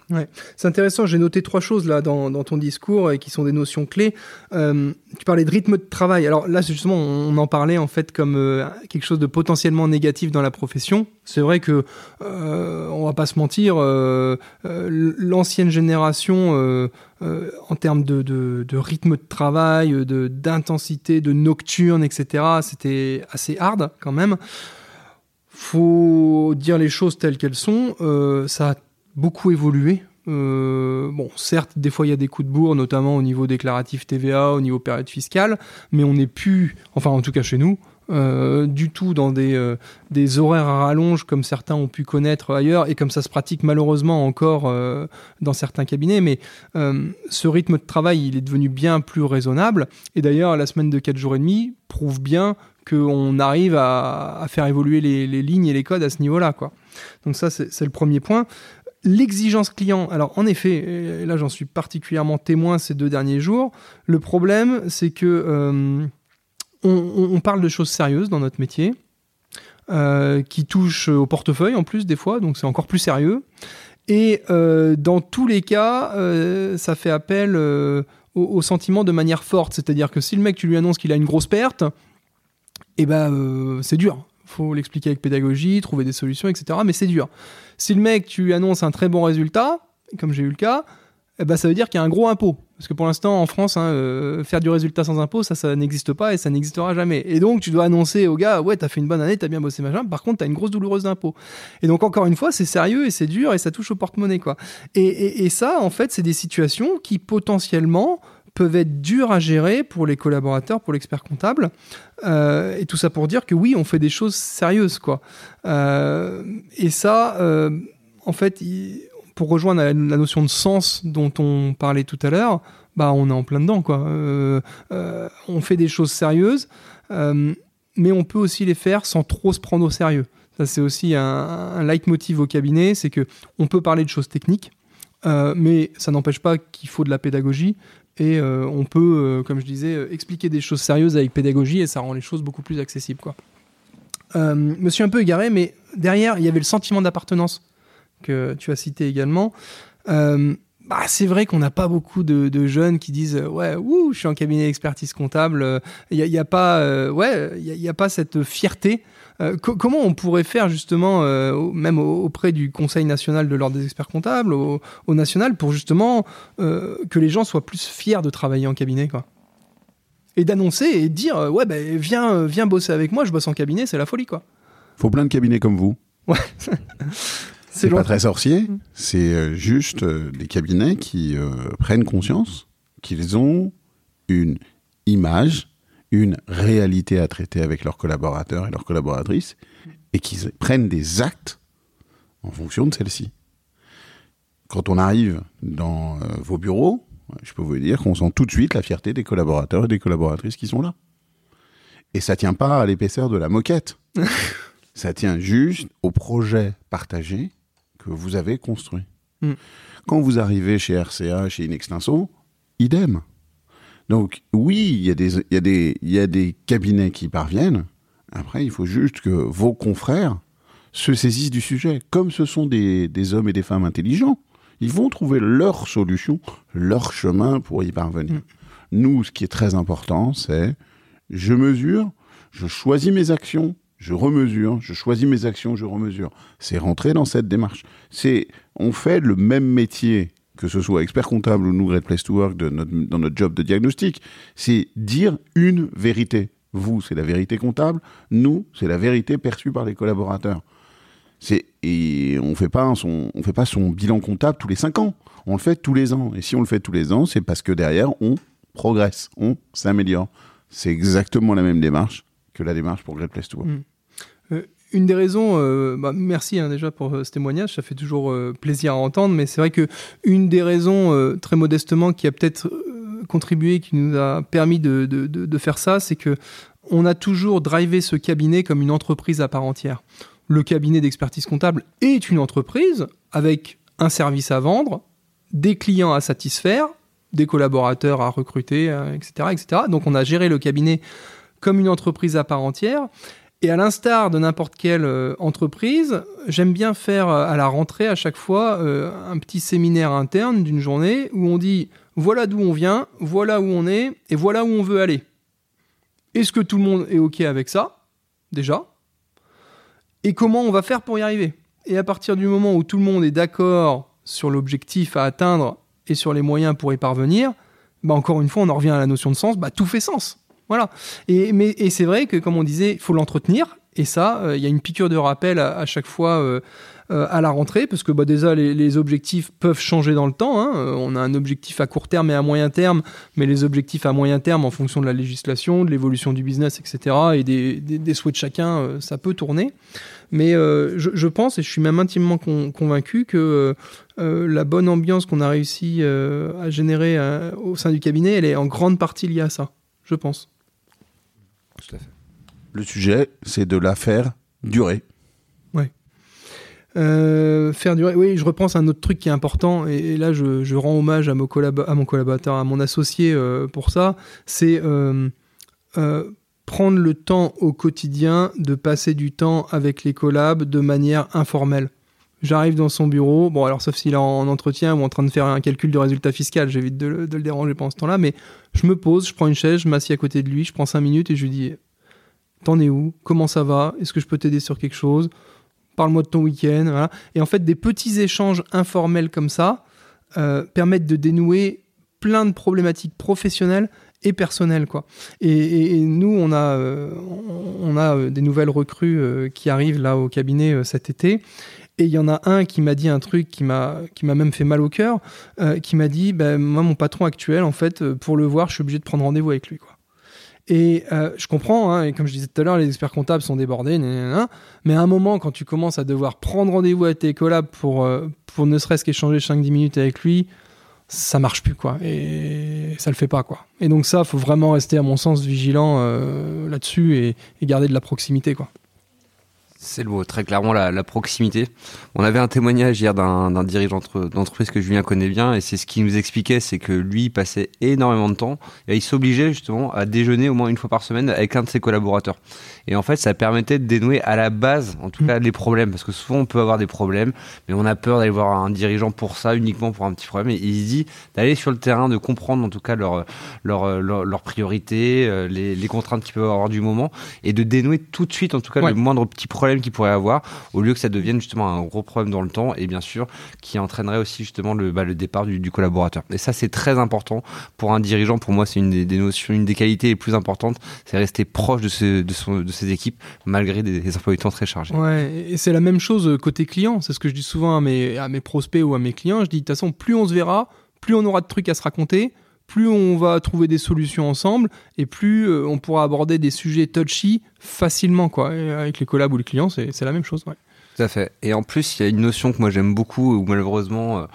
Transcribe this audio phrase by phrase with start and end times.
[0.56, 3.86] C'est intéressant, j'ai noté trois choses là dans, ton discours et qui sont des notions
[3.86, 4.14] clés.
[4.54, 6.28] Euh, tu parlais de rythme de travail.
[6.28, 10.32] Alors là, justement, on en parlait en fait comme euh, quelque chose de potentiellement négatif
[10.32, 11.08] dans la profession.
[11.26, 11.84] C'est vrai que,
[12.22, 16.90] euh, on va pas se mentir, euh, euh, l'ancienne génération,
[17.70, 23.92] en termes de, de, rythme de travail, de d'intensité, de nocturne, etc., c'était assez hard
[24.00, 24.38] quand même.
[25.50, 27.96] Faut dire les choses telles qu'elles sont.
[28.48, 28.76] Ça a
[29.16, 30.04] beaucoup évolué.
[30.28, 33.48] Euh, bon, certes, des fois il y a des coups de bourre, notamment au niveau
[33.48, 35.58] déclaratif TVA, au niveau période fiscale,
[35.92, 39.54] mais on n'est plus, enfin en tout cas chez nous, euh, du tout dans des,
[39.54, 39.76] euh,
[40.12, 43.64] des horaires à rallonge comme certains ont pu connaître ailleurs et comme ça se pratique
[43.64, 44.74] malheureusement encore
[45.42, 46.22] dans certains cabinets.
[46.22, 46.40] Mais
[46.74, 49.88] ce rythme de travail, il est devenu bien plus raisonnable.
[50.16, 52.56] Et d'ailleurs, la semaine de 4 jours et demi prouve bien
[52.88, 56.54] qu'on arrive à, faire évoluer les, les lignes et les codes à ce niveau-là.
[57.26, 58.46] Donc ça, c'est le premier point.
[59.08, 60.76] L'exigence client, alors en effet,
[61.22, 63.72] et là j'en suis particulièrement témoin ces deux derniers jours,
[64.06, 66.06] le problème c'est que euh,
[66.84, 68.94] on, parle de choses sérieuses dans notre métier,
[69.90, 73.44] euh, qui touchent au portefeuille en plus des fois, donc c'est encore plus sérieux.
[74.08, 78.04] Et euh, dans tous les cas, euh, ça fait appel euh,
[78.36, 81.16] au, sentiment de manière forte, c'est-à-dire que si le mec tu lui annonces qu'il a
[81.16, 81.84] une grosse perte,
[82.98, 84.26] eh ben euh, c'est dur.
[84.48, 86.80] Faut l'expliquer avec pédagogie, trouver des solutions, etc.
[86.86, 87.28] Mais c'est dur.
[87.78, 89.80] Si le mec tu annonces un très bon résultat,
[90.18, 90.86] comme j'ai eu le cas,
[91.40, 92.58] eh ben, ça veut dire qu'il y a un gros impôt.
[92.78, 95.76] Parce que pour l'instant, en France, hein, euh, faire du résultat sans impôt, ça, ça
[95.76, 97.24] n'existe pas et ça n'existera jamais.
[97.26, 99.62] Et donc, tu dois annoncer au gars, ouais, t'as fait une bonne année, t'as bien
[99.62, 100.06] bossé, machin.
[100.06, 101.36] Par contre, t'as une grosse douloureuse d'impôt.
[101.82, 104.40] Et donc, encore une fois, c'est sérieux et c'est dur et ça touche au porte-monnaie,
[104.40, 104.58] quoi.
[104.96, 108.20] Et ça, en fait, c'est des situations qui potentiellement
[108.58, 111.70] peuvent être dures à gérer pour les collaborateurs, pour l'expert comptable.
[112.26, 115.22] Euh, et tout ça pour dire que oui, on fait des choses sérieuses, quoi.
[115.66, 116.44] Euh,
[116.76, 117.80] et ça, euh,
[118.26, 118.64] en fait,
[119.36, 122.62] pour rejoindre la, notion de sens dont on parlait tout à l'heure,
[122.96, 124.00] bah on est en plein dedans, quoi.
[124.00, 126.68] On fait des choses sérieuses,
[127.12, 130.26] mais on peut aussi les faire sans trop se prendre au sérieux.
[130.58, 133.28] Ça, c'est aussi un, leitmotiv au cabinet, c'est que
[133.60, 134.72] on peut parler de choses techniques,
[135.24, 137.76] mais ça n'empêche pas qu'il faut de la pédagogie.
[138.20, 141.82] Et euh, on peut, euh, comme je disais, euh, expliquer des choses sérieuses avec pédagogie
[141.82, 143.20] et ça rend les choses beaucoup plus accessibles.
[143.20, 143.36] Quoi.
[144.36, 147.62] Me suis un peu égaré, mais derrière, il y avait le sentiment d'appartenance
[148.24, 149.54] que tu as cité également.
[150.06, 154.28] Bah, c'est vrai qu'on n'a pas beaucoup de, jeunes qui disent ouais ouh, je suis
[154.28, 159.04] en cabinet d'expertise comptable il n'y a, pas ouais il y a- pas cette fierté
[159.62, 163.78] co- comment on pourrait faire justement euh, même au- auprès du Conseil national de l'ordre
[163.78, 166.26] des experts comptables au, au national pour justement
[166.60, 169.26] euh, que les gens soient plus fiers de travailler en cabinet quoi?
[170.36, 173.32] Et d'annoncer et de dire euh, ouais ben viens euh, viens bosser avec moi je
[173.32, 174.44] bosse en cabinet c'est la folie quoi
[174.96, 175.96] Faut plein de cabinets comme vous.
[177.70, 178.80] C'est pas très sorcier, Mm.
[178.94, 182.68] c'est euh, juste euh, des cabinets qui euh, prennent conscience
[183.04, 183.72] qu'ils ont
[184.28, 184.58] une
[185.06, 185.70] image,
[186.12, 189.58] une réalité à traiter avec leurs collaborateurs et leurs collaboratrices,
[190.14, 191.60] et qu'ils prennent des actes
[192.44, 193.32] en fonction de celle-ci.
[194.68, 197.06] Quand on arrive dans euh, vos bureaux,
[197.44, 200.00] je peux vous dire qu'on sent tout de suite la fierté des collaborateurs et des
[200.00, 200.94] collaboratrices qui sont là.
[202.14, 203.98] Et ça tient pas à l'épaisseur de la moquette.
[204.94, 207.52] ça tient juste au projet partagé
[208.00, 209.04] que vous avez construit.
[209.42, 209.54] Mm.
[210.08, 212.30] Quand vous arrivez chez RCA, chez Inextinso,
[212.80, 213.22] idem.
[214.10, 217.12] Donc oui, il y, a des- il y, a des- il y a des cabinets
[217.12, 217.86] qui parviennent.
[218.32, 220.40] Après, il faut juste que vos confrères
[220.92, 222.02] se saisissent du sujet.
[222.10, 224.40] Comme ce sont des, des hommes et des femmes intelligents,
[224.80, 226.40] ils vont trouver leur solution,
[226.74, 228.36] leur chemin pour y parvenir.
[228.36, 228.42] Mm.
[228.94, 230.76] Nous, ce qui est très important, c'est
[231.30, 232.12] je mesure,
[232.52, 236.30] je choisis mes actions, je remesure, je choisis mes actions, je remesure.
[236.60, 237.84] C'est rentrer dans cette démarche.
[238.10, 242.24] C'est, on fait le même métier, que ce soit expert comptable ou nous, Great Place
[242.24, 244.22] to Work, dans notre job de diagnostic.
[244.56, 246.50] C'est dire une vérité.
[246.74, 248.02] Vous, c'est la vérité comptable.
[248.30, 250.62] Nous, c'est la vérité perçue par les collaborateurs.
[251.84, 255.14] Et on on fait pas son bilan comptable tous les cinq ans.
[255.46, 256.32] On le fait tous les ans.
[256.36, 258.36] Et si on le fait tous les ans, c'est parce que derrière, on
[258.74, 260.28] progresse, on s'améliore.
[260.70, 263.70] C'est exactement la même démarche que la démarche pour Great Place to Work.
[263.70, 263.80] Euh,
[264.94, 268.32] une des raisons, euh, bah, merci hein, déjà pour euh, ce témoignage, ça fait toujours
[268.32, 269.88] euh, plaisir à entendre, mais c'est vrai que
[270.24, 272.70] une des raisons, très modestement, qui a peut-être
[273.28, 276.36] contribué, qui nous a permis de, de- faire ça, c'est que
[276.90, 280.04] on a toujours drivé ce cabinet comme une entreprise à part entière.
[280.48, 285.02] Le cabinet d'expertise comptable est une entreprise avec un service à vendre,
[285.52, 286.86] des clients à satisfaire,
[287.34, 289.82] des collaborateurs à recruter, etc., etc.
[289.90, 291.02] Donc on a géré le cabinet
[291.60, 293.08] comme une entreprise à part entière.
[293.64, 298.08] Et à l'instar de n'importe quelle euh, entreprise, j'aime bien faire euh, à la rentrée
[298.08, 302.60] à chaque fois euh, un petit séminaire interne d'une journée où on dit voilà d'où
[302.60, 305.24] on vient, voilà où on est et voilà où on veut aller.
[306.36, 307.98] Est-ce que tout le monde est OK avec ça?
[308.52, 308.86] Déjà.
[310.24, 311.56] Et comment on va faire pour y arriver?
[311.88, 315.78] Et à partir du moment où tout le monde est d'accord sur l'objectif à atteindre
[316.06, 317.54] et sur les moyens pour y parvenir,
[318.04, 320.00] bah encore une fois, on en revient à la notion de sens, bah tout fait
[320.00, 320.47] sens.
[320.70, 320.90] Voilà.
[321.28, 324.66] Et, c'est vrai que, comme on disait, il faut l'entretenir Et ça, euh, il y
[324.66, 326.60] a une piqûre de rappel à, chaque fois euh,
[327.10, 330.60] euh, à la rentrée, parce que bah, déjà, les, objectifs peuvent changer dans le temps.
[330.60, 330.96] hein.
[330.98, 333.02] On a un objectif à court terme et à moyen terme,
[333.38, 336.82] mais les objectifs à moyen terme, en fonction de la législation, de l'évolution du business,
[336.82, 339.72] etc., et des, souhaits de chacun, ça peut tourner.
[340.32, 343.74] Mais je, pense, et je suis même intimement con- convaincu, que
[344.18, 347.18] la bonne ambiance qu'on a réussi à générer
[347.56, 349.72] au sein du cabinet, elle est en grande partie liée à ça,
[350.04, 350.50] je pense.
[352.74, 355.04] Le sujet, c'est de la faire durer.
[356.98, 358.16] Euh, faire durer.
[358.16, 361.30] Oui, je repense à un autre truc qui est important, et, là je, rends hommage
[361.30, 364.16] à, mon à mon collaborateur, à mon associé euh, pour ça.
[364.46, 365.30] C'est euh,
[365.98, 366.32] euh,
[366.66, 371.90] prendre le temps au quotidien de passer du temps avec les collabs de manière informelle.
[372.44, 375.32] J'arrive dans son bureau, bon alors sauf s'il est en entretien ou en train de
[375.32, 378.18] faire un calcul de résultat fiscal, j'évite de, le- de le déranger pendant ce temps-là,
[378.20, 378.36] mais
[378.74, 380.86] je me pose, je prends une chaise, je m'assieds à côté de lui, je prends
[380.86, 381.74] cinq minutes et je lui dis
[382.64, 383.14] T'en es où?
[383.24, 383.94] Comment ça va?
[384.02, 385.30] Est-ce que je peux t'aider sur quelque chose?
[385.96, 386.84] Parle-moi de ton week-end.
[386.86, 387.10] Voilà.
[387.36, 389.84] Et en fait, des petits échanges informels comme ça
[390.38, 391.84] euh, permettent de dénouer
[392.20, 393.90] plein de problématiques professionnelles
[394.24, 394.88] et personnelles.
[394.88, 395.06] Quoi.
[395.40, 397.12] Et, nous, on a, euh,
[397.82, 401.42] on a euh, des nouvelles recrues qui arrivent là au cabinet cet été.
[402.00, 404.36] Et il y en a un qui m'a dit un truc qui m'a qui m'a
[404.36, 405.20] même fait mal au cœur,
[405.60, 408.70] euh, qui m'a dit, ben, moi, mon patron actuel, en fait, euh, pour le voir,
[408.70, 409.78] je suis obligé de prendre rendez-vous avec lui.
[409.78, 409.98] Quoi.
[410.68, 413.42] Et euh, je comprends, hein, et comme je disais tout à l'heure, les experts comptables
[413.42, 417.34] sont débordés, mais à un moment, quand tu commences à devoir prendre rendez-vous avec tes
[417.34, 418.08] collabs pour,
[418.46, 420.48] pour ne serait-ce qu'échanger 5-10 minutes avec lui,
[421.08, 421.98] ça marche plus, quoi.
[422.04, 423.66] Et ça le fait pas, quoi.
[423.80, 426.06] Et donc ça, faut vraiment rester, à mon sens, vigilant
[426.68, 428.70] là-dessus et, et garder de la proximité, quoi.
[429.80, 431.68] C'est le mot, très clairement la, la proximité.
[432.16, 435.78] On avait un témoignage hier d'un dirigeant d'entre- d'entreprise que Julien connaît bien et c'est
[435.78, 438.58] ce qu'il nous expliquait, c'est que lui passait énormément de temps
[438.88, 441.70] et il s'obligeait justement à déjeuner au moins une fois par semaine avec un de
[441.70, 442.38] ses collaborateurs.
[442.88, 445.28] Et en fait, ça permettait de dénouer à la base, en tout Mm.
[445.28, 447.34] cas, les problèmes parce que souvent on peut avoir des problèmes,
[447.68, 450.50] mais on a peur d'aller voir un dirigeant pour ça, uniquement pour un petit problème.
[450.52, 453.26] Et il se dit d'aller sur le terrain, de comprendre en tout cas leurs
[453.64, 457.12] leur, priorités, euh, les, les contraintes qu'ils peuvent avoir du moment
[457.44, 458.92] et de dénouer tout de suite en tout cas Ouais.
[458.92, 460.42] le moindre petit problème qu'ils pourraient avoir
[460.74, 463.28] au lieu que ça devienne justement un gros problème dans le temps et bien sûr
[463.62, 466.24] qui entraînerait aussi justement le, bah, le départ du, du collaborateur.
[466.32, 467.44] Et ça c'est très important
[467.78, 468.38] pour un dirigeant.
[468.38, 471.44] Pour moi c'est une des, des notions, une des qualités les plus importantes, c'est rester
[471.46, 474.66] proche de, ce, de, son, de ses équipes malgré des, des emplois du temps très
[474.66, 474.96] chargés.
[474.96, 477.02] Ouais, et c'est la même chose euh, côté client.
[477.02, 479.44] C'est ce que je dis souvent à mes, à mes prospects ou à mes clients.
[479.44, 480.70] Je dis, de toute façon, plus on se verra,
[481.02, 482.34] plus on aura de trucs à se raconter,
[482.68, 486.88] plus on va trouver des solutions ensemble, et plus euh, on pourra aborder des sujets
[486.88, 488.30] touchy facilement.
[488.30, 488.54] Quoi.
[488.56, 490.44] Et avec les collabs ou les clients, c'est c'est la même chose.
[490.46, 490.56] Ouais.
[490.96, 491.32] Tout à fait.
[491.44, 494.26] Et en plus, il y a une notion que moi j'aime beaucoup, où malheureusement, euh,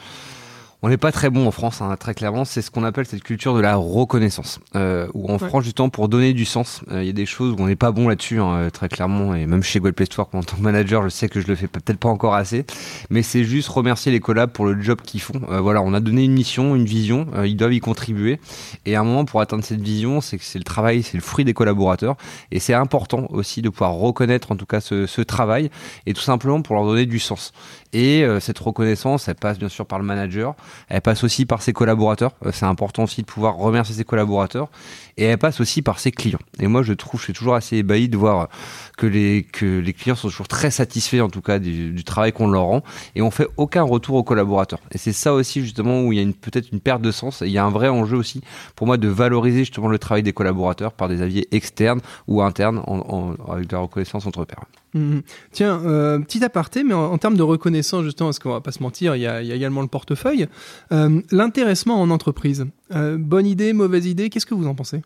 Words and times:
on 0.82 0.88
n'est 0.88 0.96
pas 0.96 1.12
très 1.12 1.30
bon 1.30 1.46
en 1.46 1.50
France, 1.52 1.80
hein, 1.80 1.96
très 1.96 2.12
clairement, 2.14 2.44
c'est 2.44 2.60
ce 2.60 2.70
qu'on 2.70 2.82
appelle 2.84 3.06
cette 3.06 3.22
culture 3.22 3.54
de 3.54 3.60
la 3.60 3.76
reconnaissance. 3.76 4.58
Euh, 4.74 5.06
où 5.14 5.28
en 5.30 5.38
Ouais. 5.38 5.48
France, 5.48 5.64
justement, 5.64 5.88
pour 5.90 6.08
donner 6.08 6.32
du 6.32 6.44
sens, 6.44 6.82
euh, 6.90 7.02
il 7.02 7.06
y 7.06 7.10
a 7.10 7.12
des 7.12 7.26
choses 7.26 7.52
où 7.52 7.56
on 7.62 7.66
n'est 7.66 7.76
pas 7.76 7.92
bon 7.92 8.08
là-dessus, 8.08 8.40
hein, 8.40 8.52
euh, 8.54 8.70
très 8.70 8.88
clairement, 8.88 9.34
et 9.34 9.46
même 9.46 9.62
chez 9.62 9.80
to 9.80 9.86
Work, 10.18 10.34
en 10.34 10.42
tant 10.42 10.56
que 10.56 10.62
manager, 10.62 11.02
je 11.04 11.08
sais 11.08 11.28
que 11.28 11.40
je 11.40 11.46
le 11.46 11.54
fais 11.54 11.68
peut-être 11.68 11.98
pas 11.98 12.08
encore 12.08 12.34
assez, 12.34 12.64
mais 13.10 13.22
c'est 13.22 13.44
juste 13.44 13.68
remercier 13.68 14.10
les 14.10 14.20
collabs 14.20 14.50
pour 14.50 14.64
le 14.66 14.80
job 14.82 15.00
qu'ils 15.02 15.20
font. 15.20 15.40
Euh, 15.50 15.60
voilà, 15.60 15.82
on 15.82 15.94
a 15.94 16.00
donné 16.00 16.24
une 16.24 16.32
mission, 16.32 16.74
une 16.74 16.84
vision, 16.84 17.26
euh, 17.34 17.46
ils 17.46 17.56
doivent 17.56 17.72
y 17.74 17.80
contribuer, 17.80 18.40
et 18.84 18.96
à 18.96 19.00
un 19.00 19.04
moment, 19.04 19.24
pour 19.24 19.40
atteindre 19.40 19.64
cette 19.64 19.80
vision, 19.82 20.20
c'est 20.20 20.36
que 20.38 20.44
c'est 20.44 20.58
le 20.58 20.64
travail, 20.64 21.02
c'est 21.04 21.16
le 21.16 21.22
fruit 21.22 21.44
des 21.44 21.54
collaborateurs, 21.54 22.16
et 22.50 22.58
c'est 22.58 22.74
important 22.74 23.26
aussi 23.30 23.62
de 23.62 23.68
pouvoir 23.68 23.92
reconnaître 23.92 24.50
en 24.50 24.56
tout 24.56 24.66
cas 24.66 24.80
ce, 24.80 25.06
ce 25.06 25.20
travail, 25.22 25.70
et 26.06 26.12
tout 26.12 26.20
simplement 26.22 26.60
pour 26.62 26.74
leur 26.74 26.84
donner 26.86 27.06
du 27.06 27.18
sens. 27.20 27.52
Et 27.94 28.24
euh, 28.24 28.40
cette 28.40 28.58
reconnaissance, 28.58 29.28
elle 29.28 29.34
passe 29.34 29.58
bien 29.58 29.68
sûr 29.68 29.84
par 29.84 29.98
le 29.98 30.04
manager, 30.04 30.54
elle 30.88 31.02
passe 31.02 31.24
aussi 31.24 31.44
par 31.44 31.60
ses 31.60 31.74
collaborateurs. 31.74 32.32
Euh, 32.46 32.50
c'est 32.52 32.64
important 32.64 33.02
aussi 33.04 33.20
de 33.20 33.26
pouvoir 33.26 33.56
remercier 33.56 33.94
ses 33.94 34.04
collaborateurs. 34.04 34.70
Et 35.18 35.24
elle 35.24 35.36
passe 35.36 35.60
aussi 35.60 35.82
par 35.82 35.98
ses 35.98 36.10
clients. 36.10 36.38
Et 36.58 36.68
moi, 36.68 36.82
je 36.82 36.94
trouve, 36.94 37.20
je 37.20 37.24
suis 37.26 37.32
toujours 37.34 37.54
assez 37.54 37.76
ébahi 37.76 38.08
de 38.08 38.16
voir 38.16 38.48
que 38.96 39.06
les, 39.06 39.42
que 39.42 39.78
les 39.78 39.92
clients 39.92 40.14
sont 40.16 40.28
toujours 40.28 40.48
très 40.48 40.70
satisfaits, 40.70 41.20
en 41.20 41.28
tout 41.28 41.42
cas, 41.42 41.58
du, 41.58 41.90
du 41.90 42.02
travail 42.02 42.32
qu'on 42.32 42.48
leur 42.48 42.62
rend. 42.62 42.82
Et 43.14 43.20
on 43.20 43.30
fait 43.30 43.48
aucun 43.58 43.82
retour 43.82 44.16
aux 44.16 44.22
collaborateurs. 44.24 44.80
Et 44.92 44.96
c'est 44.96 45.12
ça 45.12 45.34
aussi, 45.34 45.60
justement, 45.60 46.02
où 46.02 46.12
il 46.12 46.16
y 46.16 46.18
a 46.18 46.22
une- 46.22 46.32
peut-être 46.32 46.72
une 46.72 46.80
perte 46.80 47.02
de 47.02 47.10
sens. 47.12 47.42
Et 47.42 47.46
il 47.46 47.52
y 47.52 47.58
a 47.58 47.64
un 47.64 47.70
vrai 47.70 47.88
enjeu 47.88 48.16
aussi, 48.16 48.40
pour 48.74 48.86
moi, 48.86 48.96
de 48.96 49.08
valoriser 49.08 49.58
justement 49.60 49.88
le 49.88 49.98
travail 49.98 50.22
des 50.22 50.32
collaborateurs 50.32 50.92
par 50.92 51.08
des 51.08 51.20
avis 51.20 51.44
externes 51.50 52.00
ou 52.26 52.40
internes 52.40 52.78
en, 52.86 53.36
en- 53.36 53.52
avec 53.52 53.66
de 53.66 53.76
la 53.76 53.82
reconnaissance 53.82 54.24
entre 54.26 54.46
pairs. 54.46 54.64
Mhm. 54.94 55.22
Tiens, 55.52 55.80
euh, 55.84 56.18
petit 56.18 56.44
aparté, 56.44 56.84
mais 56.84 56.94
en, 56.94 57.16
termes 57.18 57.36
de 57.36 57.42
reconnaissance, 57.42 58.04
justement, 58.04 58.28
parce 58.28 58.38
qu'on 58.38 58.50
va 58.50 58.60
pas 58.60 58.72
se 58.72 58.82
mentir, 58.82 59.16
il 59.16 59.22
y 59.22 59.26
a, 59.26 59.42
il 59.42 59.48
y 59.48 59.52
a 59.52 59.54
également 59.54 59.82
le 59.82 59.88
portefeuille. 59.88 60.48
Euh, 60.92 61.20
L'intéressement 61.30 62.00
en 62.00 62.10
entreprise. 62.10 62.66
Euh, 62.94 63.16
bonne 63.18 63.46
idée, 63.46 63.72
mauvaise 63.72 64.06
idée, 64.06 64.28
qu'est-ce 64.28 64.46
que 64.46 64.54
vous 64.54 64.66
en 64.66 64.74
pensez? 64.74 65.02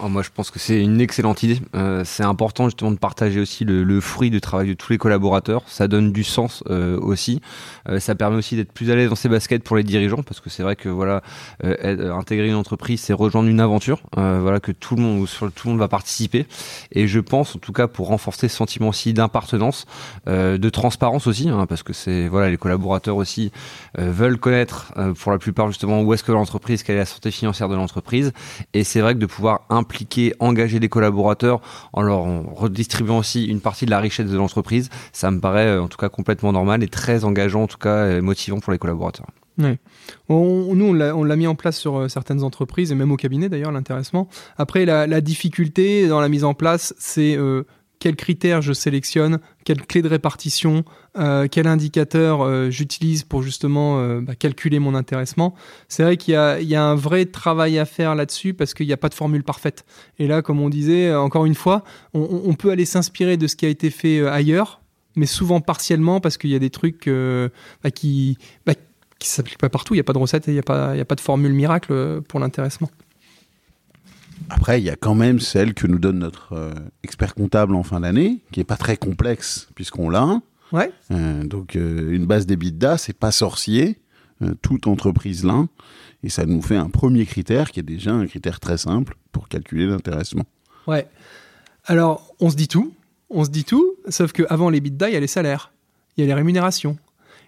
Oh, 0.00 0.08
moi, 0.08 0.22
je 0.22 0.30
pense 0.32 0.52
que 0.52 0.60
c'est 0.60 0.80
une 0.80 1.00
excellente 1.00 1.42
idée. 1.42 1.60
Euh, 1.74 2.04
c'est 2.04 2.22
important 2.22 2.66
justement 2.66 2.92
de 2.92 2.98
partager 2.98 3.40
aussi 3.40 3.64
le, 3.64 4.00
fruit 4.00 4.30
du 4.30 4.40
travail 4.40 4.68
de 4.68 4.74
tous 4.74 4.92
les 4.92 4.98
collaborateurs. 4.98 5.64
Ça 5.66 5.88
donne 5.88 6.12
du 6.12 6.22
sens 6.22 6.62
euh, 6.70 6.96
aussi. 7.00 7.40
Euh, 7.88 7.98
ça 7.98 8.14
permet 8.14 8.36
aussi 8.36 8.54
d'être 8.54 8.70
plus 8.72 8.92
à 8.92 8.94
l'aise 8.94 9.08
dans 9.08 9.16
ses 9.16 9.28
baskets 9.28 9.64
pour 9.64 9.74
les 9.76 9.82
dirigeants, 9.82 10.22
parce 10.22 10.38
que 10.38 10.50
c'est 10.50 10.62
vrai 10.62 10.76
que 10.76 10.88
voilà, 10.88 11.22
intégrer 11.64 12.46
une 12.46 12.54
entreprise, 12.54 13.00
c'est 13.00 13.12
rejoindre 13.12 13.48
une 13.48 13.58
aventure. 13.58 14.00
Voilà 14.14 14.60
que 14.60 14.70
tout 14.70 14.94
le 14.94 15.02
monde, 15.02 15.26
tout 15.26 15.66
le 15.66 15.70
monde 15.70 15.80
va 15.80 15.88
participer. 15.88 16.46
Et 16.92 17.08
je 17.08 17.18
pense, 17.18 17.56
en 17.56 17.58
tout 17.58 17.72
cas, 17.72 17.88
pour 17.88 18.06
renforcer 18.06 18.46
ce 18.46 18.54
sentiment 18.54 18.90
aussi 18.90 19.12
d'appartenance, 19.12 19.84
euh, 20.28 20.58
de 20.58 20.68
transparence 20.68 21.26
aussi, 21.26 21.48
hein, 21.48 21.66
parce 21.66 21.82
que 21.82 21.92
c'est 21.92 22.28
voilà, 22.28 22.50
les 22.50 22.56
collaborateurs 22.56 23.16
aussi 23.16 23.50
veulent 23.96 24.38
connaître, 24.38 24.92
pour 25.18 25.32
la 25.32 25.38
plupart 25.38 25.66
justement, 25.66 26.02
où 26.02 26.14
est-ce 26.14 26.22
que 26.22 26.30
l'entreprise, 26.30 26.84
quelle 26.84 26.94
est 26.94 27.00
la 27.00 27.04
santé 27.04 27.32
financière 27.32 27.68
de 27.68 27.74
l'entreprise. 27.74 28.32
Et 28.74 28.84
c'est 28.84 29.00
vrai 29.00 29.14
que 29.14 29.18
de 29.18 29.26
pouvoir 29.26 29.62
impliquer, 29.70 29.87
engager 30.40 30.78
des 30.80 30.88
collaborateurs 30.88 31.60
en 31.92 32.02
leur 32.02 32.24
redistribuant 32.54 33.18
aussi 33.18 33.44
une 33.46 33.60
partie 33.60 33.86
de 33.86 33.90
la 33.90 34.00
richesse 34.00 34.30
de 34.30 34.36
l'entreprise, 34.36 34.90
ça 35.12 35.30
me 35.30 35.40
paraît 35.40 35.66
euh, 35.66 35.82
en 35.82 35.88
tout 35.88 35.98
cas 35.98 36.08
complètement 36.08 36.52
normal 36.52 36.82
et 36.82 36.88
très 36.88 37.24
engageant, 37.24 37.62
en 37.62 37.66
tout 37.66 37.78
cas 37.78 38.20
motivant 38.20 38.60
pour 38.60 38.72
les 38.72 38.78
collaborateurs. 38.78 39.26
On- 40.28 40.74
nous, 40.74 40.84
on 40.86 41.24
l'a 41.24 41.36
mis 41.36 41.46
en 41.48 41.54
place 41.56 41.76
sur 41.78 41.96
euh, 41.98 42.08
certaines 42.08 42.42
entreprises 42.44 42.92
et 42.92 42.94
même 42.94 43.10
au 43.10 43.16
cabinet 43.16 43.48
d'ailleurs, 43.48 43.72
l'intéressement. 43.72 44.28
Après, 44.56 44.84
la, 44.84 45.06
la 45.06 45.20
difficulté 45.20 46.06
dans 46.06 46.20
la 46.20 46.28
mise 46.28 46.44
en 46.44 46.54
place, 46.54 46.94
c'est 46.98 47.36
euh, 47.36 47.64
quels 47.98 48.16
critères 48.16 48.62
je 48.62 48.72
sélectionne, 48.72 49.40
quelle 49.64 49.84
clé 49.84 50.02
de 50.02 50.08
répartition, 50.08 50.84
euh, 51.18 51.48
quel 51.50 51.66
indicateur 51.66 52.42
euh, 52.42 52.70
j'utilise 52.70 53.24
pour 53.24 53.42
justement 53.42 53.98
euh, 53.98 54.20
bah, 54.20 54.34
calculer 54.34 54.78
mon 54.78 54.94
intéressement. 54.94 55.54
C'est 55.88 56.02
vrai 56.02 56.16
qu'il 56.16 56.34
y 56.34 56.36
a, 56.36 56.84
un 56.84 56.94
vrai 56.94 57.26
travail 57.26 57.78
à 57.78 57.84
faire 57.84 58.14
là-dessus 58.14 58.54
parce 58.54 58.74
qu'il 58.74 58.86
n'y 58.86 58.92
a 58.92 58.96
pas 58.96 59.08
de 59.08 59.14
formule 59.14 59.42
parfaite. 59.42 59.84
Et 60.18 60.26
là, 60.26 60.42
comme 60.42 60.60
on 60.60 60.68
disait, 60.68 61.14
encore 61.14 61.46
une 61.46 61.54
fois, 61.54 61.84
on, 62.14 62.54
peut 62.54 62.70
aller 62.70 62.84
s'inspirer 62.84 63.36
de 63.36 63.46
ce 63.46 63.56
qui 63.56 63.66
a 63.66 63.68
été 63.68 63.90
fait 63.90 64.26
ailleurs, 64.26 64.80
mais 65.16 65.26
souvent 65.26 65.60
partiellement 65.60 66.20
parce 66.20 66.36
qu'il 66.36 66.50
y 66.50 66.54
a 66.54 66.58
des 66.58 66.70
trucs 66.70 67.08
bah, 67.08 67.90
qui 67.90 68.38
bah, 68.66 68.72
ne 68.74 69.24
s'appliquent 69.24 69.58
pas 69.58 69.68
partout. 69.68 69.94
Il 69.94 69.98
n'y 69.98 70.02
a 70.02 70.04
pas 70.04 70.12
de 70.12 70.18
recette 70.18 70.48
et 70.48 70.52
il 70.52 70.54
n'y 70.54 70.60
a, 70.60 71.00
a 71.00 71.04
pas 71.04 71.14
de 71.14 71.20
formule 71.20 71.52
miracle 71.52 72.22
pour 72.28 72.40
l'intéressement. 72.40 72.90
Après, 74.50 74.80
il 74.80 74.84
y 74.84 74.90
a 74.90 74.96
quand 74.96 75.14
même 75.14 75.40
celle 75.40 75.74
que 75.74 75.86
nous 75.86 75.98
donne 75.98 76.18
notre 76.18 76.52
euh, 76.52 76.74
expert 77.02 77.34
comptable 77.34 77.74
en 77.74 77.82
fin 77.82 78.00
d'année, 78.00 78.40
qui 78.52 78.60
est 78.60 78.64
pas 78.64 78.76
très 78.76 78.96
complexe 78.96 79.68
puisqu'on 79.74 80.08
l'a. 80.08 80.40
Ouais. 80.72 80.90
Euh, 81.10 81.44
donc 81.44 81.76
euh, 81.76 82.12
une 82.12 82.26
base 82.26 82.46
d'EBITDA, 82.46 82.98
c'est 82.98 83.16
pas 83.16 83.30
sorcier, 83.30 83.98
toute 84.62 84.86
entreprise 84.86 85.44
l'a, 85.44 85.66
et 86.22 86.28
ça 86.28 86.46
nous 86.46 86.62
fait 86.62 86.76
un 86.76 86.90
premier 86.90 87.26
critère 87.26 87.72
qui 87.72 87.80
est 87.80 87.84
déjà 87.84 88.12
un 88.12 88.26
critère 88.26 88.60
très 88.60 88.78
simple 88.78 89.16
pour 89.32 89.48
calculer 89.48 89.86
l'intéressement. 89.86 90.44
Ouais. 90.86 91.08
Alors 91.84 92.34
on 92.38 92.48
se 92.50 92.56
dit 92.56 92.68
tout, 92.68 92.92
on 93.30 93.44
se 93.44 93.50
dit 93.50 93.64
tout, 93.64 93.96
sauf 94.08 94.32
qu'avant 94.32 94.70
l'EBITDA, 94.70 95.08
il 95.10 95.14
y 95.14 95.16
a 95.16 95.20
les 95.20 95.26
salaires, 95.26 95.72
il 96.16 96.20
y 96.20 96.24
a 96.24 96.26
les 96.26 96.34
rémunérations, 96.34 96.98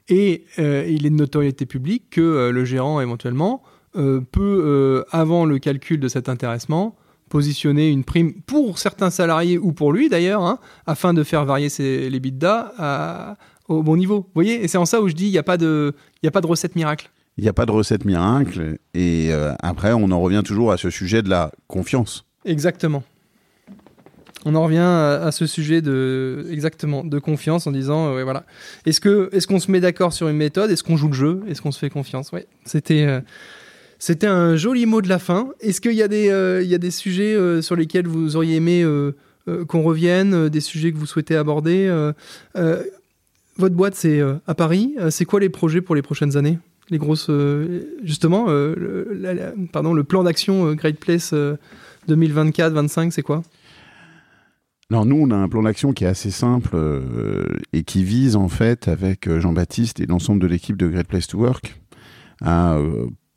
et 0.09 0.45
il 0.59 1.07
est 1.07 1.11
de 1.11 1.15
notoriété 1.15 1.65
publique 1.65 2.11
que 2.11 2.51
le 2.51 2.65
gérant 2.65 3.01
éventuellement 3.01 3.63
euh, 3.97 4.21
peut, 4.21 4.63
euh, 4.65 5.05
avant 5.11 5.45
le 5.45 5.59
calcul 5.59 6.01
de 6.01 6.09
cet 6.09 6.29
intéressement, 6.29 6.97
positionner 7.29 7.89
une 7.89 8.05
prime 8.05 8.35
pour 8.43 8.79
certains 8.79 9.11
salariés 9.11 9.59
ou 9.59 9.73
pour 9.73 9.93
lui 9.93 10.09
d'ailleurs, 10.09 10.43
hein, 10.43 10.59
afin 10.87 11.15
de 11.15 11.23
faire 11.23 11.45
varier 11.45 11.69
ses, 11.69 12.11
les 12.11 12.21
bidas 12.21 13.37
au 13.71 13.83
bon 13.83 13.97
niveau. 13.97 14.19
Vous 14.19 14.31
voyez? 14.35 14.63
Et 14.63 14.69
c'est 14.69 14.79
en 14.79 14.85
ça 14.85 15.01
où 15.01 15.09
je 15.09 15.15
dis 15.15 15.27
il 15.27 15.33
n'y 15.33 15.39
a, 15.39 15.43
pas 15.43 15.57
de, 15.57 15.95
a 16.25 16.31
pas 16.31 16.41
de 16.41 16.47
recette 16.47 16.77
miracle. 16.77 17.11
Il 17.39 17.45
n'y 17.45 17.49
a 17.49 17.53
pas 17.53 17.67
de 17.67 17.71
recette 17.71 18.05
miracle. 18.05 18.79
Et 18.93 19.29
euh, 19.31 19.55
après, 19.61 19.93
on 19.93 20.11
en 20.11 20.21
revient 20.21 20.43
toujours 20.45 20.73
à 20.73 20.77
ce 20.77 20.91
sujet 20.91 21.23
de 21.23 21.31
la 21.31 21.53
confiance. 21.69 22.27
Exactement. 22.45 23.03
On 24.45 24.55
en 24.55 24.65
revient 24.65 24.79
à, 24.79 25.31
ce 25.33 25.47
sujet 25.47 25.83
de 25.83 26.47
exactement 26.51 27.05
de 27.05 27.19
confiance 27.19 27.67
en 27.67 27.73
disant 27.73 28.11
voilà 28.23 28.45
est-ce 28.87 28.99
que 28.99 29.29
est-ce 29.33 29.47
qu'on 29.47 29.61
se 29.61 29.71
met 29.71 29.81
d'accord 29.81 30.15
sur 30.15 30.29
une 30.29 30.39
méthode? 30.39 30.71
Est-ce 30.71 30.83
qu'on 30.83 30.97
joue 30.97 31.09
le 31.09 31.15
jeu? 31.15 31.43
Est-ce 31.47 31.61
qu'on 31.61 31.73
se 31.73 31.79
fait 31.79 31.91
confiance? 31.91 32.33
Ouais 32.33 32.47
c'était 32.65 33.21
c'était 34.01 34.27
un 34.27 34.57
joli 34.57 34.87
mot 34.87 35.03
de 35.03 35.11
la 35.11 35.19
fin. 35.19 35.51
Est-ce 35.61 35.83
qu'il 35.83 35.93
y, 35.93 36.03
a 36.03 36.09
des, 36.09 36.31
euh, 36.31 36.63
y 36.63 36.75
a 36.75 36.79
des 36.79 36.91
sujets 36.91 37.35
euh, 37.35 37.61
sur 37.61 37.77
lesquels 37.77 38.09
vous 38.09 38.35
auriez 38.35 38.57
aimé 38.57 38.83
euh, 38.83 39.13
qu'on 39.69 39.83
revienne, 39.83 40.49
des 40.49 40.61
sujets 40.61 40.91
que 40.91 40.97
vous 40.97 41.07
souhaitez 41.07 41.37
aborder 41.37 41.87
Votre 42.55 43.75
boîte, 43.75 43.95
c'est 43.95 44.23
à 44.47 44.55
Paris. 44.55 44.95
c'est 45.11 45.27
quoi 45.27 45.39
les 45.39 45.51
projets 45.51 45.83
pour 45.83 45.95
les 45.95 46.03
prochaines 46.03 46.37
années? 46.37 46.59
Les 46.89 46.99
grosses. 46.99 47.31
justement, 48.03 48.47
le, 48.47 49.55
pardon, 49.73 49.93
le 49.93 50.05
plan 50.05 50.23
d'action 50.23 50.73
Great 50.75 50.99
Place 50.99 51.35
2024-25, 52.09 53.11
c'est 53.11 53.23
quoi? 53.23 53.43
Non, 54.91 55.05
nous, 55.05 55.17
on 55.21 55.31
a 55.31 55.37
un 55.37 55.49
plan 55.49 55.63
d'action 55.63 55.93
qui 55.93 56.05
est 56.05 56.09
assez 56.09 56.31
simple 56.31 56.77
et 57.73 57.83
qui 57.83 58.05
vise, 58.05 58.37
en 58.37 58.49
fait, 58.49 58.89
avec 58.89 59.29
Jean-Baptiste 59.29 60.01
et 60.01 60.07
l'ensemble 60.07 60.41
de 60.41 60.47
l'équipe 60.47 60.77
de 60.77 60.87
Great 60.87 61.09
Place 61.09 61.27
to 61.27 61.39
Work, 61.39 61.81
à 62.41 62.79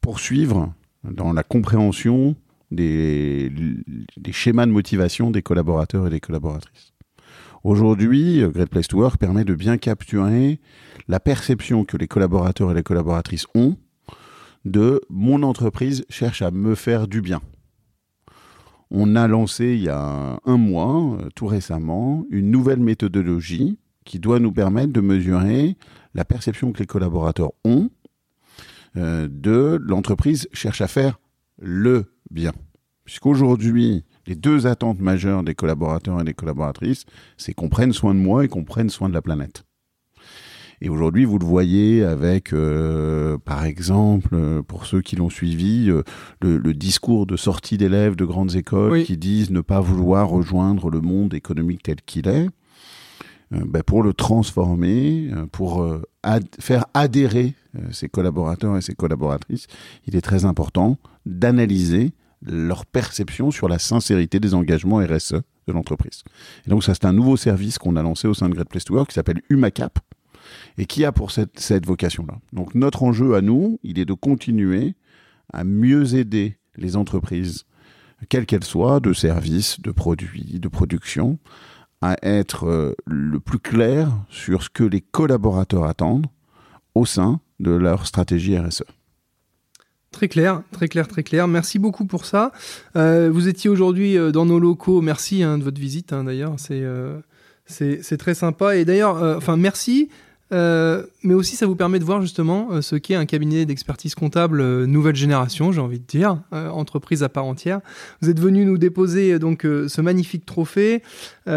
poursuivre 0.03 0.73
dans 1.05 1.31
la 1.31 1.43
compréhension 1.43 2.35
des, 2.71 3.49
schémas 4.31 4.65
de 4.65 4.71
motivation 4.71 5.31
des 5.31 5.41
collaborateurs 5.41 6.07
et 6.07 6.09
des 6.09 6.19
collaboratrices. 6.19 6.93
Aujourd'hui, 7.63 8.43
Great 8.53 8.69
Place 8.69 8.89
to 8.89 8.97
Work 8.97 9.17
permet 9.17 9.45
de 9.45 9.55
bien 9.55 9.77
capturer 9.77 10.59
la 11.07 11.21
perception 11.21 11.85
que 11.85 11.95
les 11.95 12.07
collaborateurs 12.07 12.71
et 12.71 12.73
les 12.73 12.83
collaboratrices 12.83 13.47
ont 13.55 13.77
de 14.65 15.01
mon 15.09 15.41
entreprise 15.41 16.03
cherche 16.09 16.41
à 16.41 16.51
me 16.51 16.75
faire 16.75 17.07
du 17.07 17.21
bien. 17.21 17.41
On 18.91 19.15
a 19.15 19.27
lancé 19.29 19.75
il 19.75 19.83
y 19.83 19.89
a 19.89 20.39
un 20.45 20.57
mois, 20.57 21.17
euh, 21.19 21.29
tout 21.35 21.47
récemment, 21.47 22.25
une 22.29 22.51
nouvelle 22.51 22.79
méthodologie 22.79 23.79
qui 24.03 24.19
doit 24.19 24.39
nous 24.39 24.51
permettre 24.51 24.91
de 24.93 25.01
mesurer 25.01 25.77
la 26.13 26.25
perception 26.25 26.73
que 26.73 26.79
les 26.79 26.85
collaborateurs 26.85 27.53
ont 27.63 27.89
de 28.95 29.79
l'entreprise 29.81 30.47
cherche 30.53 30.81
à 30.81 30.87
faire 30.87 31.19
le 31.59 32.05
bien. 32.29 32.51
Puisqu'aujourd'hui, 33.05 34.03
les 34.27 34.35
deux 34.35 34.65
attentes 34.67 35.01
majeures 35.01 35.43
des 35.43 35.55
collaborateurs 35.55 36.21
et 36.21 36.23
des 36.23 36.33
collaboratrices, 36.33 37.05
c'est 37.37 37.53
qu'on 37.53 37.69
prenne 37.69 37.91
soin 37.91 38.13
de 38.13 38.19
moi 38.19 38.45
et 38.45 38.47
qu'on 38.47 38.63
prenne 38.63 38.89
soin 38.89 39.09
de 39.09 39.13
la 39.13 39.21
planète. 39.21 39.65
Et 40.81 40.89
aujourd'hui, 40.89 41.23
vous 41.23 41.39
le 41.39 41.45
voyez 41.45 42.03
avec, 42.03 42.51
euh, 42.51 43.37
par 43.37 43.63
exemple, 43.63 44.63
pour 44.67 44.85
ceux 44.85 45.01
qui 45.01 45.15
l'ont 45.15 45.29
suivi, 45.29 45.89
euh, 45.89 46.03
le, 46.41 46.73
discours 46.73 47.25
de 47.25 47.37
sortie 47.37 47.77
d'élèves 47.77 48.17
de 48.17 48.25
grandes 48.25 48.55
écoles 48.55 49.03
qui 49.03 49.15
disent 49.15 49.49
ne 49.49 49.61
pas 49.61 49.79
vouloir 49.79 50.27
rejoindre 50.27 50.89
le 50.89 50.99
monde 50.99 51.33
économique 51.33 51.83
tel 51.83 52.01
qu'il 52.05 52.27
est. 52.27 52.49
Ben 53.53 53.83
pour 53.83 54.01
le 54.01 54.13
transformer, 54.13 55.29
pour 55.51 55.87
faire 56.59 56.85
adhérer 56.93 57.53
ses 57.91 58.09
collaborateurs 58.09 58.77
et 58.77 58.81
ses 58.81 58.95
collaboratrices, 58.95 59.67
il 60.07 60.15
est 60.15 60.21
très 60.21 60.45
important 60.45 60.97
d'analyser 61.25 62.13
leur 62.41 62.85
perception 62.85 63.51
sur 63.51 63.69
la 63.69 63.79
sincérité 63.79 64.39
des 64.39 64.53
engagements 64.53 64.97
RSE 64.97 65.35
de 65.67 65.71
l'entreprise. 65.71 66.23
Et 66.65 66.69
donc 66.69 66.83
ça, 66.83 66.93
c'est 66.93 67.05
un 67.05 67.13
nouveau 67.13 67.37
service 67.37 67.77
qu'on 67.77 67.95
a 67.95 68.01
lancé 68.01 68.27
au 68.27 68.33
sein 68.33 68.49
de 68.49 68.53
Great 68.55 68.67
Place 68.67 68.85
to 68.85 68.95
Work 68.95 69.09
qui 69.09 69.13
s'appelle 69.13 69.41
HumaCap 69.49 69.99
et 70.77 70.85
qui 70.85 71.05
a 71.05 71.11
pour 71.11 71.31
cette 71.31 71.85
vocation-là. 71.85 72.39
Donc 72.51 72.75
notre 72.75 73.03
enjeu 73.03 73.35
à 73.35 73.41
nous, 73.41 73.79
il 73.83 73.99
est 73.99 74.05
de 74.05 74.13
continuer 74.13 74.95
à 75.53 75.63
mieux 75.63 76.15
aider 76.15 76.57
les 76.75 76.95
entreprises, 76.95 77.65
quelles 78.29 78.45
qu'elles 78.45 78.63
soient, 78.63 78.99
de 78.99 79.13
services, 79.13 79.79
de 79.79 79.91
produits, 79.91 80.59
de 80.59 80.67
production, 80.67 81.37
à 82.03 82.17
être 82.21 82.67
euh, 82.67 82.93
le 83.05 83.39
plus 83.39 83.59
clair 83.59 84.11
sur 84.29 84.61
ce 84.61 84.69
que 84.69 84.83
les 84.83 84.99
collaborateurs 84.99 85.85
attendent 85.85 86.27
au 86.95 87.05
sein 87.05 87.39
de 87.61 87.71
leur 87.71 88.05
stratégie 88.05 88.59
RSE. 88.59 88.83
Très 90.11 90.27
clair, 90.27 90.63
très 90.73 90.89
clair, 90.89 91.07
très 91.07 91.23
clair. 91.23 91.47
Merci 91.47 91.79
beaucoup 91.79 92.05
pour 92.05 92.25
ça. 92.25 92.51
Euh, 92.97 93.31
vous 93.31 93.47
étiez 93.47 93.69
aujourd'hui 93.69 94.17
euh, 94.17 94.31
dans 94.31 94.45
nos 94.45 94.59
locaux. 94.59 94.99
Merci 94.99 95.43
hein, 95.43 95.57
de 95.57 95.63
votre 95.63 95.79
visite. 95.79 96.11
Hein, 96.11 96.25
d'ailleurs, 96.25 96.55
c'est 96.57 96.83
c'est 97.65 98.17
très 98.17 98.33
sympa. 98.33 98.75
Et 98.75 98.83
d'ailleurs, 98.83 99.23
enfin, 99.37 99.55
merci. 99.55 100.09
Euh, 100.53 101.03
mais 101.23 101.33
aussi, 101.33 101.55
ça 101.55 101.65
vous 101.65 101.75
permet 101.75 101.99
de 101.99 102.03
voir 102.03 102.21
justement 102.21 102.69
euh, 102.71 102.81
ce 102.81 102.95
qu'est 102.95 103.15
un 103.15 103.25
cabinet 103.25 103.65
d'expertise 103.65 104.13
comptable 104.13 104.61
euh, 104.61 104.85
nouvelle 104.85 105.15
génération, 105.15 105.71
j'ai 105.71 105.81
envie 105.81 105.99
de 105.99 106.05
dire, 106.05 106.37
entreprise 106.51 107.23
à 107.23 107.29
part 107.29 107.45
entière. 107.45 107.79
Vous 108.21 108.29
êtes 108.29 108.39
venu 108.39 108.65
nous 108.65 108.77
déposer 108.77 109.39
donc 109.39 109.63
ce 109.63 110.01
magnifique 110.01 110.45
trophée 110.45 111.01
où 111.47 111.51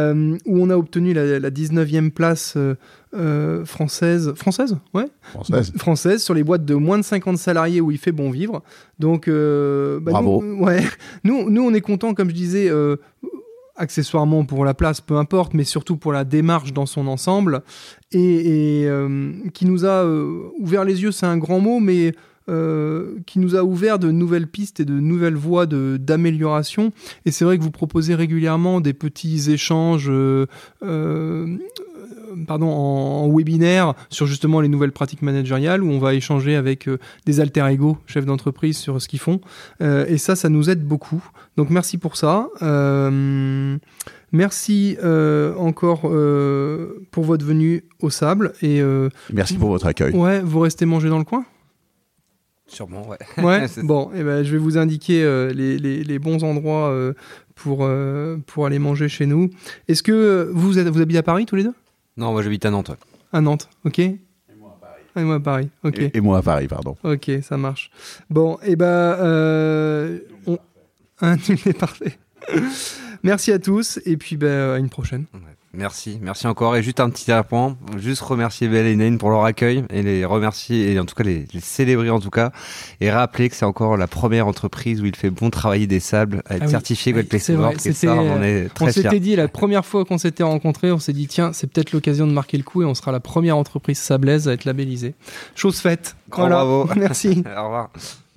on 0.47 0.71
a 0.71 0.77
obtenu 0.77 1.13
la, 1.13 1.51
19e 1.51 2.11
place 2.11 2.57
française, 3.65 4.33
française, 4.35 4.77
ouais, 4.95 5.07
française, 5.23 5.73
française 5.77 6.23
sur 6.23 6.35
les 6.35 6.45
boîtes 6.45 6.65
de 6.65 6.75
moins 6.75 6.99
de 6.99 7.05
50 7.05 7.39
salariés 7.39 7.81
où 7.81 7.91
il 7.91 7.99
fait 7.99 8.13
bon 8.13 8.31
vivre. 8.31 8.63
Donc, 8.99 9.29
bah, 9.29 10.13
bravo. 10.13 10.43
Nous, 10.43 10.65
ouais, 10.65 10.83
nous, 11.25 11.51
nous, 11.51 11.63
on 11.63 11.75
est 11.75 11.81
content, 11.81 12.15
comme 12.15 12.31
je 12.31 12.35
disais 12.35 12.71
accessoirement 13.77 14.45
pour 14.45 14.65
la 14.65 14.75
place, 14.75 15.01
peu 15.01 15.17
importe, 15.17 15.55
mais 15.55 15.65
surtout 15.65 15.97
pour 15.97 16.13
la 16.13 16.25
démarche 16.25 16.73
dans 16.73 16.87
son 16.87 17.07
ensemble, 17.07 17.63
et, 18.13 18.85
euh, 18.87 19.33
qui 19.55 19.67
nous 19.67 19.85
a 19.85 20.05
euh, 20.05 20.45
ouvert 20.59 20.85
les 20.85 21.03
yeux, 21.03 21.13
c'est 21.13 21.27
un 21.27 21.39
grand 21.39 21.61
mot, 21.61 21.81
mais 21.81 22.15
euh, 22.49 23.17
qui 23.27 23.41
nous 23.41 23.57
a 23.57 23.65
ouvert 23.65 23.99
de 23.99 24.11
nouvelles 24.13 24.47
pistes 24.47 24.79
et 24.79 24.85
de 24.85 24.99
nouvelles 24.99 25.35
voies 25.35 25.67
d'amélioration. 25.67 26.93
Et 27.25 27.33
c'est 27.33 27.45
vrai 27.45 27.59
que 27.59 27.63
vous 27.63 27.73
proposez 27.73 28.15
régulièrement 28.15 28.81
des 28.81 28.93
petits 28.95 29.51
échanges 29.51 30.11
pardon, 32.47 32.69
en, 32.69 33.29
webinaire 33.29 33.95
sur 34.11 34.27
justement 34.27 34.61
les 34.61 34.69
nouvelles 34.69 34.93
pratiques 34.93 35.23
managériales 35.23 35.83
où 35.83 35.91
on 35.91 35.99
va 35.99 36.15
échanger 36.15 36.57
avec 36.57 36.89
des 37.27 37.41
alter 37.41 37.67
ego 37.71 37.99
chefs 38.07 38.27
d'entreprise 38.27 38.77
sur 38.77 39.01
ce 39.01 39.09
qu'ils 39.09 39.19
font. 39.19 39.41
et 39.81 40.19
ça, 40.19 40.37
ça 40.37 40.49
nous 40.49 40.71
aide 40.71 40.85
beaucoup. 40.85 41.23
Donc 41.57 41.71
merci 41.71 41.99
pour 41.99 42.17
ça. 42.17 42.49
Merci 44.33 44.97
euh, 45.03 45.55
encore 45.55 46.03
euh, 46.05 47.07
pour 47.11 47.25
votre 47.25 47.45
venue 47.45 47.85
au 48.01 48.11
sable. 48.11 48.53
Et, 48.61 48.81
euh, 48.81 49.09
Merci 49.33 49.55
pour 49.55 49.71
votre 49.71 49.87
accueil. 49.87 50.15
Ouais, 50.15 50.41
vous 50.41 50.61
restez 50.61 50.85
manger 50.85 51.09
dans 51.09 51.19
le 51.19 51.25
coin? 51.25 51.45
Sûrement, 52.67 53.09
ouais. 53.09 53.19
Ouais, 53.43 53.67
bon, 53.85 54.11
et 54.13 54.19
eh 54.21 54.23
ben, 54.25 54.43
je 54.43 54.51
vais 54.51 54.59
vous 54.59 54.77
indiquer 54.77 55.23
les, 55.55 55.79
les, 55.79 56.19
bons 56.19 56.43
endroits 56.43 56.93
pour, 57.55 57.89
pour 58.47 58.67
aller 58.67 58.79
manger 58.81 59.09
chez 59.09 59.27
nous. 59.27 59.51
Est-ce 59.87 60.03
que 60.03 60.51
vous, 60.53 60.79
êtes, 60.79 60.89
vous 60.89 61.01
habitez 61.01 61.19
à 61.19 61.23
Paris 61.23 61.47
tous 61.47 61.55
les 61.55 61.63
deux? 61.63 61.75
Non, 62.17 62.33
moi 62.33 62.43
j'habite 62.43 62.65
à 62.65 62.71
Nantes. 62.71 62.93
À 63.33 63.41
Nantes, 63.41 63.69
ok. 63.85 63.99
Et 63.99 64.19
moi 64.59 64.77
à 64.77 64.81
Paris. 64.81 65.03
Et 65.17 65.23
moi 65.23 65.35
à 65.35 65.41
Paris, 65.41 65.71
ok. 65.85 66.11
Et, 66.15 66.21
moi 66.21 66.39
à 66.39 66.43
Paris, 66.43 66.69
pardon. 66.69 66.97
Ok, 67.03 67.31
ça 67.43 67.57
marche. 67.57 67.91
Bon, 68.31 68.57
et 68.63 68.73
eh 68.73 68.77
ben. 68.77 70.21
on... 70.47 70.59
Un, 71.23 71.37
parfait. 71.79 72.19
Merci 73.23 73.51
à 73.51 73.59
tous 73.59 73.99
et 74.05 74.17
puis 74.17 74.37
bah, 74.37 74.75
à 74.75 74.79
une 74.79 74.91
prochaine. 74.91 75.25
Merci, 75.77 76.19
merci 76.23 76.47
encore. 76.47 76.75
Et 76.77 76.83
juste 76.83 77.01
un 77.01 77.11
petit 77.11 77.31
point, 77.49 77.77
juste 77.99 78.23
remercier 78.23 78.67
Belle 78.69 78.87
et 78.87 78.97
Nain 78.97 79.17
pour 79.19 79.31
leur 79.31 79.45
accueil 79.45 79.85
et 79.91 80.03
les 80.03 80.25
remercier, 80.25 80.93
et 80.93 80.99
en 80.99 81.05
tout 81.05 81.15
cas 81.15 81.25
les, 81.25 81.47
les 81.53 81.61
célébrer 81.61 82.11
en 82.11 82.19
tout 82.21 82.31
cas, 82.31 82.51
et 83.01 83.11
rappeler 83.11 83.49
que 83.51 83.57
c'est 83.57 83.65
encore 83.67 83.97
la 83.97 84.07
première 84.07 84.47
entreprise 84.47 85.03
où 85.03 85.07
il 85.07 85.15
fait 85.15 85.31
bon 85.31 85.51
travailler 85.51 85.87
des 85.87 86.01
sables, 86.01 86.43
à 86.47 86.55
être 86.57 86.63
Ah 86.63 86.67
oui. 86.67 86.71
certifié 86.71 87.13
Gold 87.13 87.29
Place 87.29 87.51
on 87.51 88.43
est 88.43 88.67
On 88.67 88.69
très 88.75 88.93
fiers. 88.93 89.03
s'était 89.03 89.21
dit 89.21 89.37
la 89.37 89.49
première 89.49 89.85
fois 89.85 90.05
qu'on 90.05 90.19
s'était 90.19 90.43
rencontrés, 90.43 90.93
on 90.93 90.99
s'est 90.99 91.13
dit 91.13 91.27
tiens, 91.27 91.53
c'est 91.53 91.67
peut-être 91.71 91.93
l'occasion 91.93 92.27
de 92.27 92.33
marquer 92.33 92.57
le 92.57 92.63
coup 92.65 92.83
et 92.83 92.85
on 92.87 92.95
sera 92.95 93.13
la 93.13 93.21
première 93.21 93.57
entreprise 93.57 93.99
sablaise 93.99 94.49
à 94.49 94.53
être 94.53 94.65
labellisée. 94.65 95.15
Chose 95.55 95.79
faite. 95.79 96.17
Grand 96.31 96.49
bravo. 96.49 96.89
Merci. 96.97 97.45
Au 97.59 97.65
revoir. 97.65 97.91